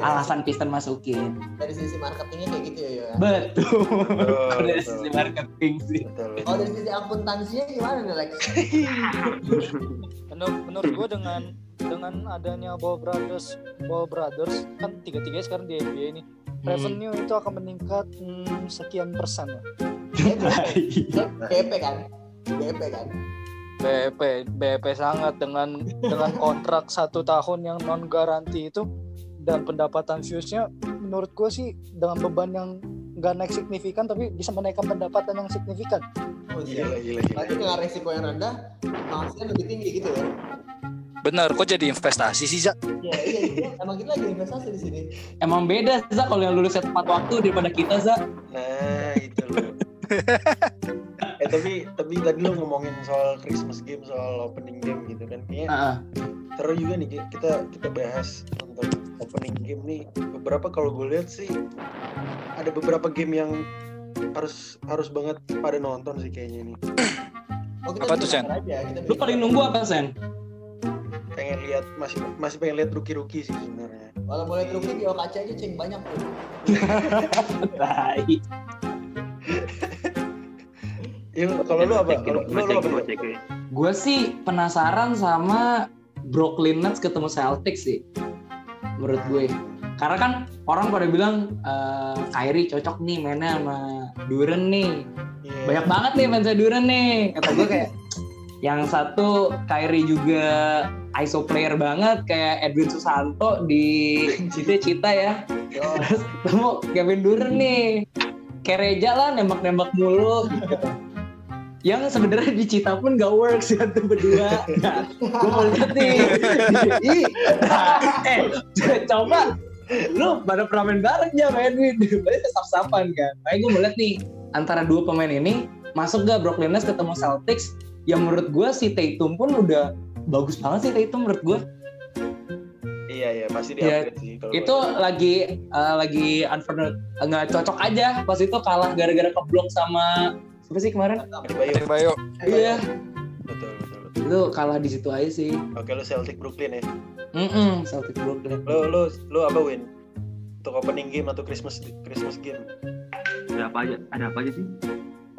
alasan 0.01 0.45
Piston 0.45 0.69
masukin 0.69 1.37
dari 1.57 1.73
sisi 1.73 1.97
marketingnya 1.97 2.47
kayak 2.53 2.63
gitu 2.69 2.81
ya. 2.81 2.91
ya. 2.93 3.09
betul 3.17 3.81
Betul, 3.87 4.47
Kalau 4.51 4.63
dari 4.65 4.81
betul. 4.81 4.93
sisi 4.93 5.09
marketing 5.11 5.73
sih 5.85 6.01
Betul. 6.05 6.29
Oh 6.45 6.55
dari 6.57 6.71
sisi 6.71 6.89
akuntansinya 6.89 7.65
gimana 7.71 7.97
nih 8.05 8.15
Lex? 8.15 8.31
Menurut, 10.31 10.57
menurut 10.69 10.91
gue 10.93 11.07
dengan 11.17 11.41
dengan 11.81 12.13
adanya 12.29 12.77
Ball 12.77 12.97
Brothers, 13.01 13.57
Ball 13.85 14.05
Brothers 14.05 14.69
kan 14.77 15.01
tiga 15.01 15.21
tiganya 15.21 15.45
sekarang 15.45 15.65
di 15.65 15.81
NBA 15.81 16.21
nih. 16.21 16.25
Hmm. 16.25 16.67
Revenue 16.73 17.13
itu 17.13 17.33
akan 17.33 17.53
meningkat 17.61 18.05
hmm, 18.17 18.69
sekian 18.69 19.13
persen 19.13 19.49
lah. 19.57 19.63
BP 21.49 21.71
kan? 21.77 22.09
BP 22.45 22.81
kan? 22.89 23.07
BP, 23.77 24.49
BP 24.57 24.85
sangat 24.97 25.37
dengan 25.37 25.85
dengan 26.01 26.33
kontrak 26.41 26.89
satu 26.89 27.21
tahun 27.21 27.61
yang 27.61 27.77
non 27.85 28.09
garanti 28.09 28.73
itu 28.73 28.89
dan 29.47 29.63
pendapatan 29.63 30.19
viewsnya 30.19 30.67
menurut 30.83 31.31
gue 31.31 31.47
sih 31.47 31.71
dengan 31.95 32.19
beban 32.19 32.51
yang 32.51 32.69
nggak 33.15 33.33
naik 33.39 33.51
signifikan 33.55 34.03
tapi 34.03 34.27
bisa 34.35 34.51
menaikkan 34.51 34.83
pendapatan 34.83 35.39
yang 35.39 35.47
signifikan. 35.47 36.03
Oh 36.51 36.59
Gila, 36.59 36.99
iya. 36.99 36.99
gila, 36.99 37.21
gila. 37.23 37.35
Berarti 37.39 37.53
dengan 37.55 37.77
resiko 37.79 38.07
yang 38.11 38.25
rendah, 38.27 38.53
hasilnya 39.07 39.45
lebih 39.55 39.65
tinggi 39.71 39.89
gitu 40.03 40.09
ya? 40.11 40.25
Bener, 41.25 41.49
kok 41.49 41.67
jadi 41.67 41.85
investasi 41.89 42.45
sih, 42.45 42.61
Zak? 42.61 42.77
Iya, 43.01 43.17
iya, 43.25 43.41
iya. 43.51 43.69
Emang 43.81 43.97
kita 43.97 44.15
lagi 44.15 44.27
investasi 44.31 44.67
di 44.69 44.79
sini. 44.79 44.99
Emang 45.41 45.65
beda 45.65 46.05
Za 46.13 46.29
kalau 46.29 46.43
yang 46.45 46.55
lulusnya 46.55 46.85
tepat 46.85 47.05
waktu 47.09 47.33
daripada 47.41 47.69
kita 47.73 47.95
Za. 47.99 48.15
Nah, 48.53 49.11
itu 49.17 49.43
loh. 49.49 49.73
eh 51.43 51.47
tapi 51.51 51.83
tapi 51.99 52.13
tadi 52.23 52.39
lo 52.39 52.55
ngomongin 52.55 52.95
soal 53.03 53.35
Christmas 53.43 53.83
game, 53.83 54.05
soal 54.07 54.49
opening 54.49 54.79
game 54.79 55.03
gitu 55.09 55.25
kan. 55.27 55.43
Kayaknya 55.49 55.67
Heeh. 55.67 55.95
seru 56.55 56.73
juga 56.79 56.93
nih 56.95 57.07
kita 57.33 57.51
kita 57.75 57.87
bahas 57.91 58.47
untuk 58.79 59.01
opening 59.21 59.57
game 59.65 59.81
nih. 59.83 60.01
Beberapa 60.15 60.69
kalau 60.69 60.93
gue 60.93 61.17
lihat 61.17 61.27
sih 61.27 61.49
ada 62.57 62.69
beberapa 62.73 63.09
game 63.09 63.37
yang 63.37 63.51
harus 64.33 64.77
harus 64.89 65.09
banget 65.09 65.37
pada 65.61 65.77
nonton 65.81 66.17
sih 66.21 66.29
kayaknya 66.29 66.73
nih. 66.73 66.77
Oh, 67.87 67.95
kita 67.95 68.03
Apa 68.09 68.15
tuh, 68.19 68.27
Sen? 68.27 68.43
Lu 69.07 69.15
paling 69.15 69.39
nunggu 69.39 69.61
apa 69.63 69.85
Sen? 69.85 70.11
pengen 71.37 71.61
lihat 71.69 71.85
masih 72.01 72.17
masih 72.41 72.57
pengen 72.57 72.81
lihat 72.81 72.89
rookie 72.97 73.13
rookie 73.13 73.45
sih 73.45 73.53
sebenarnya 73.53 74.09
Kalau 74.27 74.43
boleh 74.49 74.65
truknya 74.73 74.93
di 74.97 75.05
kaca 75.05 75.37
aja 75.39 75.53
ceng 75.55 75.79
banyak 75.79 76.01
tuh. 76.03 76.19
Tai. 77.79 78.27
ya 81.37 81.45
kalau 81.63 81.83
lu 81.87 81.95
apa 81.95 82.11
kalau 82.25 82.43
lu, 82.43 82.51
lu 82.51 82.59
apa 82.59 82.83
gue 82.83 82.91
Bro? 82.91 83.07
cek. 83.07 83.23
Gue 83.71 83.91
sih 83.95 84.35
penasaran 84.43 85.15
sama 85.15 85.87
Brooklyn 86.27 86.83
Nets 86.83 86.99
ketemu 86.99 87.31
Celtics 87.31 87.87
sih. 87.87 88.03
Menurut 88.97 89.21
gue. 89.29 89.45
Karena 89.97 90.17
kan 90.17 90.31
orang 90.69 90.93
pada 90.93 91.09
bilang 91.09 91.57
eh 91.65 92.17
Kyrie 92.33 92.69
cocok 92.69 93.01
nih 93.01 93.17
mainnya 93.17 93.57
sama 93.57 93.77
Duren 94.29 94.69
nih. 94.69 95.05
Iya. 95.41 95.63
Banyak 95.65 95.85
banget 95.89 96.11
nih 96.17 96.25
fansnya 96.29 96.55
Duren 96.57 96.85
nih. 96.85 97.13
Kata 97.37 97.49
gue 97.57 97.67
kayak 97.69 97.89
yang 98.61 98.89
satu 98.89 99.53
Kyrie 99.69 100.05
juga 100.05 100.45
ISO 101.17 101.45
player 101.45 101.77
banget 101.77 102.25
kayak 102.29 102.61
Edwin 102.61 102.89
Susanto 102.89 103.65
di 103.65 103.85
Cita-Cita 104.53 105.09
ya. 105.09 105.33
Terus 105.73 106.21
ketemu 106.45 106.69
Kevin 106.93 107.21
Duren 107.25 107.53
nih. 107.57 108.05
Kayak 108.61 108.81
Reja 108.83 109.11
lah 109.15 109.29
nembak-nembak 109.33 109.95
mulu 109.95 110.51
gitu. 110.51 110.77
Yang 111.87 112.19
sebenarnya 112.19 112.51
di 112.51 112.65
Cita 112.67 112.99
pun 112.99 113.15
gak 113.15 113.31
works 113.31 113.71
ya 113.71 113.87
tuh 113.95 114.03
berdua. 114.03 114.67
Nah, 114.83 115.07
gue 115.23 115.49
mau 115.55 115.63
lihat 115.71 115.95
nih. 115.95 116.19
Ih, 116.99 117.23
nah, 117.63 118.03
eh, 118.27 119.07
coba 119.07 119.55
lu 120.11 120.43
pada 120.43 120.67
pernah 120.67 120.91
main 120.91 120.99
bareng 120.99 121.31
ya 121.31 121.47
Edwin. 121.55 121.95
Berarti 121.95 122.49
sap-sapan 122.51 123.15
kan. 123.15 123.33
Makanya 123.47 123.57
gue 123.63 123.69
mau 123.71 123.81
lihat 123.87 123.95
nih 123.95 124.13
antara 124.51 124.83
dua 124.83 125.07
pemain 125.07 125.31
ini 125.31 125.71
masuk 125.95 126.27
gak 126.27 126.43
Brooklyn 126.43 126.75
Nets 126.75 126.83
ketemu 126.83 127.15
Celtics 127.15 127.71
yang 128.03 128.27
menurut 128.27 128.51
gue 128.51 128.67
si 128.75 128.91
Tatum 128.91 129.39
pun 129.39 129.55
udah 129.55 129.95
bagus 130.27 130.59
banget 130.59 130.89
sih 130.89 130.91
Tatum 130.91 131.23
menurut 131.23 131.43
gue 131.43 131.59
iya 133.11 133.43
iya 133.43 133.47
pasti 133.49 133.73
di 133.73 133.83
sih 134.21 134.37
kalau 134.37 134.53
itu 134.53 134.75
lagi 134.99 135.35
eh, 135.59 135.95
lagi 135.97 136.45
unfortunate 136.45 136.95
nggak 137.23 137.49
cocok 137.51 137.77
aja 137.81 138.21
pas 138.23 138.39
itu 138.39 138.57
kalah 138.61 138.93
gara-gara 138.93 139.33
keblok 139.33 139.67
sama 139.73 140.37
siapa 140.67 140.79
sih 140.83 140.91
kemarin? 140.91 141.23
Adi 141.31 141.53
Bayu. 141.55 141.73
Bayo 141.87 142.11
iya. 142.43 142.75
Betul 143.47 143.71
betul 143.79 143.99
betul. 144.11 144.21
Itu 144.27 144.39
kalah 144.51 144.77
di 144.77 144.89
situ 144.91 145.07
aja 145.07 145.29
sih. 145.31 145.55
Oke 145.73 145.95
lu 145.95 146.03
Celtic 146.03 146.35
Brooklyn 146.35 146.77
ya? 146.77 146.83
Mm 147.31 147.87
Celtic 147.87 148.19
Brooklyn. 148.19 148.67
Lu 148.67 148.91
lu 148.91 149.07
lu 149.31 149.39
apa 149.47 149.59
win? 149.63 149.87
Untuk 150.59 150.83
opening 150.83 151.07
game 151.07 151.31
atau 151.31 151.47
Christmas 151.47 151.79
Christmas 152.03 152.35
game? 152.43 152.67
Ada 153.55 153.71
apa 153.71 153.77
aja 153.87 153.95
ada 154.11 154.23
apa 154.27 154.37
aja 154.43 154.51
sih? 154.51 154.65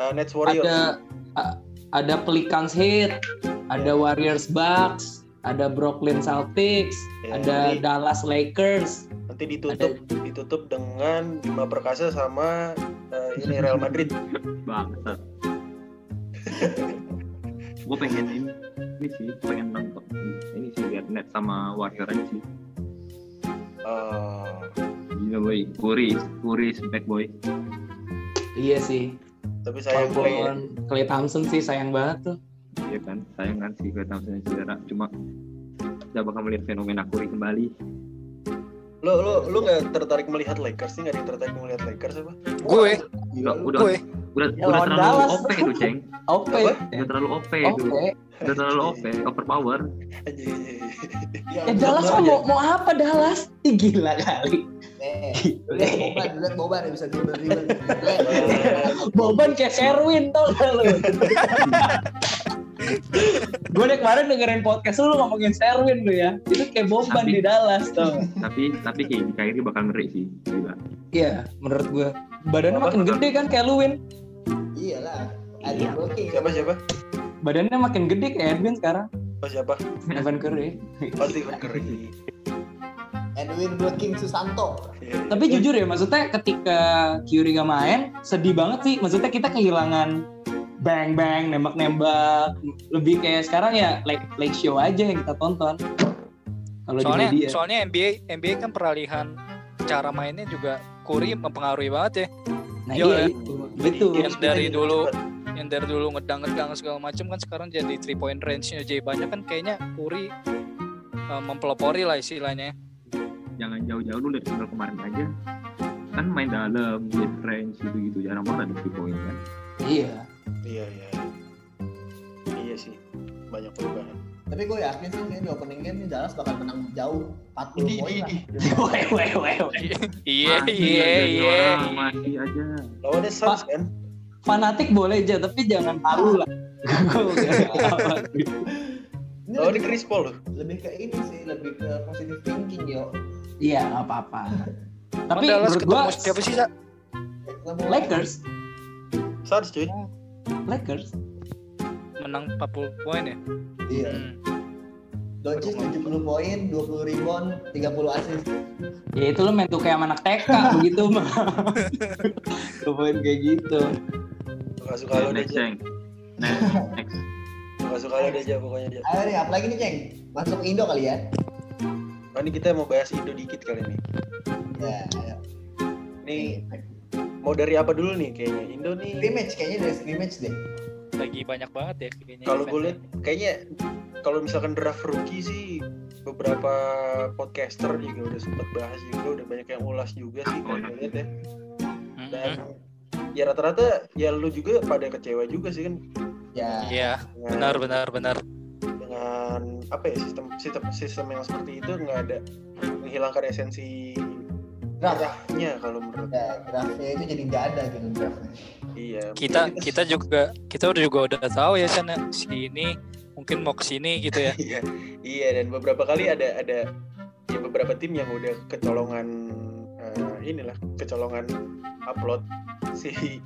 Uh, 0.01 0.11
Nets 0.17 0.33
Warriors. 0.33 0.64
Ada 0.64 1.05
a- 1.37 1.59
ada 1.93 2.14
Pelicans 2.25 2.73
Heat 2.73 3.21
ada 3.69 3.93
Warriors 3.93 4.49
Bucks 4.49 5.17
ada 5.46 5.70
Brooklyn 5.70 6.18
Celtics 6.18 6.98
Ya, 7.22 7.38
ada 7.38 7.57
nanti- 7.74 7.83
Dallas 7.83 8.20
Lakers. 8.27 9.07
nanti 9.29 9.44
ditutup 9.44 9.92
ditutup 10.24 10.62
dengan 10.72 11.37
Bima 11.44 11.68
Perkasa 11.68 12.09
sama 12.11 12.72
uh, 13.12 13.31
ini 13.44 13.61
Real 13.61 13.77
Madrid. 13.77 14.09
Bangsat. 14.68 15.20
Gue 17.88 17.96
pengen 17.96 18.24
ini, 18.29 18.51
ini 19.01 19.09
sih 19.16 19.29
pengen 19.40 19.72
nonton 19.72 20.05
ini 20.12 20.68
sih 20.77 20.85
lihat 20.92 21.09
net 21.09 21.29
sama 21.33 21.72
warrior 21.77 22.09
aja 22.09 22.24
sih. 22.29 22.40
Uh, 23.85 24.61
gila 25.24 25.38
boy. 25.40 25.59
Curry 25.77 26.12
Curry 26.40 26.68
back 26.88 27.05
boy. 27.09 27.29
Iya 28.57 28.81
sih. 28.81 29.16
Tapi 29.64 29.81
sayang 29.85 30.12
Clay 30.12 30.37
Clay 30.88 31.05
Thompson 31.05 31.44
sih 31.48 31.61
sayang 31.61 31.92
banget 31.92 32.33
tuh 32.33 32.37
Iya 32.76 33.00
kan 33.04 33.18
sayang 33.37 33.59
kan 33.61 33.70
sih 33.81 33.88
kelihatan 33.92 34.18
saya 34.24 34.40
cedera 34.44 34.74
cuma 34.88 35.07
kita 36.09 36.20
bakal 36.24 36.40
melihat 36.44 36.64
fenomena 36.64 37.02
Curry 37.09 37.28
kembali. 37.28 37.66
Lu 38.98 39.12
lu 39.22 39.35
lu 39.46 39.59
nggak 39.62 39.94
tertarik 39.94 40.26
melihat 40.26 40.59
Lakers 40.59 40.98
sih? 40.98 41.07
Nggak 41.07 41.14
ada 41.14 41.20
yang 41.20 41.28
tertarik 41.31 41.54
melihat 41.61 41.83
Lakers 41.87 42.16
apa? 42.18 42.33
Gue. 42.66 42.90
Udah 43.38 43.54
udah 43.62 43.81
gue. 43.81 43.96
udah, 44.35 44.48
Ya, 44.54 44.64
udah 44.70 44.81
terlalu 44.87 45.02
Dallas. 45.02 45.31
OP 45.35 45.50
itu 45.54 45.72
ceng. 45.78 45.96
Apa? 46.28 46.46
udah 46.92 47.07
terlalu 47.07 47.28
OP 47.33 47.52
itu 47.54 47.85
udah 48.38 48.54
terlalu 48.54 48.81
OP 48.87 49.02
overpower. 49.26 49.81
Aja 50.26 50.42
Eh 51.66 51.74
Dallas 51.74 52.07
mau, 52.22 52.46
mau 52.46 52.59
apa 52.59 52.90
Dallas? 52.94 53.50
Ih, 53.66 53.74
gila 53.74 54.14
kali. 54.18 54.66
Eh, 54.98 55.54
lihat 55.70 55.94
boban, 55.94 56.31
lihat 56.42 56.54
boban 56.59 56.81
ya 56.87 56.90
bisa 56.90 57.07
dribble 57.07 57.38
dribble. 57.38 57.66
Boban 59.14 59.50
kayak 59.54 59.72
Sherwin 59.74 60.35
tau 60.35 60.50
gak 60.59 60.70
lu? 60.74 60.83
gue 63.68 63.85
deh 63.85 63.98
kemarin 63.98 64.24
dengerin 64.27 64.61
podcast 64.61 64.98
lu, 64.98 65.11
lu 65.11 65.16
ngomongin 65.18 65.53
Sherwin 65.53 66.03
lu 66.03 66.12
ya. 66.12 66.31
Itu 66.44 66.68
kayak 66.68 66.87
Boban 66.87 67.22
Tapi- 67.22 67.33
di 67.33 67.40
Dallas 67.40 67.85
tau. 67.90 68.20
tapi 68.38 68.62
tapi 68.81 69.01
kayak 69.05 69.35
Kyrie 69.35 69.61
bakal 69.61 69.83
ngeri 69.88 70.07
sih 70.09 70.24
gila 70.42 70.74
Iya, 71.09 71.48
menurut 71.59 71.88
gue. 71.88 72.09
Badannya 72.46 72.81
makin 72.81 73.03
gede 73.05 73.29
kan 73.31 73.46
kayak 73.46 73.64
lu 73.64 73.79
Win. 73.79 73.92
Iyalah. 74.74 75.33
Ada 75.59 75.74
Iya. 75.74 75.90
blocking. 75.92 76.29
siapa 76.31 76.48
siapa 76.51 76.74
Badannya 77.40 77.77
makin 77.77 78.05
gede 78.07 78.29
kayak 78.33 78.51
Edwin 78.57 78.74
sekarang. 78.74 79.07
oh 79.38 79.46
siapa 79.46 79.74
Evan 80.09 80.37
Curry. 80.37 80.77
oh 81.14 81.27
Stephen 81.27 81.57
Curry 81.57 82.11
Edwin 83.35 83.79
blocking 83.79 84.18
Susanto. 84.18 84.90
Iya, 84.98 85.14
iya. 85.14 85.31
Tapi 85.31 85.44
jujur 85.46 85.70
ya, 85.70 85.87
maksudnya 85.87 86.27
ketika 86.29 86.81
Curry 87.22 87.55
gak 87.55 87.70
main, 87.70 88.01
sedih 88.20 88.51
banget 88.51 88.83
sih. 88.83 88.94
Maksudnya 88.98 89.31
kita 89.31 89.46
kehilangan 89.48 90.27
bang 90.79 91.19
bang 91.19 91.51
nembak 91.51 91.75
nembak 91.75 92.55
lebih 92.95 93.19
kayak 93.19 93.51
sekarang 93.51 93.75
ya 93.75 93.99
like 94.07 94.23
like 94.38 94.55
show 94.55 94.79
aja 94.79 95.11
yang 95.11 95.19
kita 95.23 95.35
tonton. 95.38 95.75
Kalau 96.88 97.01
di 97.03 97.05
soalnya 97.05 97.29
media. 97.35 97.49
soalnya 97.51 97.77
NBA 97.85 98.09
NBA 98.31 98.55
kan 98.62 98.71
peralihan 98.71 99.27
cara 99.85 100.09
mainnya 100.14 100.47
juga 100.49 100.79
Curry 101.05 101.35
mempengaruhi 101.35 101.91
banget 101.91 102.12
ya. 102.14 102.27
Nah 102.88 102.95
Iya, 102.95 103.05
iya 103.05 103.19
ya. 103.19 103.27
itu. 103.29 103.53
Betul. 103.77 104.12
Yang 104.23 104.35
dari 104.41 104.67
dulu 104.71 105.01
yang 105.59 105.67
dari 105.67 105.87
dulu 105.91 106.07
ngedang-ngedang 106.14 106.71
segala 106.79 106.99
macam 107.03 107.27
kan 107.35 107.38
sekarang 107.43 107.69
jadi 107.75 107.99
three 107.99 108.14
point 108.14 108.38
range-nya 108.38 108.87
jadi 108.87 109.03
banyak 109.03 109.29
kan 109.29 109.41
kayaknya 109.43 109.75
Curry 109.99 110.31
eh, 111.12 111.43
mempelopori 111.43 112.07
lah 112.07 112.17
istilahnya. 112.23 112.73
Jangan 113.59 113.83
jauh-jauh 113.91 114.21
lu 114.23 114.29
dari 114.38 114.47
final 114.47 114.69
kemarin 114.71 114.97
aja. 115.03 115.25
Kan 116.14 116.27
main 116.31 116.49
dalam 116.49 117.03
mid 117.11 117.33
range 117.43 117.83
gitu 117.83 117.97
gitu 117.99 118.19
jarang 118.23 118.47
banget 118.47 118.71
ada 118.71 118.75
three 118.79 118.95
point 118.95 119.19
kan. 119.19 119.37
Iya 119.83 120.14
iya 120.14 120.28
banyak 123.59 123.73
perubahan. 123.75 124.16
Tapi 124.49 124.62
gue 124.64 124.79
yakin 124.81 125.09
sih 125.12 125.21
ini 125.29 125.37
di 125.44 125.49
opening 125.53 125.81
game 125.85 125.99
nih 126.01 126.09
Dallas 126.09 126.33
bakal 126.33 126.57
menang 126.57 126.88
jauh 126.97 127.37
40 127.53 127.85
Idih, 127.85 127.99
poin 128.01 128.14
lah. 128.16 128.31
weh 128.88 129.05
weh 129.12 129.31
weh 129.37 129.57
weh. 129.61 129.81
iya 130.25 130.57
Masih 130.64 130.77
iya. 130.79 131.05
aja. 131.05 131.25
Iya 131.27 131.68
masih 131.92 132.33
lawannya 133.05 133.31
Suns 133.35 133.62
kan? 133.66 133.83
fanatik 134.47 134.88
boleh 134.94 135.21
aja 135.21 135.37
tapi 135.42 135.66
jangan 135.68 136.01
halu 136.01 136.40
lah. 136.40 136.49
Ini 139.49 139.57
lebih, 139.57 139.81
Chris 139.81 140.05
Paul 140.05 140.29
loh. 140.29 140.37
lebih 140.55 140.85
ke 140.85 140.92
ini 140.97 141.16
sih, 141.25 141.40
lebih 141.49 141.81
ke 141.81 141.88
positive 142.05 142.40
thinking 142.44 142.85
yo. 142.85 143.09
iya 143.59 143.81
nggak 143.90 144.05
apa-apa 144.07 144.42
tapi 145.27 145.49
Dallas 145.49 145.75
menurut 145.75 145.83
ketemu 145.83 145.92
gua 145.92 146.12
siapa 146.14 146.40
sih 146.44 146.55
Lakers. 147.88 148.40
Suns 149.44 149.68
cuy. 149.73 149.88
Lakers 150.68 151.12
menang 152.20 152.44
40 152.57 153.04
poin 153.04 153.22
ya 153.24 153.37
Iya. 153.88 154.11
Hmm. 154.12 154.33
Doncic 155.38 155.78
70 155.78 156.02
poin, 156.20 156.59
20 156.66 157.09
rebound, 157.09 157.48
30 157.70 158.11
assist. 158.11 158.44
ya 159.14 159.31
itu 159.31 159.40
lo 159.40 159.50
main 159.50 159.66
tuh 159.66 159.78
kayak 159.78 159.96
sama 159.96 160.04
anak 160.11 160.20
TK 160.22 160.48
begitu 160.78 161.02
mah 161.09 161.26
Tuh 162.83 162.92
poin 162.92 163.16
kayak 163.18 163.38
gitu 163.46 163.81
gak 164.83 164.98
suka 164.98 165.14
lo 165.20 165.31
aja 165.31 165.44
ceng 165.44 165.74
next 166.38 166.74
next 166.94 167.16
gak 167.81 168.00
suka 168.00 168.14
lo 168.14 168.28
aja 168.28 168.54
pokoknya 168.59 168.88
dia 168.90 169.00
Ayo 169.07 169.20
nih, 169.24 169.37
apa 169.37 169.50
lagi 169.50 169.66
nih, 169.68 169.78
Ceng? 169.78 169.96
Masuk 170.33 170.61
Indo 170.62 170.85
kali 170.85 171.07
ya? 171.07 171.16
oh, 172.33 172.40
ini 172.40 172.50
kita 172.50 172.70
mau 172.72 172.85
bahas 172.85 173.11
Indo 173.11 173.33
dikit 173.33 173.62
kali 173.62 173.81
ini 173.83 173.96
Ya, 174.78 175.07
ayo. 175.16 175.37
Nih 176.22 176.62
mau 177.40 177.50
dari 177.50 177.74
apa 177.74 177.90
dulu 177.90 178.14
nih 178.14 178.31
kayaknya 178.33 178.64
Indo 178.70 178.90
nih 178.94 179.11
Scrimmage, 179.16 179.52
kayaknya 179.54 179.78
dari 179.83 179.94
scrimmage 179.94 180.37
deh. 180.38 180.54
Lagi 181.18 181.40
banyak 181.42 181.70
banget 181.74 181.96
ya 181.98 182.11
kayaknya 182.22 182.46
kalau 182.46 182.64
gue 182.64 182.70
eventnya. 182.70 182.85
lihat 182.87 182.98
kayaknya 183.20 183.52
kalau 184.22 184.38
misalkan 184.40 184.72
draft 184.72 185.02
rookie 185.04 185.42
sih 185.42 185.64
beberapa 186.22 186.74
podcaster 187.35 187.98
juga 187.98 188.35
udah 188.35 188.40
sempat 188.40 188.66
bahas 188.74 189.00
juga 189.11 189.40
udah 189.40 189.46
banyak 189.46 189.68
yang 189.68 189.83
ulas 189.83 190.11
juga 190.14 190.42
sih 190.46 190.61
kalau 190.62 190.81
gue 190.81 190.96
lihat 190.98 191.14
ya. 191.14 191.26
Dan 192.28 192.50
ya 193.33 193.42
rata-rata 193.48 194.04
ya 194.14 194.28
lu 194.31 194.48
juga 194.48 194.83
pada 194.85 195.09
kecewa 195.09 195.46
juga 195.46 195.72
sih 195.72 195.88
kan. 195.88 195.94
Ya, 196.52 196.83
Iya, 196.90 197.12
dengan, 197.33 197.50
benar 197.54 197.74
benar 197.78 198.07
benar. 198.11 198.37
dengan 198.83 199.61
apa 199.88 200.04
ya 200.11 200.16
sistem 200.20 200.50
sistem 200.59 200.83
sistem 200.90 201.26
yang 201.33 201.42
seperti 201.42 201.81
itu 201.81 201.90
nggak 201.96 202.18
ada 202.28 202.38
menghilangkan 203.00 203.44
esensi 203.46 204.12
draft 204.98 205.22
draftnya 205.22 205.78
kalau 205.81 206.02
menurut 206.02 206.28
ya 206.28 206.61
draftnya 206.66 207.09
itu 207.14 207.24
jadi 207.24 207.42
nggak 207.46 207.64
ada 207.72 207.83
gitu 207.94 208.07
draftnya 208.12 208.50
iya 208.99 209.25
kita 209.39 209.71
kita 209.79 210.03
juga 210.03 210.51
kita 210.67 210.91
udah 210.91 211.03
juga 211.07 211.19
udah 211.31 211.39
tahu 211.47 211.79
ya 211.79 211.87
sana 211.87 212.19
si 212.35 212.67
ini 212.67 212.99
mungkin 213.39 213.63
mau 213.63 213.71
ke 213.71 213.87
sini 213.87 214.19
gitu 214.19 214.43
ya. 214.43 214.53
Iya 214.67 214.81
iya 215.23 215.49
dan 215.55 215.71
beberapa 215.71 216.03
kali 216.03 216.27
ada 216.27 216.59
ada 216.59 216.91
ya 217.47 217.59
beberapa 217.63 217.95
tim 217.95 218.19
yang 218.19 218.27
udah 218.35 218.59
kecolongan 218.67 219.27
eh, 220.03 220.37
inilah 220.43 220.75
kecolongan 220.99 221.47
upload 222.11 222.43
si 222.99 223.15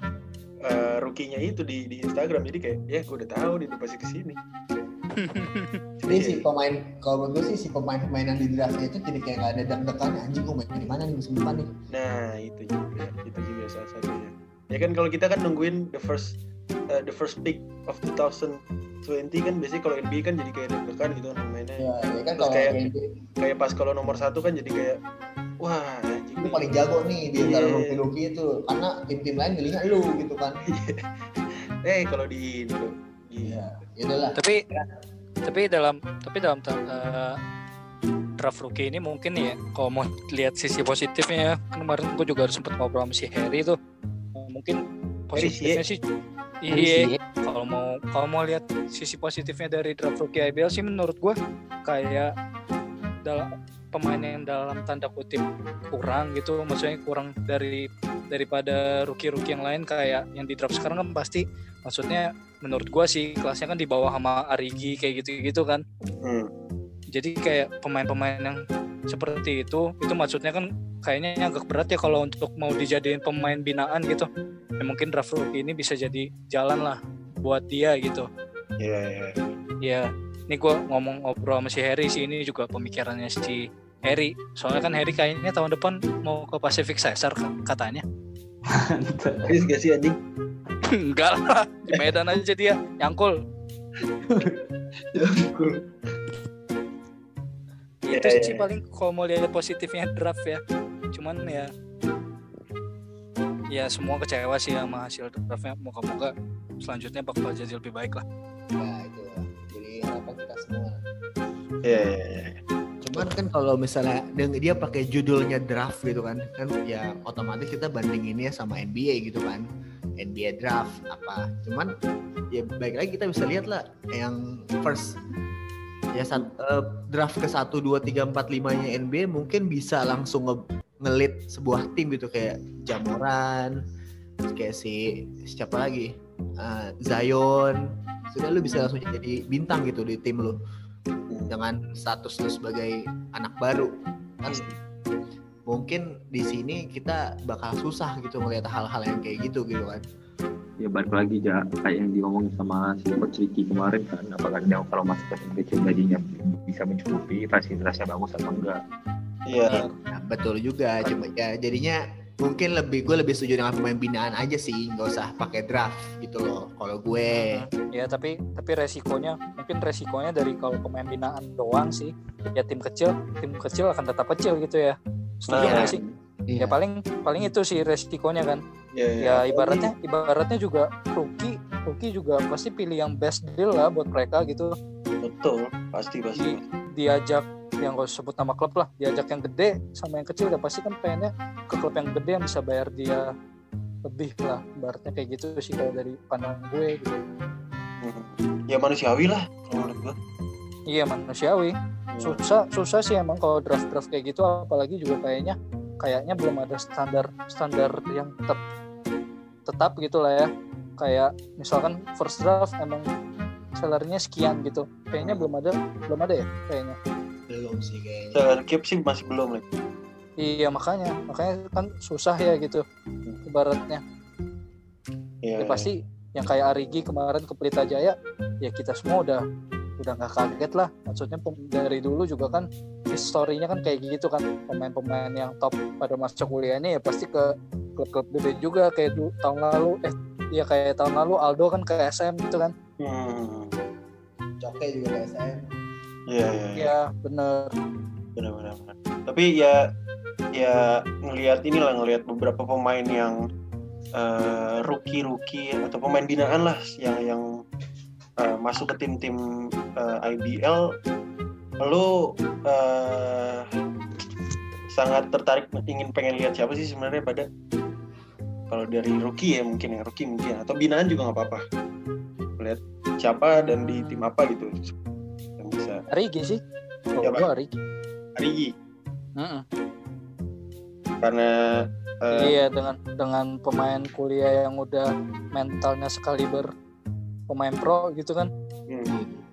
eh, 0.67 0.97
rookie-nya 1.05 1.37
itu 1.45 1.61
di 1.61 1.85
di 1.85 2.01
Instagram. 2.01 2.49
Jadi 2.49 2.59
kayak 2.59 2.79
ya 2.89 3.01
gue 3.05 3.17
udah 3.21 3.29
tahu 3.29 3.53
dia 3.61 3.69
pasti 3.77 3.97
ke 4.01 4.07
sini 4.09 4.35
jadi 6.03 6.21
si 6.27 6.33
pemain 6.41 6.81
kalau 7.05 7.29
menurut 7.29 7.45
gue 7.45 7.45
sih 7.53 7.67
si 7.67 7.69
pemain-pemain 7.69 8.33
yang 8.33 8.39
di 8.41 8.47
draftnya 8.57 8.87
itu 8.89 8.99
jadi 9.03 9.21
kayak 9.21 9.37
nggak 9.39 9.53
ada 9.53 9.63
deg-degan 9.69 10.13
anjing 10.17 10.45
gue 10.45 10.55
main 10.57 10.69
di 10.81 10.89
mana 10.89 11.03
nih 11.09 11.17
musim 11.17 11.33
depan 11.37 11.55
nih? 11.61 11.69
Nah 11.93 12.33
itu 12.41 12.63
juga 12.69 13.05
itu 13.25 13.41
juga 13.45 13.65
salah 13.69 13.89
satunya 13.93 14.22
ya 14.73 14.79
kan 14.79 14.91
kalau 14.91 15.07
kita 15.07 15.29
kan 15.29 15.39
nungguin 15.39 15.93
the 15.93 16.01
first 16.01 16.41
eh, 16.89 17.01
the 17.01 17.13
first 17.13 17.37
pick 17.41 17.61
of 17.85 17.95
2020 18.01 18.57
kan 19.37 19.55
biasanya 19.59 19.83
kalau 19.83 19.97
NBA 19.99 20.21
kan 20.23 20.35
jadi 20.35 20.51
kayak 20.51 20.69
deg-degan 20.73 21.11
gitu 21.13 21.29
kan 21.31 21.47
mainnya. 21.47 21.77
Ya, 21.77 21.93
ya 22.01 22.23
kan 22.23 22.33
Terus 22.33 22.39
kalau 22.39 22.53
kayak- 22.53 22.73
NBA 22.89 23.05
kayak 23.35 23.57
pas 23.59 23.71
kalau 23.73 23.93
nomor 23.93 24.15
satu 24.15 24.39
kan 24.41 24.55
jadi 24.55 24.71
kayak 24.71 24.99
wah 25.59 25.77
anjing. 26.03 26.35
Itu 26.35 26.49
paling 26.49 26.71
jago 26.71 27.05
nih 27.05 27.23
di 27.29 27.39
antara 27.41 27.63
Iya. 27.63 27.75
rookie-rookie 27.77 28.27
itu. 28.33 28.47
Karena 28.65 28.89
tim-tim 29.05 29.37
lain 29.37 29.53
milihnya 29.55 29.81
lu 29.85 30.01
gitu 30.17 30.35
kan. 30.35 30.53
Eh 31.83 32.07
kalau 32.07 32.25
di 32.25 32.63
Indo 32.63 32.95
Iya, 33.27 33.75
ya 33.99 34.03
udahlah. 34.07 34.31
tapi 34.33 34.63
tapi 35.35 35.61
dalam 35.67 35.99
tapi 35.99 36.39
dalam 36.39 36.63
eh, 36.63 37.35
draft 38.35 38.63
rookie 38.63 38.87
ini 38.87 39.03
mungkin 39.03 39.35
ya 39.35 39.59
kalau 39.73 39.91
mau 39.91 40.05
lihat 40.31 40.55
sisi 40.55 40.83
positifnya 40.83 41.39
ya 41.39 41.55
kan 41.67 41.83
kemarin 41.83 42.15
gue 42.15 42.23
juga 42.23 42.47
sempat 42.47 42.79
ngobrol 42.79 43.03
sama 43.03 43.15
si 43.15 43.27
Harry 43.29 43.67
tuh 43.67 43.83
mungkin 44.53 44.77
Harry 45.33 45.49
positifnya 45.49 45.85
sih? 45.85 45.99
Iya. 46.63 47.19
Kalau 47.35 47.65
mau 47.67 47.99
kalau 48.13 48.27
mau 48.29 48.43
lihat 48.45 48.69
sisi 48.87 49.19
positifnya 49.19 49.81
dari 49.81 49.97
draft 49.97 50.21
rookie 50.21 50.45
IBL 50.53 50.71
sih 50.71 50.85
menurut 50.85 51.19
gue 51.19 51.35
kayak 51.83 52.37
dalam 53.27 53.59
pemain 53.93 54.19
yang 54.19 54.43
dalam 54.49 54.81
tanda 54.89 55.11
kutip 55.13 55.43
kurang 55.93 56.33
gitu. 56.33 56.65
Maksudnya 56.65 56.97
kurang 57.05 57.37
dari 57.45 57.91
daripada 58.33 59.05
rookie-rookie 59.05 59.53
yang 59.53 59.61
lain 59.61 59.85
kayak 59.85 60.25
yang 60.33 60.49
di 60.49 60.57
draft 60.57 60.81
sekarang 60.81 61.05
kan 61.05 61.09
pasti 61.13 61.45
maksudnya 61.85 62.33
menurut 62.65 62.89
gua 62.89 63.05
sih 63.05 63.37
kelasnya 63.37 63.75
kan 63.75 63.79
di 63.79 63.85
bawah 63.85 64.09
sama 64.17 64.49
Arigi 64.49 64.97
kayak 64.97 65.21
gitu-gitu 65.21 65.69
kan. 65.69 65.85
Hmm. 66.25 66.49
Jadi 67.13 67.37
kayak 67.37 67.69
pemain-pemain 67.85 68.41
yang 68.41 68.59
seperti 69.05 69.67
itu 69.67 69.93
itu 70.01 70.15
maksudnya 70.17 70.49
kan 70.49 70.73
kayaknya 71.05 71.37
agak 71.45 71.69
berat 71.69 71.93
ya 71.93 72.01
kalau 72.01 72.25
untuk 72.25 72.49
mau 72.57 72.73
dijadiin 72.73 73.21
pemain 73.21 73.61
binaan 73.61 74.01
gitu. 74.09 74.25
Ya 74.73 74.83
mungkin 74.89 75.13
draft 75.13 75.37
rookie 75.37 75.61
ini 75.61 75.77
bisa 75.77 75.93
jadi 75.93 76.33
jalan 76.49 76.81
lah 76.81 76.99
buat 77.37 77.69
dia 77.69 77.93
gitu. 78.01 78.33
Iya, 78.81 79.01
iya. 79.05 79.29
ya 79.83 80.01
ini 80.49 80.57
gua 80.57 80.81
ngomong 80.89 81.29
ngobrol 81.29 81.61
sama 81.61 81.69
si 81.69 81.85
Harry 81.85 82.09
sih 82.09 82.25
ini 82.25 82.41
juga 82.49 82.65
pemikirannya 82.65 83.29
si 83.29 83.69
Harry. 84.01 84.33
Soalnya 84.57 84.89
kan 84.89 84.93
Harry 84.97 85.13
kayaknya 85.13 85.53
tahun 85.53 85.77
depan 85.77 86.01
mau 86.25 86.49
ke 86.49 86.57
Pacific 86.57 86.97
Caesar 86.97 87.37
ka- 87.37 87.53
katanya. 87.69 88.01
Serius 89.21 89.69
gak 89.69 89.81
sih 89.83 89.93
anjing? 89.93 90.17
enggak 90.93 91.35
lah 91.43 91.65
di 91.89 91.93
Medan 91.99 92.29
aja 92.29 92.55
dia 92.55 92.77
nyangkul 93.01 93.43
Ya, 98.13 98.21
itu 98.21 98.29
ya, 98.29 98.43
sih 98.45 98.55
ya. 98.55 98.61
paling 98.61 98.81
kalau 98.93 99.13
mau 99.17 99.25
lihat 99.25 99.49
positifnya 99.49 100.05
draft 100.13 100.45
ya 100.45 100.61
cuman 101.13 101.49
ya 101.49 101.67
ya 103.73 103.85
semua 103.89 104.21
kecewa 104.21 104.61
sih 104.61 104.77
sama 104.77 105.09
hasil 105.09 105.33
draftnya 105.33 105.73
moga-moga 105.81 106.37
selanjutnya 106.77 107.25
bakal 107.25 107.57
jadi 107.57 107.81
lebih 107.81 107.93
baik 107.93 108.21
lah 108.21 108.27
Ya 108.73 108.89
itu 109.05 109.21
lah. 109.27 109.45
Jadi 109.73 109.93
harapan 110.05 110.35
kita 110.39 110.55
semua. 110.65 110.91
Iya, 111.83 112.01
iya, 112.01 112.25
iya. 112.31 112.45
Cuman 113.03 113.29
kan 113.29 113.47
kalau 113.53 113.75
misalnya 113.77 114.25
dengan 114.33 114.57
dia 114.57 114.73
pakai 114.73 115.05
judulnya 115.05 115.61
draft 115.61 116.01
gitu 116.01 116.25
kan, 116.25 116.41
kan 116.57 116.69
ya 116.89 117.13
otomatis 117.29 117.69
kita 117.69 117.93
bandinginnya 117.93 118.49
sama 118.55 118.81
NBA 118.81 119.29
gitu 119.33 119.43
kan. 119.45 119.69
NBA 120.17 120.63
draft 120.63 121.03
apa. 121.09 121.53
Cuman 121.69 121.97
ya 122.49 122.65
baik 122.65 122.97
lagi 122.97 123.11
kita 123.17 123.29
bisa 123.29 123.45
lihat 123.45 123.69
lah 123.69 123.85
yang 124.13 124.65
first 124.81 125.21
ya 126.13 126.25
sat, 126.25 126.45
eh, 126.45 126.83
draft 127.09 127.37
ke 127.41 127.49
1 127.49 127.81
2 127.81 128.01
3 128.01 128.29
4 128.31 128.47
5-nya 128.49 128.89
NBA 129.01 129.29
mungkin 129.29 129.69
bisa 129.69 130.05
langsung 130.05 130.49
nge 130.49 130.57
ngelit 131.03 131.35
sebuah 131.51 131.99
tim 131.99 132.15
gitu 132.15 132.31
kayak 132.31 132.63
Jamoran, 132.87 133.83
kayak 134.55 134.75
si 134.77 135.27
siapa 135.49 135.89
lagi? 135.89 136.15
Eh, 136.39 136.89
Zion. 137.03 137.91
Sudah 138.33 138.49
lu 138.49 138.65
bisa 138.65 138.87
langsung 138.87 139.03
jadi 139.03 139.45
bintang 139.45 139.85
gitu 139.85 140.07
di 140.07 140.17
tim 140.17 140.41
lu 140.41 140.57
dengan 141.51 141.93
status 141.93 142.41
lu 142.41 142.49
sebagai 142.49 143.05
anak 143.37 143.53
baru 143.61 143.93
kan 144.41 144.55
mungkin 145.63 146.19
di 146.35 146.43
sini 146.43 146.91
kita 146.91 147.39
bakal 147.47 147.77
susah 147.79 148.19
gitu 148.25 148.43
ngelihat 148.43 148.67
hal-hal 148.67 149.03
yang 149.07 149.19
kayak 149.23 149.47
gitu 149.47 149.63
gitu 149.63 149.87
kan 149.87 150.03
ya 150.83 150.89
balik 150.91 151.13
lagi 151.15 151.37
ja. 151.39 151.63
Kayak 151.83 151.97
yang 152.03 152.09
diomongin 152.11 152.53
sama 152.59 152.99
si 152.99 153.07
coach 153.15 153.39
Ricky 153.39 153.63
kemarin 153.71 154.03
kan 154.11 154.25
apakah 154.35 154.61
dia 154.63 154.83
kalau 154.91 155.05
masuk 155.07 155.27
ke 155.31 155.37
tim 155.39 155.53
kecil 155.63 155.79
gajinya 155.87 156.19
bisa 156.67 156.83
mencukupi 156.83 157.47
fasilitasnya 157.47 158.07
bagus 158.11 158.35
atau 158.35 158.51
enggak. 158.51 158.81
Iya. 159.47 159.91
Nah, 160.07 160.21
betul 160.27 160.59
juga. 160.63 161.03
Cuma 161.07 161.27
ya 161.35 161.59
jadinya 161.59 162.07
mungkin 162.41 162.75
lebih 162.75 163.07
gue 163.07 163.23
lebih 163.23 163.35
setuju 163.39 163.63
dengan 163.63 163.75
pemain 163.75 163.99
binaan 163.99 164.35
aja 164.35 164.59
sih. 164.59 164.91
Nggak 164.95 165.07
usah 165.15 165.27
pakai 165.39 165.63
draft 165.67 165.99
gitu 166.19 166.43
loh 166.43 166.71
kalau 166.79 166.99
gue. 166.99 167.63
Ya 167.95 168.05
tapi 168.11 168.39
tapi 168.39 168.71
resikonya 168.75 169.39
mungkin 169.39 169.79
resikonya 169.79 170.31
dari 170.35 170.59
kalau 170.59 170.79
pemain 170.83 171.07
binaan 171.07 171.55
doang 171.55 171.95
sih. 171.95 172.15
Ya 172.55 172.67
tim 172.67 172.83
kecil 172.83 173.15
tim 173.39 173.55
kecil 173.55 173.91
akan 173.95 174.05
tetap 174.11 174.27
kecil 174.35 174.59
gitu 174.63 174.79
ya. 174.79 174.95
Setuju 175.43 175.67
Nah, 175.67 175.75
nggak 175.75 175.91
sih 176.47 176.57
ya 176.59 176.67
paling 176.67 177.05
paling 177.23 177.43
itu 177.47 177.61
sih 177.63 177.81
resikonya 177.85 178.43
kan 178.45 178.61
Iya, 178.93 179.09
iya. 179.09 179.25
ya 179.25 179.37
ibaratnya 179.49 179.97
ibaratnya 180.05 180.59
juga 180.61 180.93
rookie 181.17 181.57
rookie 181.89 182.13
juga 182.13 182.37
pasti 182.45 182.69
pilih 182.69 182.93
yang 182.93 183.13
best 183.17 183.49
deal 183.57 183.73
lah 183.73 183.89
buat 183.89 184.05
mereka 184.05 184.45
gitu 184.45 184.69
betul, 185.23 185.65
pasti 185.89 186.21
pasti. 186.21 186.61
diajak 186.93 187.41
yang 187.81 187.97
gak 187.97 188.05
usah 188.05 188.21
sebut 188.21 188.37
nama 188.37 188.53
klub 188.53 188.77
lah 188.77 188.93
diajak 189.01 189.33
yang 189.33 189.41
gede 189.41 189.81
sama 189.97 190.21
yang 190.21 190.29
kecil 190.29 190.53
udah 190.53 190.61
pasti 190.61 190.85
kan 190.85 190.93
pengennya 191.01 191.33
ke 191.65 191.75
klub 191.81 191.97
yang 191.97 192.13
gede 192.13 192.31
yang 192.37 192.45
bisa 192.45 192.61
bayar 192.61 192.93
dia 192.93 193.33
lebih 194.05 194.37
lah 194.45 194.61
ibaratnya 194.77 195.11
kayak 195.17 195.29
gitu 195.41 195.47
sih 195.63 195.73
kalau 195.73 195.93
dari 195.95 196.13
pandangan 196.29 196.59
gue 196.69 196.87
gitu. 197.01 197.17
Hmm. 198.03 198.67
Ya 198.67 198.77
manusiawi 198.77 199.25
lah 199.31 199.47
kalau 199.71 199.89
menurut 199.89 199.99
gua. 200.05 200.15
iya 200.85 201.07
manusiawi 201.09 201.73
susah 202.21 202.69
susah 202.69 203.01
sih 203.01 203.17
emang 203.17 203.41
kalau 203.41 203.63
draft 203.65 203.89
draft 203.89 204.13
kayak 204.13 204.35
gitu 204.37 204.45
apalagi 204.45 205.01
juga 205.01 205.23
kayaknya 205.25 205.57
kayaknya 206.03 206.35
belum 206.35 206.59
ada 206.67 206.77
standar 206.83 207.31
standar 207.47 207.95
yang 208.11 208.35
tetap 208.35 208.59
tetap 209.63 209.93
gitu 210.03 210.19
lah 210.19 210.35
ya. 210.35 210.47
Kayak 210.99 211.31
misalkan 211.57 212.03
first 212.19 212.43
draft 212.43 212.75
emang 212.77 213.01
salary-nya 213.79 214.19
sekian 214.19 214.67
gitu. 214.67 214.91
Kayaknya 215.09 215.39
belum 215.39 215.55
ada 215.63 215.71
belum 216.11 216.21
ada 216.27 216.35
ya 216.43 216.47
kayaknya. 216.67 216.97
Belum 217.47 217.79
sih 217.79 217.99
kayaknya. 218.03 218.35
Salary 218.35 218.65
cap 218.67 218.83
sih 218.83 218.99
masih 218.99 219.25
belum 219.31 219.51
lagi. 219.59 219.71
iya 220.33 220.73
makanya 220.73 221.13
makanya 221.29 221.69
kan 221.69 221.93
susah 222.01 222.35
ya 222.41 222.57
gitu 222.59 222.83
ibaratnya. 223.45 224.01
Iya. 225.43 225.61
ya 225.61 225.67
pasti 225.69 226.07
yang 226.33 226.47
kayak 226.49 226.73
Arigi 226.73 227.05
kemarin 227.05 227.45
ke 227.45 227.53
Pelita 227.53 227.85
Jaya 227.85 228.17
ya 228.63 228.71
kita 228.73 228.97
semua 228.97 229.21
udah 229.21 229.45
udah 229.95 230.13
nggak 230.15 230.33
kaget 230.33 230.73
lah 230.73 230.89
maksudnya 231.03 231.39
dari 231.69 231.99
dulu 231.99 232.25
juga 232.25 232.49
kan 232.49 232.65
historinya 233.05 233.67
kan 233.67 233.81
kayak 233.81 234.01
gitu 234.03 234.27
kan 234.27 234.41
pemain-pemain 234.65 235.31
yang 235.31 235.53
top 235.59 235.71
pada 235.97 236.17
masa 236.17 236.43
kuliahnya 236.43 236.97
ya 236.97 237.01
pasti 237.01 237.27
ke 237.27 237.55
klub-klub 237.93 238.27
gede 238.33 238.57
juga 238.59 238.89
kayak 238.89 239.13
du- 239.13 239.35
tahun 239.39 239.61
lalu 239.63 239.91
eh 240.03 240.15
ya 240.51 240.65
kayak 240.65 240.97
tahun 240.97 241.13
lalu 241.15 241.35
Aldo 241.37 241.67
kan 241.69 241.83
ke 241.83 241.95
SM 242.09 242.35
gitu 242.41 242.57
kan 242.59 242.73
Hmm. 242.97 243.67
Coke 244.59 244.87
juga 244.89 245.09
ke 245.11 245.19
SM 245.29 245.57
Iya, 246.25 246.47
iya. 246.47 246.67
iya. 246.69 246.69
ya 246.79 246.99
bener 247.19 247.67
benar-benar 248.33 248.75
benar. 248.79 248.97
tapi 249.25 249.45
ya 249.55 249.91
ya 250.51 250.75
ngelihat 251.21 251.61
inilah 251.63 251.93
ngelihat 251.95 252.23
beberapa 252.25 252.63
pemain 252.63 253.05
yang 253.05 253.51
rookie 254.83 255.23
rookie 255.23 255.73
atau 255.75 255.99
pemain 255.99 256.23
binaan 256.23 256.63
lah 256.63 256.79
yang 256.97 257.17
yang 257.23 257.43
eh, 258.41 258.57
masuk 258.61 258.95
ke 258.95 259.05
tim-tim 259.05 259.69
eh, 259.75 260.29
IBL 260.33 260.95
lo 261.83 262.37
eh, 262.65 263.61
sangat 264.93 265.33
tertarik 265.33 265.67
ingin 265.89 266.13
pengen 266.13 266.39
lihat 266.39 266.55
siapa 266.55 266.77
sih 266.77 266.85
sebenarnya 266.85 267.25
pada 267.25 267.45
kalau 268.73 268.89
dari 268.89 269.13
rookie 269.21 269.61
ya 269.61 269.63
mungkin 269.65 270.01
ya 270.01 270.01
rookie 270.01 270.25
mungkin. 270.25 270.65
Atau 270.65 270.73
binaan 270.81 271.05
juga 271.05 271.29
nggak 271.29 271.37
apa-apa. 271.37 271.61
Lihat 272.57 272.81
siapa 273.21 273.61
dan 273.69 273.85
di 273.85 274.01
tim 274.09 274.25
apa 274.25 274.49
gitu. 274.49 274.73
Yang 275.61 275.69
bisa. 275.77 275.95
Arigi 276.09 276.57
sih. 276.57 276.61
Kalau 277.03 277.23
Siapa? 277.23 277.39
gua 277.39 277.51
Arigi 277.59 277.79
Arigi 278.39 278.71
Mm-mm. 279.35 279.63
karena 281.21 281.51
eh, 282.23 282.43
Iya 282.53 282.65
dengan 282.71 282.97
dengan 283.19 283.47
pemain 283.59 284.03
kuliah 284.15 284.67
yang 284.67 284.79
udah 284.79 285.11
mentalnya 285.51 286.09
sekali 286.09 286.47
ber 286.47 286.71
pemain 287.53 287.75
pro 287.75 288.09
gitu 288.11 288.33
kan. 288.33 288.49
hmm, 288.89 289.45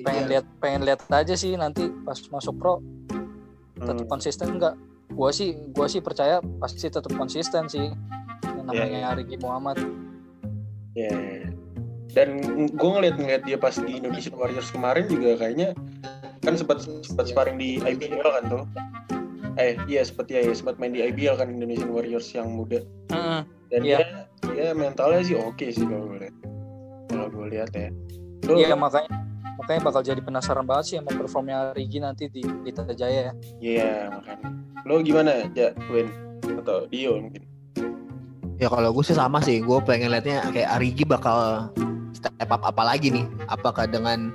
Pengen 0.00 0.24
Iya. 0.24 0.30
lihat 0.30 0.46
pengen 0.56 0.82
lihat 0.82 1.00
aja 1.06 1.34
sih 1.34 1.52
nanti 1.54 1.92
pas 2.00 2.16
masuk 2.26 2.56
pro 2.56 2.80
tetap 3.76 3.96
hmm, 3.98 4.08
konsisten 4.08 4.56
enggak? 4.56 4.74
Gua 5.10 5.28
sih 5.28 5.52
gua 5.70 5.84
sih 5.84 6.00
percaya 6.00 6.40
pasti 6.56 6.88
tetap 6.88 7.12
konsisten 7.12 7.66
sih. 7.66 7.92
Yang 8.42 8.56
Iya, 8.56 8.62
namanya 8.64 8.98
iya. 8.98 9.10
Arigi 9.10 9.36
Muhammad. 9.36 9.76
ya, 10.90 11.06
ya. 11.06 11.46
dan 12.10 12.42
gue 12.66 12.90
ngeliat 12.90 13.14
ngeliat 13.14 13.42
dia 13.44 13.54
pas 13.54 13.70
di 13.72 13.94
Indonesian 13.94 14.34
Warriors 14.34 14.74
kemarin 14.74 15.06
juga 15.06 15.38
kayaknya 15.38 15.70
kan 16.40 16.58
sempat 16.58 16.82
sempat 16.82 17.30
sparring 17.30 17.54
di 17.54 17.78
IBL 17.78 18.26
kan 18.26 18.44
tuh 18.50 18.64
eh 19.54 19.78
iya 19.86 20.02
sempat 20.02 20.26
ya, 20.26 20.42
ya 20.42 20.50
sempat 20.50 20.82
main 20.82 20.90
di 20.90 20.98
IBL 21.00 21.38
kan 21.38 21.46
Indonesian 21.46 21.94
Warriors 21.94 22.26
yang 22.34 22.50
muda 22.50 22.82
Heeh. 23.06 23.40
dan 23.70 23.80
Iya. 23.80 23.98
dia 24.02 24.06
dia 24.50 24.68
mentalnya 24.74 25.22
sih 25.22 25.38
oke 25.38 25.62
sih 25.62 25.86
kalau 25.86 26.10
gue 26.10 26.26
lihat 26.26 26.34
kalau 26.34 26.42
gue 26.42 26.49
lihat 27.50 27.70
ya 27.74 27.90
Lo- 28.46 28.56
Iya 28.56 28.72
makanya 28.78 29.10
makanya 29.60 29.80
bakal 29.84 30.00
jadi 30.00 30.20
penasaran 30.24 30.64
banget 30.64 30.84
sih 30.88 30.96
sama 30.96 31.12
performnya 31.12 31.76
Arigi 31.76 32.00
nanti 32.00 32.32
di 32.32 32.40
di 32.40 32.70
Jaya 32.96 33.28
ya. 33.28 33.32
Iya 33.60 33.92
makanya. 34.08 34.48
Lo 34.88 35.04
gimana, 35.04 35.44
Ja, 35.52 35.76
Win? 35.92 36.08
Atau 36.56 36.88
Dio 36.88 37.20
mungkin? 37.20 37.44
Ya 38.56 38.72
kalau 38.72 38.92
gue 38.92 39.04
sih 39.04 39.12
sama 39.16 39.44
sih, 39.44 39.60
gue 39.60 39.78
pengen 39.84 40.12
liatnya 40.12 40.48
kayak 40.52 40.68
Arigi 40.80 41.04
bakal 41.04 41.68
step 42.16 42.48
up 42.48 42.64
apa 42.64 42.82
lagi 42.84 43.12
nih? 43.12 43.28
Apakah 43.52 43.84
dengan 43.84 44.32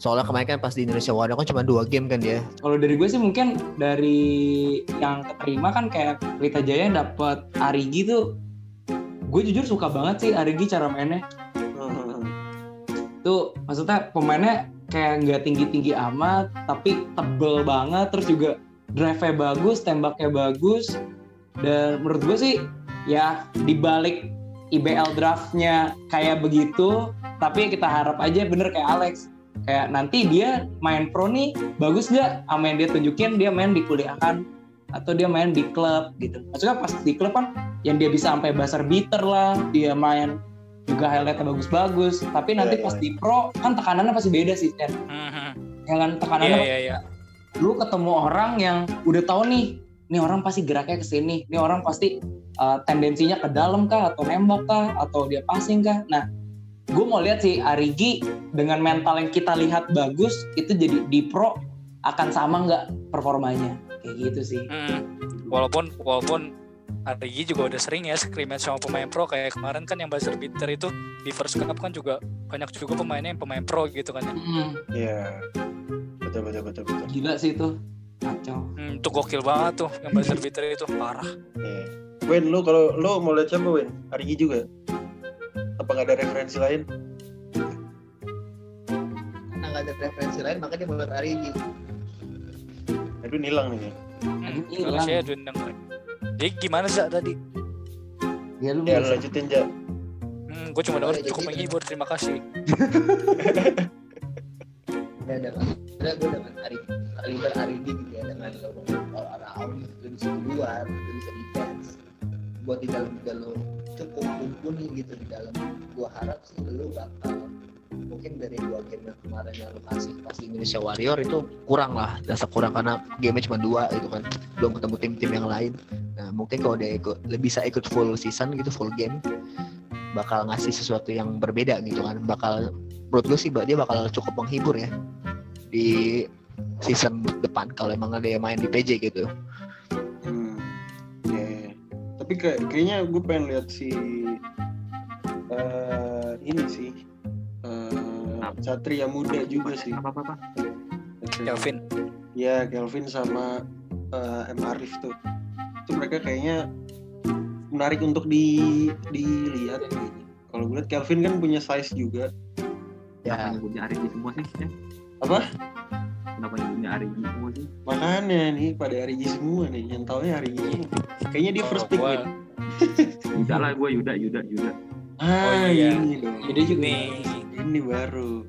soalnya 0.00 0.24
kemarin 0.26 0.56
kan 0.56 0.58
pas 0.58 0.74
di 0.74 0.82
Indonesia 0.88 1.12
Warrior 1.14 1.36
kan 1.38 1.46
cuma 1.52 1.62
dua 1.62 1.84
game 1.84 2.08
kan 2.08 2.18
dia. 2.18 2.40
Kalau 2.58 2.80
dari 2.80 2.96
gue 2.96 3.08
sih 3.08 3.20
mungkin 3.20 3.60
dari 3.76 4.20
yang 4.98 5.22
keterima 5.28 5.70
kan 5.70 5.92
kayak 5.92 6.18
Pelita 6.40 6.58
Jaya 6.64 6.88
yang 6.90 6.96
dapat 6.98 7.44
Arigi 7.60 8.08
tuh 8.08 8.34
gue 9.32 9.40
jujur 9.48 9.64
suka 9.64 9.88
banget 9.88 10.16
sih 10.28 10.30
Arigi 10.36 10.68
cara 10.68 10.90
mainnya 10.90 11.24
tuh 13.22 13.56
maksudnya 13.66 14.10
pemainnya 14.10 14.68
kayak 14.92 15.24
nggak 15.24 15.40
tinggi-tinggi 15.48 15.96
amat 15.96 16.52
tapi 16.68 17.08
tebel 17.16 17.64
banget 17.64 18.12
terus 18.12 18.26
juga 18.28 18.50
drive-nya 18.92 19.32
bagus 19.34 19.80
tembaknya 19.82 20.28
bagus. 20.28 20.94
Dan 21.60 22.04
menurut 22.04 22.22
gue 22.24 22.36
sih 22.36 22.54
ya 23.08 23.48
dibalik 23.64 24.28
IBL 24.72 25.16
draftnya 25.16 25.92
kayak 26.08 26.40
begitu 26.40 27.12
tapi 27.40 27.68
kita 27.68 27.84
harap 27.84 28.16
aja 28.20 28.44
bener 28.48 28.72
kayak 28.72 28.88
Alex. 28.88 29.32
Kayak 29.68 29.94
nanti 29.94 30.26
dia 30.26 30.66
main 30.82 31.12
pro 31.12 31.28
nih 31.28 31.54
bagus 31.78 32.08
nggak? 32.08 32.46
Sama 32.48 32.64
yang 32.72 32.78
dia 32.80 32.88
tunjukin 32.90 33.30
dia 33.36 33.50
main 33.52 33.76
di 33.76 33.84
kuliahan 33.84 34.44
atau 34.92 35.12
dia 35.16 35.28
main 35.28 35.52
di 35.52 35.64
klub 35.72 36.12
gitu. 36.20 36.40
Maksudnya 36.52 36.76
pas 36.80 36.92
di 37.04 37.12
klub 37.16 37.32
kan 37.32 37.56
yang 37.82 37.96
dia 37.96 38.12
bisa 38.12 38.32
sampai 38.32 38.52
buzzer 38.52 38.84
beater 38.84 39.22
lah 39.22 39.56
dia 39.72 39.96
main 39.96 40.40
juga 40.86 41.06
highlightnya 41.10 41.46
bagus-bagus. 41.46 42.22
Tapi 42.22 42.58
nanti 42.58 42.78
Iya, 42.78 42.84
pas 42.84 42.94
iya. 42.98 43.02
di 43.02 43.08
pro. 43.18 43.54
Kan 43.60 43.78
tekanannya 43.78 44.12
pasti 44.14 44.30
beda 44.30 44.54
sih 44.58 44.70
Chen 44.76 44.92
yang 45.88 45.98
kan? 45.98 46.10
Iya 46.14 46.20
tekanannya 46.22 46.60
iya 46.62 46.78
iya. 46.78 46.96
lu 47.60 47.76
ketemu 47.76 48.12
orang 48.32 48.50
yang 48.58 48.78
udah 49.04 49.22
tahu 49.28 49.44
nih 49.44 49.76
nih 50.08 50.20
orang 50.20 50.40
pasti 50.40 50.64
geraknya 50.64 51.00
ke 51.00 51.06
sini. 51.06 51.44
Nih 51.48 51.60
orang 51.60 51.84
pasti 51.84 52.20
uh, 52.60 52.80
tendensinya 52.88 53.36
ke 53.40 53.48
dalam 53.52 53.88
kah 53.88 54.12
atau 54.12 54.24
nembak 54.24 54.64
kah 54.68 54.96
atau 55.00 55.28
dia 55.28 55.44
passing 55.48 55.84
kah? 55.84 56.04
Nah 56.08 56.28
gue 56.90 57.04
mau 57.04 57.22
lihat 57.22 57.40
sih 57.44 57.60
Arigi 57.60 58.20
dengan 58.52 58.82
mental 58.82 59.20
yang 59.20 59.30
kita 59.32 59.56
lihat 59.56 59.88
bagus 59.96 60.34
itu 60.60 60.74
jadi 60.76 61.08
di 61.08 61.28
pro 61.28 61.56
akan 62.08 62.28
sama 62.32 62.64
nggak 62.66 62.84
performanya? 63.12 63.76
Kayak 64.02 64.32
gitu 64.32 64.40
sih. 64.56 64.62
Hmm. 64.66 65.16
Walaupun 65.52 65.92
walaupun 66.00 66.56
Arigi 67.02 67.42
juga 67.44 67.66
udah 67.66 67.80
sering 67.80 68.06
ya 68.06 68.14
scrimmage 68.14 68.62
sama 68.62 68.78
pemain 68.78 69.06
pro 69.06 69.26
kayak 69.26 69.52
kemarin 69.52 69.82
kan 69.82 69.96
yang 69.96 70.06
buzzer 70.06 70.34
beater 70.34 70.70
itu 70.70 70.86
di 71.18 71.30
first 71.30 71.56
cup 71.56 71.74
kan 71.74 71.90
juga 71.90 72.22
banyak 72.46 72.70
juga 72.72 72.94
pemainnya 72.94 73.34
yang 73.34 73.40
pemain 73.40 73.60
pro 73.60 73.86
gitu 73.86 74.10
kan 74.10 74.22
ya. 74.22 74.32
Hmm, 74.32 74.70
Iya. 74.88 75.20
Betul 76.20 76.40
betul 76.44 76.62
betul 76.62 76.82
betul. 76.84 77.06
gila 77.10 77.34
sih 77.34 77.52
itu 77.52 77.74
kacau 78.16 78.58
Hmm, 78.72 78.96
itu 78.96 79.08
gokil 79.08 79.42
banget 79.42 79.82
tuh 79.82 79.90
yang 79.98 80.12
buzzer 80.12 80.38
beater 80.38 80.62
itu 80.68 80.86
parah. 80.88 81.26
Iya. 81.54 81.84
Win, 82.22 82.48
lo 82.48 82.62
kalau 82.62 82.94
lo 82.94 83.18
mau 83.18 83.34
lihat 83.34 83.50
siapa 83.50 83.66
Win? 83.66 83.90
Arigi 84.08 84.38
juga? 84.38 84.62
Apa 85.76 85.88
nggak 85.90 86.06
ada 86.06 86.16
referensi 86.16 86.56
lain? 86.56 86.86
Karena 89.50 89.66
nggak 89.68 89.82
ada 89.82 89.92
referensi 89.98 90.38
lain 90.40 90.56
makanya 90.58 90.78
dia 90.78 90.88
buat 90.88 91.10
Arigi. 91.10 91.50
Aduh 93.22 93.38
nilang 93.38 93.74
nih. 93.74 93.80
ya. 93.80 93.92
Hmm, 94.22 94.46
Aduh, 94.46 94.62
kalau 94.62 94.78
hilang. 94.86 95.02
saya 95.02 95.18
Edwin 95.18 95.42
yang 95.42 95.58
Jadi 96.22 96.50
gimana 96.58 96.86
sih 96.86 97.02
tadi? 97.06 97.34
ya 98.62 98.70
lu 98.78 98.86
Ya 98.86 99.02
lanjutin 99.02 99.50
Ja. 99.50 99.66
Hmm, 100.52 100.70
gue 100.70 100.82
cuma 100.86 101.02
dengar 101.02 101.18
cukup 101.18 101.42
menghibur 101.50 101.80
terima 101.82 102.06
kasih. 102.06 102.38
Ya 105.22 105.38
dengan 105.38 105.64
sebenarnya 105.88 106.14
gue 106.18 106.28
dengan 106.34 106.54
Arigi, 106.66 106.94
kaliber 107.14 107.52
Arigi 107.56 107.92
gitu 107.94 108.12
ya 108.12 108.22
dengan 108.26 108.50
lo 108.58 108.68
around 109.16 109.86
lo 110.02 110.08
bisa 110.12 110.28
keluar, 110.44 110.82
lo 110.84 111.10
bisa 111.14 111.30
defense. 111.32 111.88
Buat 112.68 112.78
di 112.84 112.88
dalam 112.90 113.10
juga 113.22 113.32
lo 113.38 113.52
cukup 113.96 114.26
mumpuni 114.26 114.84
gitu 114.98 115.12
di 115.16 115.26
dalam. 115.30 115.54
Gue 115.94 116.08
harap 116.20 116.38
sih 116.44 116.58
lo 116.62 116.90
bakal 116.90 117.51
mungkin 117.92 118.40
dari 118.40 118.56
dua 118.56 118.80
game 118.88 119.12
yang 119.12 119.18
kemarin 119.24 119.54
yang 119.54 119.72
kasih 119.88 120.12
pas 120.24 120.36
Indonesia 120.40 120.78
Warrior 120.80 121.18
itu 121.20 121.38
kurang 121.68 121.92
lah 121.94 122.18
dasar 122.24 122.48
kurang 122.48 122.72
karena 122.72 123.00
game 123.20 123.38
cuma 123.44 123.58
dua 123.60 123.88
gitu 123.92 124.08
kan 124.08 124.22
belum 124.58 124.72
ketemu 124.78 124.96
tim-tim 125.00 125.30
yang 125.32 125.46
lain 125.48 125.72
nah 126.16 126.28
mungkin 126.32 126.58
kalau 126.60 126.76
dia 126.76 126.96
ikut 126.96 127.18
lebih 127.28 127.52
bisa 127.52 127.60
ikut 127.66 127.84
full 127.88 128.14
season 128.16 128.54
gitu 128.56 128.70
full 128.72 128.90
game 128.96 129.20
bakal 130.12 130.44
ngasih 130.48 130.72
sesuatu 130.72 131.08
yang 131.08 131.40
berbeda 131.40 131.80
gitu 131.84 132.04
kan 132.04 132.20
bakal 132.24 132.72
menurut 133.08 133.24
gue 133.28 133.38
sih 133.38 133.50
dia 133.52 133.76
bakal 133.76 134.08
cukup 134.12 134.32
menghibur 134.44 134.76
ya 134.76 134.88
di 135.72 136.24
season 136.84 137.24
depan 137.40 137.72
kalau 137.72 137.96
emang 137.96 138.12
ada 138.12 138.28
yang 138.28 138.44
main 138.44 138.60
di 138.60 138.68
PJ 138.68 139.00
gitu 139.00 139.24
Hmm. 140.22 140.56
Tapi 142.22 142.38
kayak 142.38 142.70
kayaknya 142.70 143.02
gue 143.02 143.22
pengen 143.26 143.44
lihat 143.50 143.66
si 143.66 143.90
eh, 145.50 146.32
ini 146.40 146.64
sih. 146.70 147.01
Satria 148.62 149.10
muda 149.10 149.42
juga 149.44 149.74
sih. 149.74 149.90
Apa 149.92 150.14
apa 150.14 150.34
Kelvin. 151.42 151.82
Ya, 152.38 152.64
Kelvin 152.64 153.10
sama 153.10 153.66
eh, 154.14 154.42
M 154.54 154.60
Arif 154.62 154.94
tuh. 155.02 155.12
Itu 155.84 155.98
mereka 155.98 156.22
kayaknya 156.22 156.70
menarik 157.74 157.98
untuk 158.00 158.30
di 158.30 158.88
dilihat 159.10 159.90
kayaknya. 159.90 160.22
Kalau 160.52 160.68
gue 160.68 160.76
lihat 160.78 160.88
Kelvin 160.92 161.20
kan 161.24 161.34
punya 161.40 161.58
size 161.58 161.90
juga. 161.96 162.30
Ya 163.22 163.50
yang 163.50 163.62
punya 163.62 163.86
Arigi 163.86 164.06
semua 164.12 164.30
sih? 164.34 164.44
Ya? 164.58 164.68
Apa? 165.22 165.38
Kenapa 166.26 166.54
yang 166.58 166.70
punya 166.74 166.88
Arigi 166.98 167.22
semua 167.22 167.48
sih? 167.54 167.66
Makanya 167.86 168.40
nih 168.58 168.68
pada 168.74 168.96
Arigi 169.06 169.26
semua 169.30 169.64
nih, 169.70 169.84
yang 169.94 170.02
taunya 170.02 170.42
Arigi 170.42 170.58
semua. 170.58 170.88
Kayaknya 171.30 171.52
dia 171.54 171.64
first 171.70 171.86
pick 171.86 172.02
Gua-. 172.02 172.26
Yuda 173.32 173.56
lah 173.62 173.70
gue 173.78 173.88
Yuda 173.94 174.12
Yuda 174.18 174.40
Yuda. 174.44 174.70
Ah, 175.22 175.64
Oh, 175.64 175.70
iya. 175.70 175.94
ini 175.94 176.18
dong. 176.18 176.36
Jadi 176.50 176.60
juga 176.66 176.82
Nih, 176.82 177.10
Ini 177.52 177.80
baru. 177.84 178.46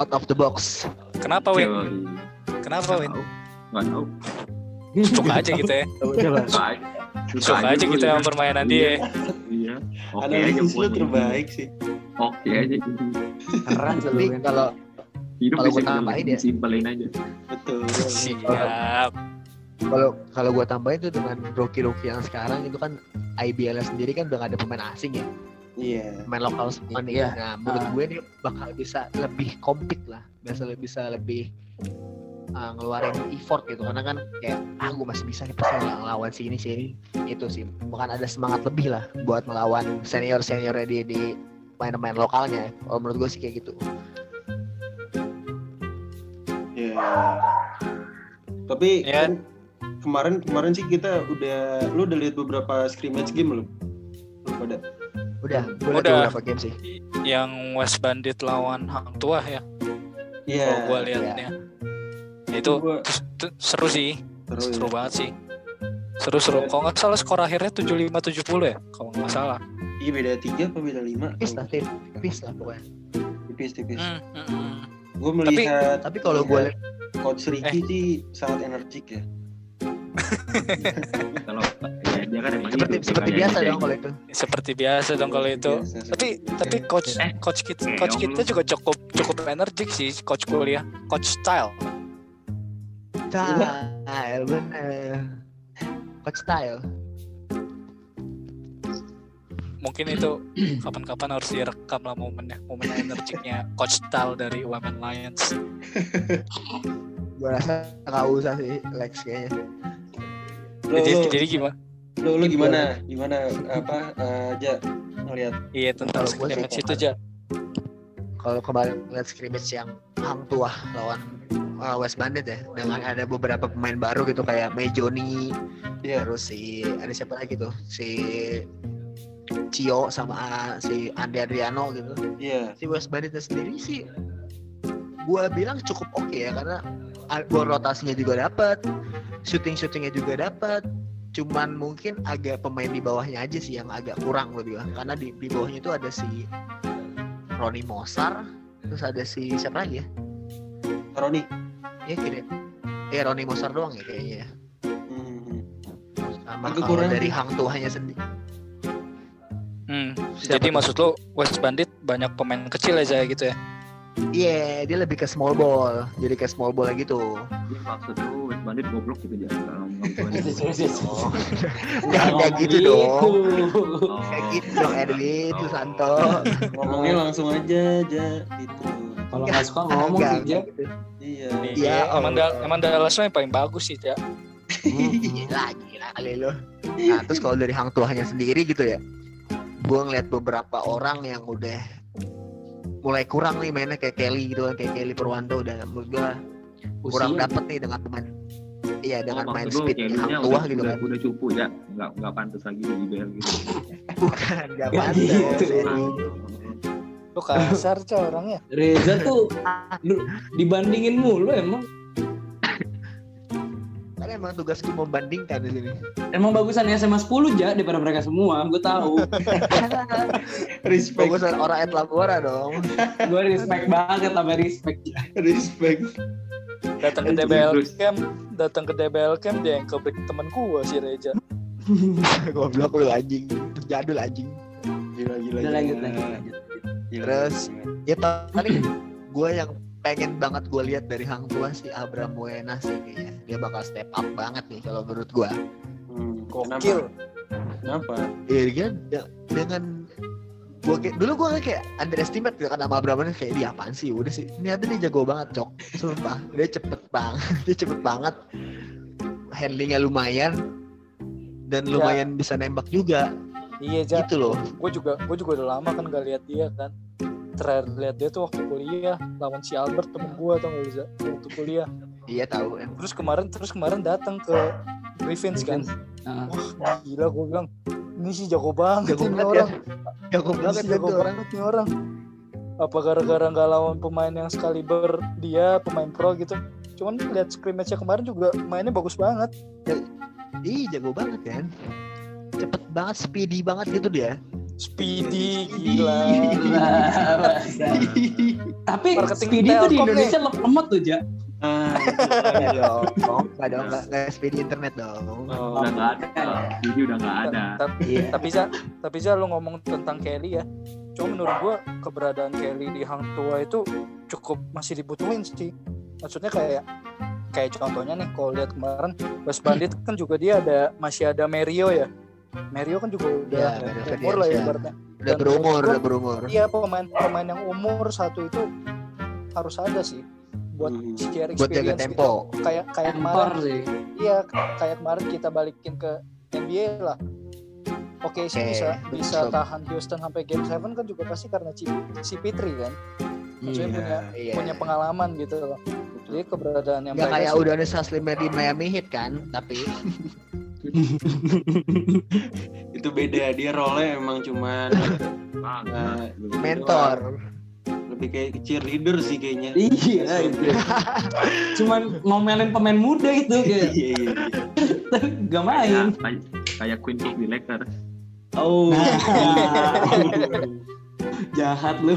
out 0.00 0.10
of 0.14 0.24
the 0.26 0.34
box 0.34 0.88
kenapa 1.20 1.52
Win? 1.54 2.06
Kenapa 2.64 2.98
Win? 2.98 3.12
Tahu. 3.12 3.24
Nggak 3.72 3.84
tahu. 3.88 4.04
Suka 5.08 5.32
aja 5.40 5.50
gitu 5.56 5.72
ya. 5.72 5.84
Suka 6.02 6.62
aja. 6.74 6.86
Suka 7.38 7.66
aja 7.70 7.84
gue 7.84 7.94
gitu 7.96 8.04
ya. 8.04 8.20
permainan 8.20 8.66
dia. 8.66 8.98
Iya. 9.48 9.74
Oke 10.12 10.24
aja 10.26 10.50
Analisis 10.52 10.74
lu 10.76 10.88
terbaik 10.90 11.46
sih. 11.48 11.68
Oke 12.20 12.50
aja 12.50 12.74
gitu. 12.76 12.90
keren 13.68 13.96
sih 14.00 14.28
kalau 14.42 14.68
Hidup 15.42 15.58
Kalau 15.58 15.70
gua 15.74 15.82
tambahin 15.82 16.26
ya. 16.30 16.38
simpelin 16.38 16.86
aja. 16.86 17.06
Betul. 17.50 17.82
Siap. 17.90 19.10
kalau 19.82 20.14
kalau 20.30 20.50
gue 20.54 20.62
tambahin 20.62 20.98
tuh 21.02 21.10
dengan 21.10 21.42
rookie-rookie 21.58 22.06
yang 22.06 22.22
sekarang 22.22 22.62
itu 22.62 22.78
kan 22.78 23.02
IBL 23.42 23.82
sendiri 23.82 24.14
kan 24.14 24.30
udah 24.30 24.46
gak 24.46 24.54
ada 24.54 24.58
pemain 24.62 24.82
asing 24.94 25.18
ya 25.18 25.26
Iya. 25.72 26.28
pemain 26.28 26.44
lokal 26.44 26.68
semua 26.68 27.00
nih 27.00 27.16
Iya. 27.16 27.28
nah 27.32 27.52
menurut 27.56 27.86
gue 27.90 28.04
nih 28.12 28.18
bakal 28.40 28.68
bisa 28.72 29.08
lebih 29.16 29.56
compete 29.58 30.04
lah 30.04 30.20
bisa 30.42 30.62
lebih 30.62 30.84
bisa 30.84 31.08
lebih 31.08 31.48
uh, 32.52 32.76
ngeluarin 32.76 33.16
effort 33.32 33.64
gitu 33.64 33.80
karena 33.80 34.02
kan 34.02 34.16
kayak 34.40 34.60
ah 34.78 34.92
gue 34.92 35.06
masih 35.06 35.24
bisa 35.24 35.48
nih 35.48 35.56
pasti 35.56 35.76
ngelawan 35.80 36.28
sini 36.28 36.56
sini 36.56 36.86
itu 37.24 37.48
sih 37.48 37.64
bukan 37.88 38.12
ada 38.12 38.26
semangat 38.26 38.60
lebih 38.62 38.92
lah 38.92 39.08
buat 39.24 39.48
melawan 39.48 40.04
senior 40.04 40.44
seniornya 40.44 40.84
di 40.84 40.98
di 41.02 41.20
main-main 41.80 42.14
lokalnya 42.14 42.68
kalau 42.84 42.98
menurut 43.00 43.24
gue 43.24 43.30
sih 43.32 43.40
kayak 43.40 43.64
gitu 43.64 43.72
Iya. 46.72 46.96
Tapi 48.66 49.04
Ya. 49.04 49.28
kan 49.28 49.30
kemarin 50.02 50.40
kemarin 50.42 50.72
sih 50.72 50.82
kita 50.84 51.22
udah 51.28 51.84
lu 51.92 52.08
udah 52.08 52.18
lihat 52.18 52.34
beberapa 52.34 52.88
scrimmage 52.88 53.30
game 53.30 53.52
lu. 53.52 53.64
Lu 54.42 54.52
pada. 54.58 54.80
Udah 55.42 55.62
gue 55.74 55.90
liat 55.90 56.00
Udah. 56.02 56.12
beberapa 56.30 56.40
game 56.40 56.60
sih 56.60 56.72
Yang 57.22 57.50
West 57.74 57.98
Bandit 57.98 58.38
lawan 58.42 58.86
Hang 58.86 59.14
Tuah 59.18 59.42
ya. 59.42 59.60
Iya. 60.42 60.66
Kalau 60.66 60.80
gue 60.86 60.98
liatnya. 61.06 61.48
Itu 62.50 62.72
Gua 62.78 62.98
seru 63.58 63.86
sih. 63.86 64.18
seru 64.46 64.60
Seru 64.74 64.86
ya. 64.86 64.90
banget 64.90 65.12
sih. 65.14 65.28
Seru-seru. 66.18 66.66
Kalau 66.66 66.82
nggak 66.84 66.98
salah 66.98 67.18
skor 67.18 67.40
akhirnya 67.40 67.70
75-70 67.70 68.42
ya, 68.62 68.76
kalau 68.90 69.10
nggak 69.10 69.32
salah. 69.32 69.58
Iya 69.98 70.10
beda 70.12 70.32
tiga 70.38 70.66
apa 70.66 70.78
beda 70.78 71.00
lima? 71.00 71.26
tipis 71.34 71.54
lah 71.54 71.66
tipis 71.66 72.36
lah 72.42 72.52
pokoknya 72.54 72.82
Tipis 73.46 73.70
tipis. 73.72 73.98
Hmm, 74.02 74.18
hmm, 74.34 74.46
hmm. 74.46 74.74
Gue 75.18 75.32
melihat 75.32 76.02
tapi 76.02 76.18
kalau 76.18 76.42
gue 76.42 76.70
liat 76.70 76.76
coach 77.22 77.46
Ricky 77.46 77.78
Eh. 77.78 77.84
sih 77.86 78.06
sangat 78.30 78.66
energik 78.66 79.06
ya. 79.10 79.22
Kalau 81.46 81.62
ya, 81.62 82.01
dia 82.32 82.40
kan 82.40 82.52
emang 82.56 82.72
seperti 82.72 82.96
hidup, 82.96 83.04
seperti 83.04 83.30
biasa 83.36 83.56
dong 83.60 83.76
kalau 83.76 83.92
itu. 83.92 84.10
Seperti 84.32 84.70
biasa 84.72 85.10
dong 85.20 85.30
kalau 85.36 85.48
itu. 85.52 85.74
Biasa, 85.84 86.10
Tapi 86.16 86.28
tapi 86.56 86.76
coach 86.88 87.10
Eh, 87.20 87.30
coach 87.36 87.60
kita 87.60 87.84
eh, 87.84 87.98
coach 88.00 88.16
kita 88.16 88.40
juga 88.40 88.62
cukup 88.64 88.96
cukup 89.12 89.36
energik 89.44 89.92
sih 89.92 90.08
coach 90.24 90.48
kuliah, 90.48 90.80
coach 91.12 91.28
style. 91.28 91.76
style 93.28 94.44
bener. 94.48 95.28
Coach 96.24 96.40
style. 96.40 96.80
Mungkin 99.84 100.16
itu 100.16 100.30
kapan-kapan 100.80 101.36
harus 101.36 101.52
direkam 101.52 102.00
lah 102.00 102.16
momennya, 102.16 102.56
momen 102.64 102.88
energiknya. 102.96 103.68
Coach 103.76 104.00
style 104.00 104.40
dari 104.40 104.64
Women 104.64 104.96
Lions. 105.04 105.52
gue 107.42 107.50
rasa 107.50 107.84
nggak 108.08 108.24
usah 108.24 108.54
sih 108.56 108.80
Lex 108.94 109.20
kayaknya. 109.20 109.68
Jadi, 110.86 111.12
jadi 111.28 111.44
gimana? 111.44 111.91
Lo, 112.20 112.36
lo 112.36 112.44
gimana? 112.44 113.00
Gimana 113.08 113.48
apa 113.72 114.12
aja 114.52 114.76
ngelihat 115.24 115.54
Iya 115.72 115.90
tentang 115.96 116.28
gua 116.36 116.48
scrimmage 116.50 116.76
itu 116.76 116.92
aja. 116.92 117.12
kalau 118.42 118.58
kemarin 118.58 119.06
lihat 119.14 119.26
scrimmage 119.30 119.70
yang 119.70 119.94
Hang 120.18 120.44
Tua 120.50 120.68
lawan 120.98 121.22
uh, 121.78 121.96
West 121.96 122.18
Bandit 122.18 122.42
ya 122.44 122.58
dengan 122.74 122.98
ada 123.00 123.22
beberapa 123.22 123.70
pemain 123.70 123.96
baru 123.96 124.26
gitu 124.26 124.42
kayak 124.42 124.74
Mejoni 124.74 125.54
Iya. 126.02 126.26
terus 126.26 126.50
si 126.50 126.82
ada 126.82 127.14
siapa 127.14 127.38
lagi 127.38 127.54
tuh 127.54 127.70
si 127.86 128.08
Cio 129.70 130.10
sama 130.10 130.34
uh, 130.34 130.72
si 130.82 131.14
Andi 131.14 131.38
Adriano 131.38 131.94
gitu 131.94 132.12
Iya. 132.42 132.74
si 132.74 132.90
West 132.90 133.08
Banditnya 133.14 133.38
sendiri 133.38 133.78
sih 133.78 134.04
gua 135.24 135.46
bilang 135.46 135.78
cukup 135.86 136.10
oke 136.18 136.34
ya 136.34 136.50
karena 136.50 136.82
uh, 137.30 137.40
gol 137.46 137.70
rotasinya 137.70 138.12
juga 138.12 138.42
dapat 138.42 138.82
shooting 139.46 139.78
shootingnya 139.78 140.10
juga 140.10 140.50
dapat 140.50 140.82
cuman 141.32 141.74
mungkin 141.74 142.20
agak 142.24 142.60
pemain 142.60 142.88
di 142.88 143.00
bawahnya 143.00 143.42
aja 143.42 143.56
sih 143.56 143.80
yang 143.80 143.88
agak 143.88 144.20
kurang 144.20 144.52
gue 144.52 144.64
bilang 144.64 144.92
karena 144.92 145.16
di, 145.16 145.32
di 145.32 145.48
bawahnya 145.48 145.80
itu 145.80 145.90
ada 145.90 146.08
si 146.08 146.44
Roni 147.56 147.80
Mosar 147.82 148.44
terus 148.84 149.00
ada 149.00 149.22
si 149.22 149.56
siapa 149.56 149.84
lagi 149.84 150.00
ya 150.00 150.06
Roni. 151.14 151.40
ya 152.04 152.14
kira 152.14 152.44
ya 153.08 153.20
Roni 153.24 153.44
Mosar 153.44 153.70
doang 153.70 153.92
ya 153.94 154.04
kayaknya 154.04 154.36
ya. 154.44 154.48
Hmm. 154.84 155.64
sama 156.42 156.66
Agak 156.68 156.84
kalau 156.84 156.88
kurang. 157.00 157.10
dari 157.10 157.28
Hang 157.28 157.50
Tuahnya 157.52 157.88
sendiri 157.88 158.20
Hmm. 159.84 160.16
Siapa 160.40 160.56
Jadi 160.56 160.68
tuh? 160.68 160.72
maksud 160.72 160.94
lo 160.96 161.08
West 161.36 161.60
Bandit 161.60 161.90
banyak 162.00 162.32
pemain 162.32 162.64
kecil 162.66 162.96
aja 162.96 163.20
gitu 163.24 163.52
ya? 163.52 163.54
iya 164.32 164.84
dia 164.84 164.96
lebih 164.96 165.16
ke 165.16 165.24
small 165.24 165.52
ball 165.52 166.08
jadi 166.16 166.32
ke 166.32 166.44
small 166.44 166.72
ball 166.72 166.88
gitu 166.92 167.36
Dia 167.68 167.80
maksud 167.82 168.16
lu 168.16 168.41
Bandit 168.62 168.86
goblok 168.88 169.18
gitu 169.20 169.34
jangan 169.42 169.60
kalau 169.66 169.86
Nggak, 172.06 172.26
nggak 172.32 172.50
gitu 172.62 172.76
dong 172.82 173.02
Oh. 173.02 174.18
kayak 174.26 174.44
gitu 174.54 174.68
dong 174.74 174.94
Edwin 174.94 175.52
Oh. 175.52 175.60
Susanto 175.62 176.12
Ngomongnya 176.72 177.14
langsung 177.18 177.46
aja 177.50 177.82
aja 178.02 178.26
gitu. 178.46 178.82
Kalau 179.28 179.44
nggak 179.48 179.64
suka 179.64 179.80
ngomong 179.88 180.20
Jack. 180.44 180.66
gitu. 180.68 180.82
Iya. 181.22 181.48
Iya, 181.72 181.96
emang, 182.12 182.34
emang 182.36 182.78
yang 183.24 183.34
paling 183.34 183.50
bagus 183.50 183.88
sih 183.88 183.96
ya. 183.98 184.14
gila 184.82 185.64
gila 185.86 186.08
kali 186.16 186.32
lo 186.40 186.50
nah 186.98 187.20
terus 187.22 187.38
kalau 187.38 187.54
dari 187.54 187.70
hang 187.70 187.92
tuahnya 187.94 188.26
sendiri 188.26 188.66
gitu 188.66 188.82
ya 188.82 188.98
gue 189.82 190.00
ngeliat 190.00 190.26
beberapa 190.26 190.82
orang 190.82 191.22
yang 191.22 191.42
udah 191.44 191.78
mulai 193.02 193.26
kurang 193.26 193.58
nih 193.58 193.70
mainnya 193.70 193.98
kayak 193.98 194.14
Kelly 194.14 194.50
gitu 194.50 194.66
kan 194.70 194.74
kayak 194.74 194.92
Kelly 194.94 195.14
Purwanto 195.14 195.60
udah 195.62 195.82
menurut 195.86 196.08
gue 196.10 196.28
kurang 197.02 197.32
Usia. 197.32 197.40
dapet 197.42 197.62
nih 197.66 197.78
dengan 197.80 197.98
pemain 198.00 198.24
iya 199.00 199.18
dengan 199.20 199.44
Oh, 199.44 199.52
main 199.52 199.66
lu 199.66 199.78
speed 199.78 199.96
udah- 200.08 200.42
tuah 200.42 200.62
gitu 200.64 200.80
udah, 200.80 200.94
kan 200.94 201.04
udah 201.04 201.18
cupu 201.18 201.46
ya 201.52 201.66
nggak 201.92 202.10
nggak 202.16 202.32
pantas 202.32 202.62
lagi 202.62 202.80
di 202.80 202.92
IBL 203.00 203.28
gitu 203.34 203.52
bukan 204.22 204.66
gak 204.72 204.88
Ya, 204.88 205.00
pantas 205.00 205.60
gitu. 205.60 205.84
Lo 207.32 207.40
kasar 207.40 207.96
cah 208.04 208.28
orangnya. 208.28 208.60
Reza 208.68 209.16
tuh 209.18 209.48
lu- 210.02 210.20
dibandingin 210.52 211.16
mulu 211.16 211.48
emang. 211.48 211.80
Karena 214.32 214.48
emang 214.48 214.52
tugasku 214.56 214.88
membandingkan 214.96 215.60
di 215.60 215.70
sini 215.76 215.90
Emang 216.32 216.56
bagusan 216.56 216.88
SMA 216.96 217.20
10 217.20 217.60
ja 217.60 217.76
daripada 217.76 218.00
mereka 218.00 218.24
semua, 218.24 218.64
gue 218.64 218.80
tahu. 218.80 219.20
Respect. 220.88 221.20
bagusan 221.20 221.60
orang 221.60 221.84
Etlabora 221.84 222.40
dong 222.40 222.80
gue 223.28 223.42
respect 223.52 223.84
banget 223.92 224.32
sama 224.32 224.56
respect. 224.56 225.00
Respect. 225.36 226.00
Datang 227.04 227.28
ke 227.28 227.32
DBL 227.44 227.72
camp, 228.00 228.18
datang 228.56 228.84
ke 228.88 228.92
DBL 228.96 229.36
camp 229.38 229.58
dia 229.60 229.82
yang 229.82 229.86
kebrik 229.86 230.16
temen 230.24 230.48
gua 230.50 230.80
si 230.82 230.96
Reja. 230.98 231.34
goblok 232.56 232.94
lu 232.94 233.10
anjing 233.10 233.50
jadul 233.90 234.16
anjing 234.16 234.48
Gila 235.18 235.34
gila. 235.38 235.58
Udah 235.60 235.62
gila. 235.62 235.70
lanjut 235.76 235.98
lanjut 236.00 236.24
lanjut. 236.24 236.54
Gila, 237.10 237.22
Terus, 237.26 237.56
gila. 237.68 238.08
ya 238.08 238.16
paling 238.56 238.76
gue 239.34 239.48
yang 239.52 239.70
pengen 240.02 240.36
banget 240.36 240.66
gue 240.66 240.82
lihat 240.84 241.04
dari 241.06 241.22
Hang 241.22 241.46
Tua 241.46 241.70
si 241.70 241.86
Abraham 241.88 242.34
Buena 242.34 242.76
sih 242.76 242.94
kayaknya. 242.96 243.32
Dia 243.44 243.56
bakal 243.56 243.82
step 243.82 244.08
up 244.12 244.26
banget 244.32 244.64
nih 244.68 244.80
kalau 244.80 245.02
menurut 245.02 245.30
gue 245.30 245.50
Hmm, 246.06 246.44
Gokil. 246.44 247.08
Kenapa? 247.80 248.14
iya 248.46 248.62
dia 248.68 248.86
de- 249.08 249.30
dengan 249.48 250.04
gue 250.82 250.96
kayak 250.98 251.16
dulu 251.16 251.32
gue 251.38 251.62
kayak 251.62 251.82
underestimate 251.96 252.54
gitu 252.54 252.66
kan 252.66 252.78
sama 252.78 252.98
Abraham 252.98 253.22
Buena 253.22 253.32
kayak 253.32 253.54
dia 253.54 253.70
apaan 253.70 253.92
sih? 253.92 254.10
Udah 254.10 254.28
sih. 254.28 254.50
Ternyata 254.50 254.82
dia 254.86 254.98
jago 255.02 255.22
banget 255.22 255.54
cok. 255.54 255.68
Sumpah 255.96 256.36
dia 256.52 256.66
cepet 256.68 257.00
banget 257.08 257.40
dia 257.66 257.76
cepet 257.76 257.98
banget. 258.00 258.34
Handlingnya 259.50 259.98
lumayan 259.98 260.52
dan 261.66 261.84
Ya. 261.84 261.92
lumayan 261.94 262.34
bisa 262.34 262.52
nembak 262.54 262.88
juga. 262.88 263.32
Iya 263.78 264.04
Ja, 264.04 264.20
gitu 264.20 264.36
loh. 264.36 264.54
Gue 264.76 264.90
juga 264.90 265.16
gue 265.16 265.36
juga 265.36 265.50
udah 265.56 265.68
lama 265.72 265.90
kan 265.90 266.04
gak 266.04 266.24
lihat 266.24 266.42
dia 266.44 266.68
kan. 266.72 266.90
Terakhir 267.52 267.84
lihat 268.00 268.16
dia 268.16 268.28
tuh 268.32 268.48
waktu 268.48 268.64
kuliah 268.64 269.16
lawan 269.36 269.60
si 269.60 269.76
Albert 269.76 270.08
temen 270.10 270.32
gua 270.40 270.56
tau 270.56 270.72
gak 270.72 270.84
bisa 270.88 271.02
waktu 271.20 271.48
kuliah. 271.52 271.88
iya 272.30 272.46
tahu 272.46 272.78
Terus 272.78 273.12
kemarin 273.12 273.50
terus 273.50 273.70
kemarin 273.74 274.00
datang 274.00 274.38
ke 274.40 274.56
Griffins 275.20 275.66
kan. 275.66 275.82
Heeh. 276.22 276.46
Wah 276.78 276.96
gila 277.02 277.26
gue 277.28 277.44
bilang 277.50 277.66
ini 278.22 278.30
sih 278.30 278.46
jago 278.46 278.70
banget 278.70 279.18
jago 279.18 279.24
ini 279.26 279.38
ya 279.38 279.46
orang. 279.46 279.70
jago 280.32 280.50
Ini 280.54 280.62
banget 280.62 280.82
jago 280.86 281.08
banget 281.10 281.46
nih 281.50 281.62
orang. 281.62 281.88
Apa 282.78 282.98
gara-gara 283.04 283.46
nggak 283.50 283.68
lawan 283.68 283.96
pemain 283.98 284.32
yang 284.32 284.50
sekali 284.50 284.80
ber 284.80 285.18
dia 285.42 285.82
pemain 285.82 286.08
pro 286.08 286.32
gitu. 286.38 286.54
Cuman 286.96 287.18
lihat 287.34 287.50
scrimmage-nya 287.50 287.98
kemarin 287.98 288.22
juga 288.22 288.54
mainnya 288.64 288.94
bagus 288.94 289.18
banget. 289.18 289.50
Ih 290.62 290.86
jago 290.94 291.10
banget 291.10 291.42
kan 291.42 291.64
Cepet 292.54 292.82
banget, 292.94 293.16
speedy 293.18 293.64
banget 293.66 293.98
gitu 293.98 294.08
dia 294.12 294.38
Speedy 294.80 295.68
gila. 295.68 296.20
Tapi 298.88 299.08
Marketing 299.14 299.48
Speedy 299.48 299.70
tuh 299.70 299.88
di 299.88 299.96
Indonesia 300.00 300.38
lemot 300.40 300.86
tuh, 300.90 301.00
Ja. 301.02 301.20
Ah, 301.62 301.94
Enggak 301.94 302.74
dong, 302.74 303.06
enggak 303.54 303.68
dong, 303.70 303.84
enggak, 303.86 304.02
enggak 304.10 304.26
speedy 304.34 304.58
internet 304.66 304.98
dong 304.98 305.22
oh, 305.30 305.78
udah 305.78 305.90
nggak 305.94 306.10
ada 306.34 306.46
jadi 306.82 307.00
udah 307.06 307.16
nggak 307.22 307.36
ada 307.46 307.62
Tapi 307.78 308.02
Iya. 308.18 308.24
tapi 308.34 308.48
za 308.50 308.64
tapi 308.98 309.16
za 309.22 309.38
lu 309.38 309.46
ngomong 309.46 309.78
tentang 309.86 310.18
Kelly 310.18 310.58
ya. 310.58 310.66
Cuma 311.14 311.38
menurut 311.38 311.54
gua 311.62 311.74
keberadaan 312.02 312.50
Kelly 312.50 312.90
di 312.90 313.06
Hang 313.06 313.22
Tua 313.38 313.62
itu 313.62 313.86
cukup 314.26 314.58
masih 314.74 315.06
dibutuhin 315.06 315.46
sih. 315.46 315.70
Maksudnya 316.18 316.50
kayak 316.50 316.82
kayak 317.54 317.78
contohnya 317.78 318.18
nih 318.18 318.28
kalau 318.34 318.50
lihat 318.58 318.74
kemarin 318.74 319.14
West 319.46 319.62
Bandit 319.62 319.94
kan 320.02 320.18
juga 320.18 320.34
dia 320.42 320.58
ada 320.58 320.90
masih 320.98 321.30
ada 321.30 321.46
Mario 321.46 321.94
ya. 321.94 322.10
Mario 322.52 322.96
kan 323.00 323.08
juga 323.08 323.26
udah 323.42 323.58
Ya, 323.58 323.70
Mario 323.80 324.14
umur 324.14 324.34
lah 324.36 324.46
ya 324.46 324.58
ibaratnya. 324.60 324.92
Udah 325.22 325.36
berumur, 325.38 325.80
udah 325.82 326.00
berumur 326.00 326.40
Iya 326.44 326.64
pemain 326.66 327.06
pemain 327.06 327.46
yang 327.46 327.60
umur 327.64 328.10
satu 328.10 328.44
itu 328.44 328.62
harus 329.52 329.76
ada 329.76 330.00
sih 330.00 330.20
buat 330.74 330.92
Hmm. 330.92 331.16
share 331.16 331.52
Buat 331.52 331.70
jaga 331.70 331.92
experience 331.92 332.00
tempo 332.02 332.30
gitu. 332.50 332.60
Kayak 332.60 332.84
kayak 332.90 333.12
kemarin 333.14 333.56
sih. 333.60 333.80
Iya, 334.18 334.36
kayak 334.76 334.96
kemarin 334.98 335.24
kita 335.28 335.48
balikin 335.48 335.94
ke 335.94 336.12
NBA 336.52 336.86
lah. 336.98 337.18
Oke 338.22 338.46
sih 338.46 338.60
Oke, 338.60 338.70
bisa 338.70 338.88
bisa 339.10 339.38
betul. 339.42 339.52
tahan 339.52 339.80
Houston 339.88 340.18
sampai 340.20 340.42
game 340.42 340.62
7 340.62 340.94
kan 340.94 341.04
juga 341.04 341.22
pasti 341.26 341.46
karena 341.48 341.70
si, 341.72 341.84
si 342.22 342.34
Pitri 342.36 342.72
kan. 342.74 342.92
Maksudnya 343.60 343.88
Iya. 343.88 343.94
punya 343.94 344.18
Iya 344.34 344.52
punya 344.52 344.74
pengalaman 344.74 345.28
gitu 345.36 345.56
loh. 345.60 345.80
Jadi 346.22 346.40
keberadaan 346.44 347.02
yang 347.04 347.14
Gak 347.14 347.24
mereka 347.24 347.34
kayak 347.36 347.50
sih- 347.50 347.60
udah 347.60 347.72
ada 347.72 347.86
Saslimnya 347.86 348.36
di 348.36 348.46
Miami 348.48 348.86
Heat 348.88 349.08
kan 349.08 349.32
Tapi 349.50 349.76
itu 352.98 353.08
beda 353.08 353.54
dia 353.54 353.70
role 353.70 354.02
emang 354.02 354.42
cuman 354.42 354.90
Ah, 355.62 355.82
eh, 355.86 356.34
mentor 356.58 357.38
lebih 358.12 358.28
kayak 358.30 358.50
cheerleader 358.62 359.18
sih 359.18 359.34
kayaknya. 359.34 359.74
Iya 359.74 360.46
itu. 360.46 360.62
Cuman 361.82 362.22
ngomelin 362.22 362.70
pemain 362.70 362.94
muda 362.94 363.26
itu 363.34 363.50
Iya 363.50 363.66
kayak 363.72 363.90
iya 363.98 364.08
iya. 364.14 364.30
tapi 365.10 365.26
gak 365.50 365.64
main. 365.66 366.14
kayak, 366.14 366.38
kayak, 366.78 366.98
Queen 367.02 367.18
Cook 367.18 367.34
di 367.34 367.50
Lakers 367.50 367.90
Oh. 368.54 368.94
Nah. 368.94 370.22
Jahat 371.58 371.98
lu. 372.04 372.14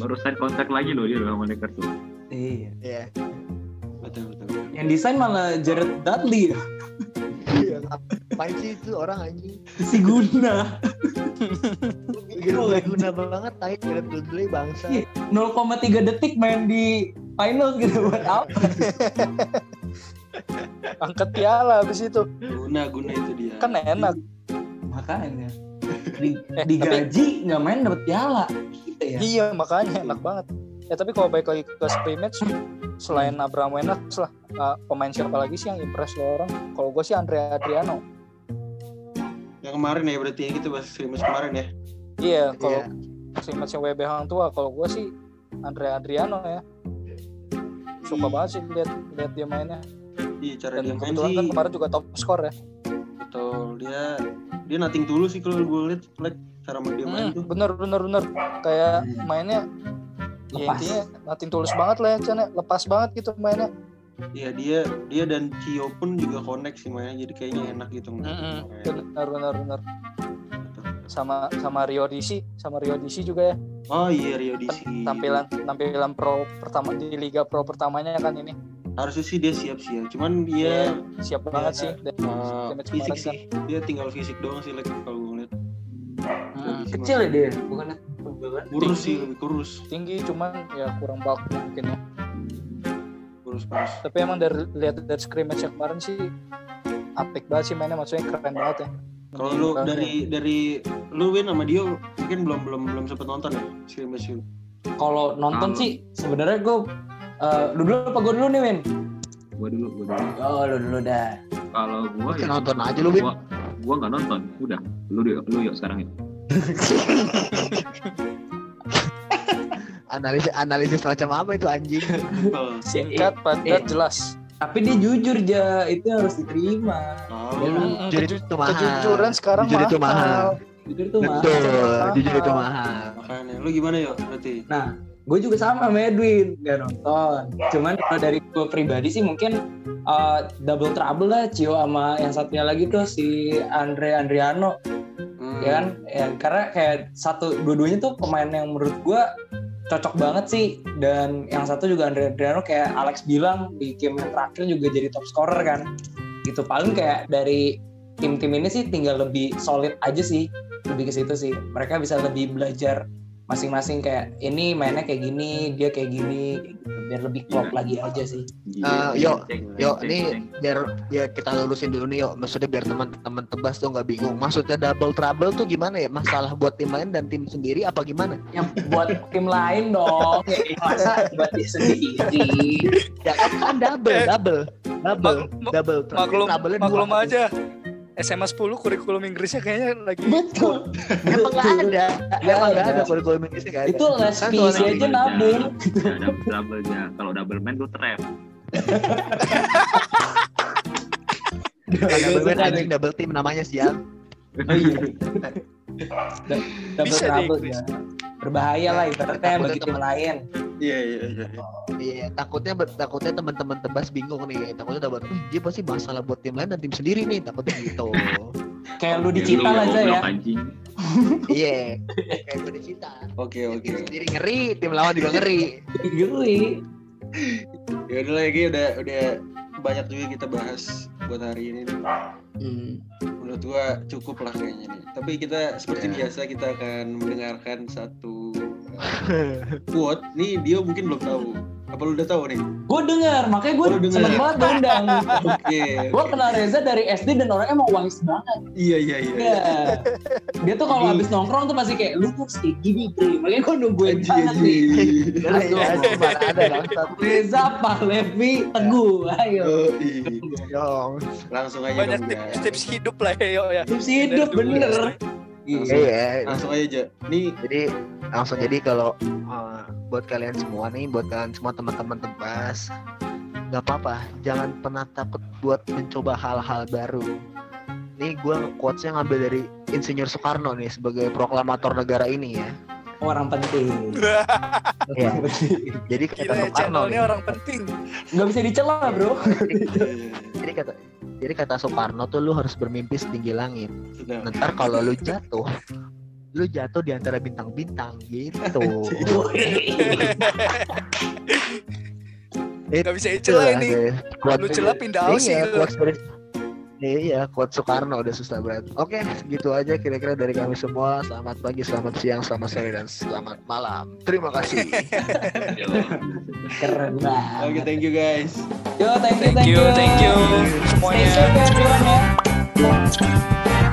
baru 0.00 0.16
sign 0.24 0.34
kontrak 0.40 0.72
lagi 0.72 0.96
loh 0.96 1.04
dia 1.04 1.20
sama 1.20 1.44
Lakers 1.44 1.76
tuh 1.76 1.84
Iya. 2.32 2.70
Iya. 2.82 3.04
Yang 4.78 4.86
desain 4.94 5.18
malah 5.18 5.58
Jared 5.58 6.06
Dudley 6.06 6.54
ya. 6.54 6.60
Iya, 7.58 7.76
ngapain 7.82 8.54
sih 8.62 8.78
itu 8.78 8.94
orang 8.94 9.18
anjing? 9.26 9.58
Si 9.82 9.98
Guna. 9.98 10.78
Gila 12.38 12.62
gak 12.78 12.84
guna 12.86 13.08
banget 13.10 13.52
tai 13.58 13.74
Jared 13.82 14.06
Dudley 14.06 14.46
bangsa. 14.46 14.86
Iya. 14.86 15.02
0,3 15.34 16.06
detik 16.06 16.38
main 16.38 16.70
di 16.70 17.10
finals 17.34 17.74
gitu 17.82 18.06
buat 18.06 18.22
apa? 18.22 18.54
Angkat 21.02 21.28
piala 21.34 21.82
habis 21.82 21.98
itu. 21.98 22.22
Guna 22.38 22.86
guna 22.86 23.10
itu 23.10 23.30
dia. 23.34 23.58
Kan 23.58 23.74
enak. 23.74 24.14
Makanya 24.86 25.50
di, 26.22 26.38
Eh, 26.54 26.66
digaji 26.70 27.50
nggak 27.50 27.62
main 27.66 27.82
dapet 27.82 28.00
piala. 28.06 28.46
Gitu 28.86 29.02
ya. 29.02 29.18
Iya 29.18 29.44
makanya 29.58 30.06
enak 30.06 30.22
banget. 30.22 30.46
Ya 30.86 30.94
tapi 30.94 31.10
kalau 31.10 31.26
balik 31.26 31.50
lagi 31.50 31.66
ke 31.66 31.86
scrimmage 31.90 32.38
selain 32.98 33.38
Abraham 33.38 33.72
Wenas 33.72 33.98
lah 34.16 34.30
uh, 34.54 34.76
pemain 34.84 35.08
siapa 35.08 35.32
lagi 35.32 35.54
sih 35.54 35.70
yang 35.70 35.78
impress 35.78 36.12
lo 36.14 36.36
orang? 36.36 36.50
Kalau 36.74 36.90
gue 36.90 37.02
sih 37.02 37.14
Andrea 37.14 37.54
Adriano. 37.54 38.02
Yang 39.58 39.74
kemarin 39.74 40.04
ya 40.04 40.18
berarti 40.18 40.40
ya 40.40 40.50
gitu 40.54 40.68
bahas 40.68 40.86
scrimmage 40.86 41.22
kemarin 41.22 41.52
ya. 41.52 41.66
Iya 42.18 42.44
kalau 42.54 42.80
Iya. 42.82 42.86
scrimmage 43.38 43.72
yang 43.72 43.82
WB 43.84 44.00
Hang 44.02 44.26
tua 44.26 44.50
kalau 44.50 44.70
gue 44.72 44.86
sih 44.88 45.06
Andrea 45.60 45.96
Adriano 45.96 46.42
ya. 46.42 46.60
Suka 48.02 48.26
banget 48.26 48.58
sih 48.58 48.62
lihat 48.68 48.90
lihat 49.14 49.32
dia 49.32 49.46
mainnya. 49.46 49.78
Iya 50.38 50.54
cara 50.58 50.74
dia 50.78 50.82
Dan 50.84 50.96
main 50.96 51.12
kebetulan 51.12 51.28
sih 51.28 51.36
kan 51.36 51.46
kemarin 51.48 51.70
juga 51.72 51.86
top 51.88 52.04
skor 52.14 52.40
ya. 52.40 52.54
betul 53.18 53.76
dia 53.76 54.16
dia 54.64 54.78
nating 54.78 55.04
dulu 55.04 55.28
sih 55.28 55.38
kalau 55.38 55.60
gue 55.60 55.80
lihat 55.92 56.02
cara 56.64 56.80
dia 56.82 57.04
main 57.04 57.28
Hmm, 57.28 57.36
tuh. 57.36 57.44
bener 57.44 57.70
bener 57.72 58.00
bener 58.00 58.24
kayak 58.60 59.04
mainnya 59.24 59.68
ya 59.68 59.92
Lepas. 60.50 60.78
intinya 60.78 61.00
natin 61.26 61.48
tulus 61.48 61.72
banget 61.72 61.96
lah 61.98 62.10
ya 62.10 62.18
Chan 62.20 62.36
ya. 62.36 62.46
lepas 62.50 62.82
banget 62.84 63.10
gitu 63.16 63.30
mainnya 63.36 63.68
Iya 64.32 64.50
dia 64.50 64.78
dia 65.06 65.24
dan 65.24 65.54
Cio 65.60 65.94
pun 65.94 66.18
juga 66.18 66.40
connect 66.40 66.78
sih 66.78 66.90
mainnya 66.90 67.22
jadi 67.22 67.32
kayaknya 67.34 67.62
enak 67.72 67.88
gitu 67.92 68.08
kemarin. 68.10 68.66
bener 68.82 69.26
bener 69.28 69.52
bener 69.54 69.80
Betul. 70.18 70.82
sama 71.06 71.36
sama 71.56 71.84
Rio 71.84 72.04
DC 72.04 72.42
sama 72.54 72.76
Rio 72.78 72.96
DC 72.96 73.22
juga 73.22 73.52
ya 73.52 73.56
Oh 73.88 74.08
iya 74.08 74.34
Rio 74.34 74.56
DC. 74.56 74.82
tampilan 75.02 75.46
tampilan 75.62 76.12
pro 76.12 76.42
pertama 76.58 76.92
di 76.92 77.14
liga 77.14 77.42
pro 77.42 77.62
pertamanya 77.62 78.16
kan 78.16 78.34
ini 78.34 78.52
Harusnya 78.94 79.22
sih 79.22 79.38
dia 79.38 79.54
siap 79.54 79.78
sih 79.78 79.94
ya. 79.94 80.10
Cuman 80.10 80.42
dia 80.42 80.90
siap 81.20 81.46
banget 81.46 81.70
Iya. 81.70 81.78
sih 81.78 81.90
dari 82.02 82.18
uh, 82.18 82.74
damage 82.74 82.90
fisik 82.90 83.14
sih. 83.16 83.36
Dia 83.70 83.78
tinggal 83.78 84.10
fisik 84.10 84.34
doang 84.42 84.58
sih 84.58 84.74
like 84.74 84.90
kalau 84.98 85.14
gue 85.16 85.30
ngeliat. 85.38 85.50
Hmm, 86.58 86.82
kecil 86.84 87.22
ya 87.22 87.28
dia, 87.30 87.48
bukan 87.62 87.94
Kurus 88.68 88.98
sih 89.00 89.16
lebih 89.16 89.36
kurus. 89.36 89.70
tinggi 89.86 90.22
cuman 90.22 90.50
ya 90.72 90.94
kurang 90.96 91.18
baku 91.18 91.42
mungkin 91.50 91.84
ya 91.86 91.96
Kurus 93.40 93.64
kurus. 93.64 93.92
tapi 94.00 94.16
emang 94.18 94.38
dari 94.38 94.62
lihat 94.72 95.00
dari 95.00 95.18
scrimmage 95.18 95.60
yang 95.60 95.74
kemarin 95.74 95.98
sih 95.98 96.16
apik 97.14 97.46
banget 97.46 97.64
sih 97.64 97.74
mainnya 97.74 97.96
maksudnya 97.96 98.24
keren 98.24 98.54
banget 98.54 98.78
ya 98.78 98.88
Kalau 99.28 99.50
lu 99.52 99.68
Keren. 99.72 99.84
dari 99.86 100.12
dari 100.24 100.58
lu 101.10 101.30
Win 101.30 101.46
sama 101.46 101.60
Dio 101.62 101.98
mungkin 102.16 102.38
belum 102.42 102.60
belum 102.62 102.80
belum 102.86 103.04
sempet 103.06 103.26
nonton 103.26 103.52
ya 103.52 103.62
scrimmage 103.84 104.24
itu. 104.26 104.40
Kalau 104.94 105.34
nonton 105.34 105.68
Kalau- 105.68 105.76
sih 105.76 106.00
sebenarnya 106.12 106.58
gue 106.58 106.76
uh, 107.38 107.64
lu 107.72 107.82
dulu 107.82 107.94
apa 108.06 108.18
gue 108.18 108.32
dulu 108.34 108.48
nih 108.48 108.62
Win? 108.62 108.78
gua 109.52 109.68
dulu 109.68 109.86
gua 109.98 110.16
dulu 110.16 110.30
Oh 110.38 110.62
lu 110.64 110.76
dulu 110.80 110.98
dah. 111.02 111.28
kalau 111.68 111.98
gua 112.08 112.30
Oke, 112.30 112.40
ya 112.40 112.46
nonton 112.48 112.76
aja 112.78 113.00
lu, 113.02 113.10
Win. 113.10 113.22
gua, 113.22 113.34
gua 113.82 113.94
nggak 113.98 114.12
nonton 114.14 114.40
udah 114.58 114.80
lu 115.08 115.20
yuk 115.24 115.44
lu 115.44 115.58
yuk 115.60 115.74
sekarang 115.74 116.06
yuk 116.06 116.10
Analisis 120.08 120.48
analisis 120.56 121.04
macam 121.04 121.28
apa 121.36 121.60
itu 121.60 121.68
anjing? 121.68 122.00
Oh. 122.56 122.80
singkat 122.80 123.36
padat 123.44 123.84
eh. 123.84 123.86
jelas 123.86 124.40
Tapi 124.58 124.82
dia 124.82 124.98
jujur 124.98 125.38
ja, 125.46 125.86
itu 125.86 126.10
harus 126.10 126.34
diterima. 126.34 127.14
Oh. 127.30 127.54
Jujur 128.10 128.42
itu 128.42 128.54
mahal. 128.58 128.74
kejujuran 128.74 129.30
sekarang 129.30 129.70
Jujur 129.70 129.86
itu 129.86 129.98
mahal. 130.02 130.18
mahal. 130.18 130.48
Jujur 130.88 131.06
tuh 131.12 131.20
mah. 131.20 131.44
Betul, 131.44 132.00
jujur 132.16 132.34
itu 132.40 132.50
Mahal. 132.50 132.64
mahal. 132.64 133.04
Makanya 133.20 133.54
lu 133.60 133.68
gimana 133.68 133.96
yuk 134.00 134.16
berarti? 134.16 134.54
Nah, 134.72 134.96
gue 135.28 135.38
juga 135.44 135.56
sama 135.60 135.92
sama 135.92 135.98
Edwin 136.00 136.56
nggak 136.64 136.76
nonton. 136.80 137.40
Cuman 137.68 137.94
kalau 138.00 138.18
dari 138.18 138.38
gue 138.40 138.66
pribadi 138.72 139.08
sih 139.12 139.20
mungkin 139.20 139.60
uh, 140.08 140.48
double 140.64 140.96
trouble 140.96 141.28
lah 141.28 141.44
Cio 141.52 141.76
sama 141.76 142.16
yang 142.16 142.32
satunya 142.32 142.64
lagi 142.64 142.88
tuh 142.88 143.04
si 143.04 143.52
Andre 143.68 144.16
Andriano. 144.16 144.80
Ya 145.64 145.70
kan? 145.80 145.84
Ya, 146.08 146.26
karena 146.38 146.62
kayak 146.72 146.96
satu 147.14 147.58
dua-duanya 147.62 147.98
tuh 147.98 148.12
pemain 148.18 148.48
yang 148.48 148.74
menurut 148.74 148.94
gua 149.02 149.34
cocok 149.88 150.14
banget 150.20 150.44
sih. 150.48 150.66
Dan 151.00 151.48
yang 151.48 151.64
satu 151.64 151.88
juga 151.88 152.12
Andre 152.12 152.32
Adriano 152.32 152.60
kayak 152.60 152.92
Alex 152.94 153.24
bilang 153.24 153.74
di 153.80 153.96
game 153.96 154.20
yang 154.20 154.30
terakhir 154.32 154.62
juga 154.68 154.86
jadi 154.92 155.08
top 155.10 155.24
scorer 155.28 155.60
kan. 155.64 155.80
Gitu 156.44 156.60
paling 156.64 156.92
kayak 156.94 157.26
dari 157.32 157.80
tim-tim 158.20 158.52
ini 158.54 158.68
sih 158.68 158.86
tinggal 158.88 159.22
lebih 159.22 159.54
solid 159.58 159.94
aja 160.02 160.20
sih 160.20 160.50
lebih 160.86 161.10
ke 161.10 161.12
situ 161.12 161.34
sih. 161.34 161.52
Mereka 161.52 162.00
bisa 162.00 162.20
lebih 162.20 162.54
belajar 162.54 163.08
masing-masing 163.48 164.04
kayak 164.04 164.36
ini 164.44 164.76
mainnya 164.76 165.04
kayak 165.04 165.24
gini 165.24 165.72
dia 165.74 165.88
kayak 165.88 166.12
gini. 166.12 166.60
kayak 166.60 166.76
gitu. 166.76 166.97
Biar 167.08 167.20
lebih 167.22 167.42
klop 167.46 167.64
Iya. 167.64 167.74
lagi 167.74 167.94
aja 167.98 168.22
sih 168.24 168.42
Eh, 168.78 169.10
Yuk, 169.18 169.38
ceng, 169.46 169.62
nih 170.02 170.22
ceng. 170.28 170.42
biar 170.60 170.78
ya 171.08 171.24
kita 171.26 171.50
lurusin 171.56 171.88
dulu 171.88 172.06
nih 172.06 172.20
yuk. 172.20 172.32
Maksudnya 172.36 172.68
biar 172.68 172.84
teman-teman 172.84 173.44
tebas 173.46 173.76
tuh 173.76 173.88
nggak 173.88 174.06
bingung. 174.06 174.36
Maksudnya 174.36 174.76
double 174.76 175.10
trouble 175.10 175.50
tuh 175.50 175.64
gimana 175.64 175.96
ya? 175.98 176.08
Masalah 176.08 176.52
buat 176.52 176.76
tim 176.76 176.88
lain 176.88 177.08
dan 177.08 177.26
tim 177.26 177.44
sendiri 177.44 177.82
apa 177.82 178.02
gimana? 178.02 178.36
yang 178.50 178.68
buat 178.86 179.08
tim 179.28 179.44
lain 179.44 179.90
dong 179.90 180.44
ya 180.50 180.58
masa 180.78 181.12
buat 181.32 181.50
dia 181.50 181.66
sendiri 181.66 182.76
Ya 183.20 183.32
kan, 183.34 183.76
double, 183.78 184.12
Eh, 184.14 184.26
double, 184.26 184.60
double, 184.98 185.38
mak- 185.58 185.72
double. 185.72 186.00
maklum 186.10 186.46
maklum 186.78 187.10
aja 187.12 187.42
SMA 188.18 188.46
10 188.46 188.58
kurikulum 188.76 189.22
Inggrisnya 189.24 189.58
kayaknya 189.58 189.94
lagi 189.96 190.22
betul 190.22 190.90
Emang 191.24 191.52
nggak 191.52 191.70
ada, 191.80 192.06
Nggak 192.36 192.42
emang 192.50 192.68
nggak 192.68 192.84
ada. 192.84 192.92
ada 192.92 193.02
kurikulum 193.04 193.40
Inggrisnya 193.44 193.70
nggak 193.70 193.84
ada. 193.84 193.92
itu 193.92 194.04
les 194.12 194.36
Kan 194.36 194.50
PC 194.50 194.58
soalnya- 194.58 194.90
aja 194.90 195.06
nabung 195.08 195.62
Ya, 195.88 196.28
double 196.44 196.80
ya. 196.84 197.02
Kalau 197.14 197.30
double 197.32 197.60
man 197.60 197.74
tuh 197.76 197.88
trap. 197.88 198.18
Double 201.88 202.42
man, 202.44 202.58
anjing 202.60 202.88
double 202.88 203.12
team 203.12 203.30
namanya 203.30 203.62
sial. 203.62 203.96
Oh 204.66 204.74
iya. 204.74 204.98
Double 206.98 207.06
Bisa 207.06 207.24
Inggris. 207.38 207.78
ya. 207.78 207.82
Berbahaya 208.38 208.90
lah 208.94 209.04
ibaratnya 209.10 209.42
Takutnya 209.42 209.66
bagi 209.66 209.80
tim 209.82 209.98
lain. 209.98 210.34
Iya 210.78 210.98
iya 210.98 211.18
iya. 211.26 211.46
iya. 211.50 211.64
Iya, 211.98 212.26
takutnya 212.38 212.72
takutnya 212.94 213.32
teman-teman 213.34 213.78
tebas 213.82 214.14
bingung 214.14 214.46
nih. 214.46 214.78
Takutnya 214.78 215.10
dapat, 215.10 215.26
"Wih, 215.26 215.40
dia 215.50 215.58
pasti 215.58 215.82
masalah 215.82 216.22
buat 216.22 216.38
tim 216.46 216.54
lain 216.54 216.70
dan 216.70 216.78
tim 216.78 216.94
sendiri 216.94 217.26
nih. 217.26 217.42
Takutnya 217.42 217.74
gitu. 217.82 218.14
Kayak 219.02 219.16
lu 219.22 219.30
Ya, 219.30 219.34
dicita 219.42 219.68
lu 219.68 219.78
aja 219.78 220.00
ya. 220.00 220.20
Iya, 221.46 221.78
kayak 222.50 222.58
gue 222.66 222.72
dicita. 222.82 223.10
Oke 223.38 223.68
oke. 223.70 223.84
Tim 223.84 224.02
sendiri 224.06 224.26
ngeri, 224.34 224.60
tim 224.80 224.90
lawan 224.90 225.14
juga 225.14 225.30
ngeri. 225.38 225.82
Geli. 226.02 226.82
Ya 228.08 228.18
udah 228.24 228.34
lagi 228.34 228.62
udah 228.72 228.88
udah 229.04 229.22
banyak 229.78 230.06
juga 230.08 230.24
kita 230.30 230.46
bahas 230.46 231.06
buat 231.26 231.40
hari 231.40 231.70
ini. 231.70 231.80
nih. 231.86 231.98
Hmm. 232.58 232.92
Menurut 233.22 233.62
gua 233.64 234.02
cukup 234.06 234.42
lah 234.42 234.52
kayaknya 234.52 234.86
nih. 234.90 235.02
Tapi 235.14 235.32
kita 235.36 235.60
seperti 235.78 236.06
Ya. 236.08 236.14
biasa 236.24 236.40
kita 236.44 236.66
akan 236.74 237.04
mendengarkan 237.16 237.78
satu 237.86 238.52
uh, 238.96 239.62
quote. 239.92 240.22
Nih 240.34 240.58
dia 240.60 240.78
mungkin 240.80 241.08
belum 241.08 241.22
tahu. 241.22 241.44
Apa 241.88 242.04
lu 242.04 242.12
udah 242.12 242.26
tahu 242.26 242.42
nih? 242.46 242.60
Gue 242.84 243.00
dengar, 243.02 243.42
makanya 243.46 243.74
gue 243.74 243.86
Oh, 243.88 244.10
seneng 244.10 244.32
ya? 244.32 244.38
banget 244.38 244.56
diundang. 244.58 245.04
Oke. 245.56 245.82
gue 246.06 246.22
kenal 246.28 246.48
Reza 246.52 246.78
dari 246.80 247.04
SD 247.06 247.28
dan 247.34 247.48
orangnya 247.48 247.74
emang 247.74 247.88
wise 247.90 248.20
banget. 248.20 248.58
Iya 248.72 248.96
iya 248.98 249.16
iya. 249.18 249.32
Iya. 249.34 249.58
Dia 250.62 250.74
tuh 250.76 250.84
kalau 250.84 251.04
habis 251.06 251.28
nongkrong 251.28 251.64
tuh 251.64 251.74
pasti 251.74 251.94
kayak 251.94 252.16
lu 252.16 252.28
tuh 252.30 252.44
kayak 252.46 252.76
gini, 252.80 253.08
Bre. 253.10 253.40
Makanya 253.40 253.62
gue 253.62 253.74
nungguin 253.78 254.16
Anjing, 254.18 254.28
banget 254.28 254.54
nih. 254.54 254.78
anjing. 254.78 255.08
Udah 255.32 255.50
lah, 255.50 255.62
ya, 255.64 255.86
mana 256.14 256.38
ada 256.44 256.64
bangsat. 256.68 257.08
Reza, 257.18 257.62
Pak 257.80 257.98
Levi, 258.02 258.52
Teguh. 258.68 259.16
Ayo. 259.38 259.62
Oh, 259.64 259.88
iya. 259.98 260.22
Dong. 260.68 261.12
Langsung 261.48 261.80
aja 261.82 261.96
banyak 261.96 262.20
dong, 262.20 262.28
tips 262.28 262.58
tips 262.60 262.82
hidup 262.84 263.16
lah 263.18 263.32
ya 263.34 263.48
yo 263.50 263.64
ya 263.70 263.82
Tips 263.82 264.04
hidup 264.06 264.48
bener. 264.52 265.16
Langsung, 265.68 266.00
Iya. 266.00 266.48
langsung 266.48 266.70
aja 266.72 266.82
aja. 266.88 267.02
Nih 267.28 267.52
Jadi 267.60 267.80
langsung 268.32 268.56
jadi 268.56 268.76
kalau 268.80 269.12
uh, 269.48 269.84
buat 270.08 270.24
kalian 270.24 270.56
semua 270.56 270.88
nih, 270.88 271.04
buat 271.08 271.28
kalian 271.28 271.52
semua 271.52 271.76
teman-teman 271.76 272.16
tebas, 272.24 272.88
nggak 273.68 273.84
apa-apa, 273.84 274.24
jangan 274.40 274.72
pernah 274.80 275.04
takut 275.12 275.44
buat 275.60 275.84
mencoba 275.92 276.32
hal-hal 276.32 276.88
baru. 276.88 277.36
Nih 278.16 278.34
gue 278.40 278.56
quotesnya 278.80 279.14
ngambil 279.20 279.38
dari 279.38 279.62
Insinyur 279.92 280.26
Soekarno 280.26 280.72
nih 280.74 280.90
sebagai 280.90 281.28
proklamator 281.30 281.92
negara 281.92 282.24
ini 282.24 282.58
ya. 282.58 282.68
Orang 283.18 283.50
penting. 283.50 284.14
Iya. 284.14 284.42
Penting. 285.42 285.90
Jadi 286.10 286.24
kata 286.30 286.42
Gila 286.42 286.54
ya, 286.54 286.62
Soekarno 286.70 286.78
channelnya 286.78 287.18
nih. 287.18 287.26
orang 287.26 287.40
penting. 287.42 287.80
Nggak 288.30 288.46
bisa 288.46 288.60
dicela 288.62 288.96
bro. 289.10 289.32
Jadi 290.54 290.72
kata 290.74 290.92
jadi 291.38 291.54
kata 291.54 291.74
Soekarno 291.78 292.26
tuh 292.26 292.42
lu 292.42 292.50
harus 292.54 292.74
bermimpi 292.74 293.14
setinggi 293.14 293.54
langit. 293.54 293.90
Nah, 294.26 294.42
Ntar 294.50 294.74
kalau 294.74 294.98
lu 294.98 295.14
jatuh, 295.14 295.66
lu 296.54 296.66
jatuh 296.66 296.98
di 297.02 297.14
antara 297.14 297.38
bintang-bintang 297.38 298.18
gitu. 298.26 298.82
Gak 302.88 303.14
bisa 303.14 303.28
dicela 303.36 303.76
ini. 303.76 304.10
Lu 304.42 304.66
celah 304.72 304.96
pindah 304.96 305.30
Aussie 305.30 305.60
Iya, 305.60 305.84
Iya, 306.98 307.46
quote 307.46 307.70
Soekarno 307.70 308.18
udah 308.18 308.34
susah 308.34 308.58
banget. 308.58 308.90
Oke, 308.98 309.22
segitu 309.38 309.70
aja 309.70 309.94
kira-kira 309.94 310.34
dari 310.34 310.50
kami 310.50 310.74
semua. 310.74 311.22
Selamat 311.22 311.62
pagi, 311.62 311.86
selamat 311.86 312.14
siang, 312.18 312.42
selamat 312.42 312.68
sore, 312.74 312.90
dan 312.90 313.06
selamat 313.06 313.58
malam. 313.70 314.18
Terima 314.26 314.50
kasih. 314.50 314.82
Keren 316.82 317.22
banget. 317.22 317.62
Oke, 317.70 317.80
thank 317.86 318.02
you 318.02 318.10
guys. 318.10 318.58
Yo, 318.98 319.14
thank 319.22 319.38
you, 319.38 319.54
Thank 319.54 319.70
you, 319.70 319.82
thank 319.94 320.18
you 320.18 320.34
Stay 320.34 320.90
semuanya. 320.90 321.26
safe 321.30 321.54
ya 321.54 321.64
everyone 321.70 322.02
ya. 322.02 323.86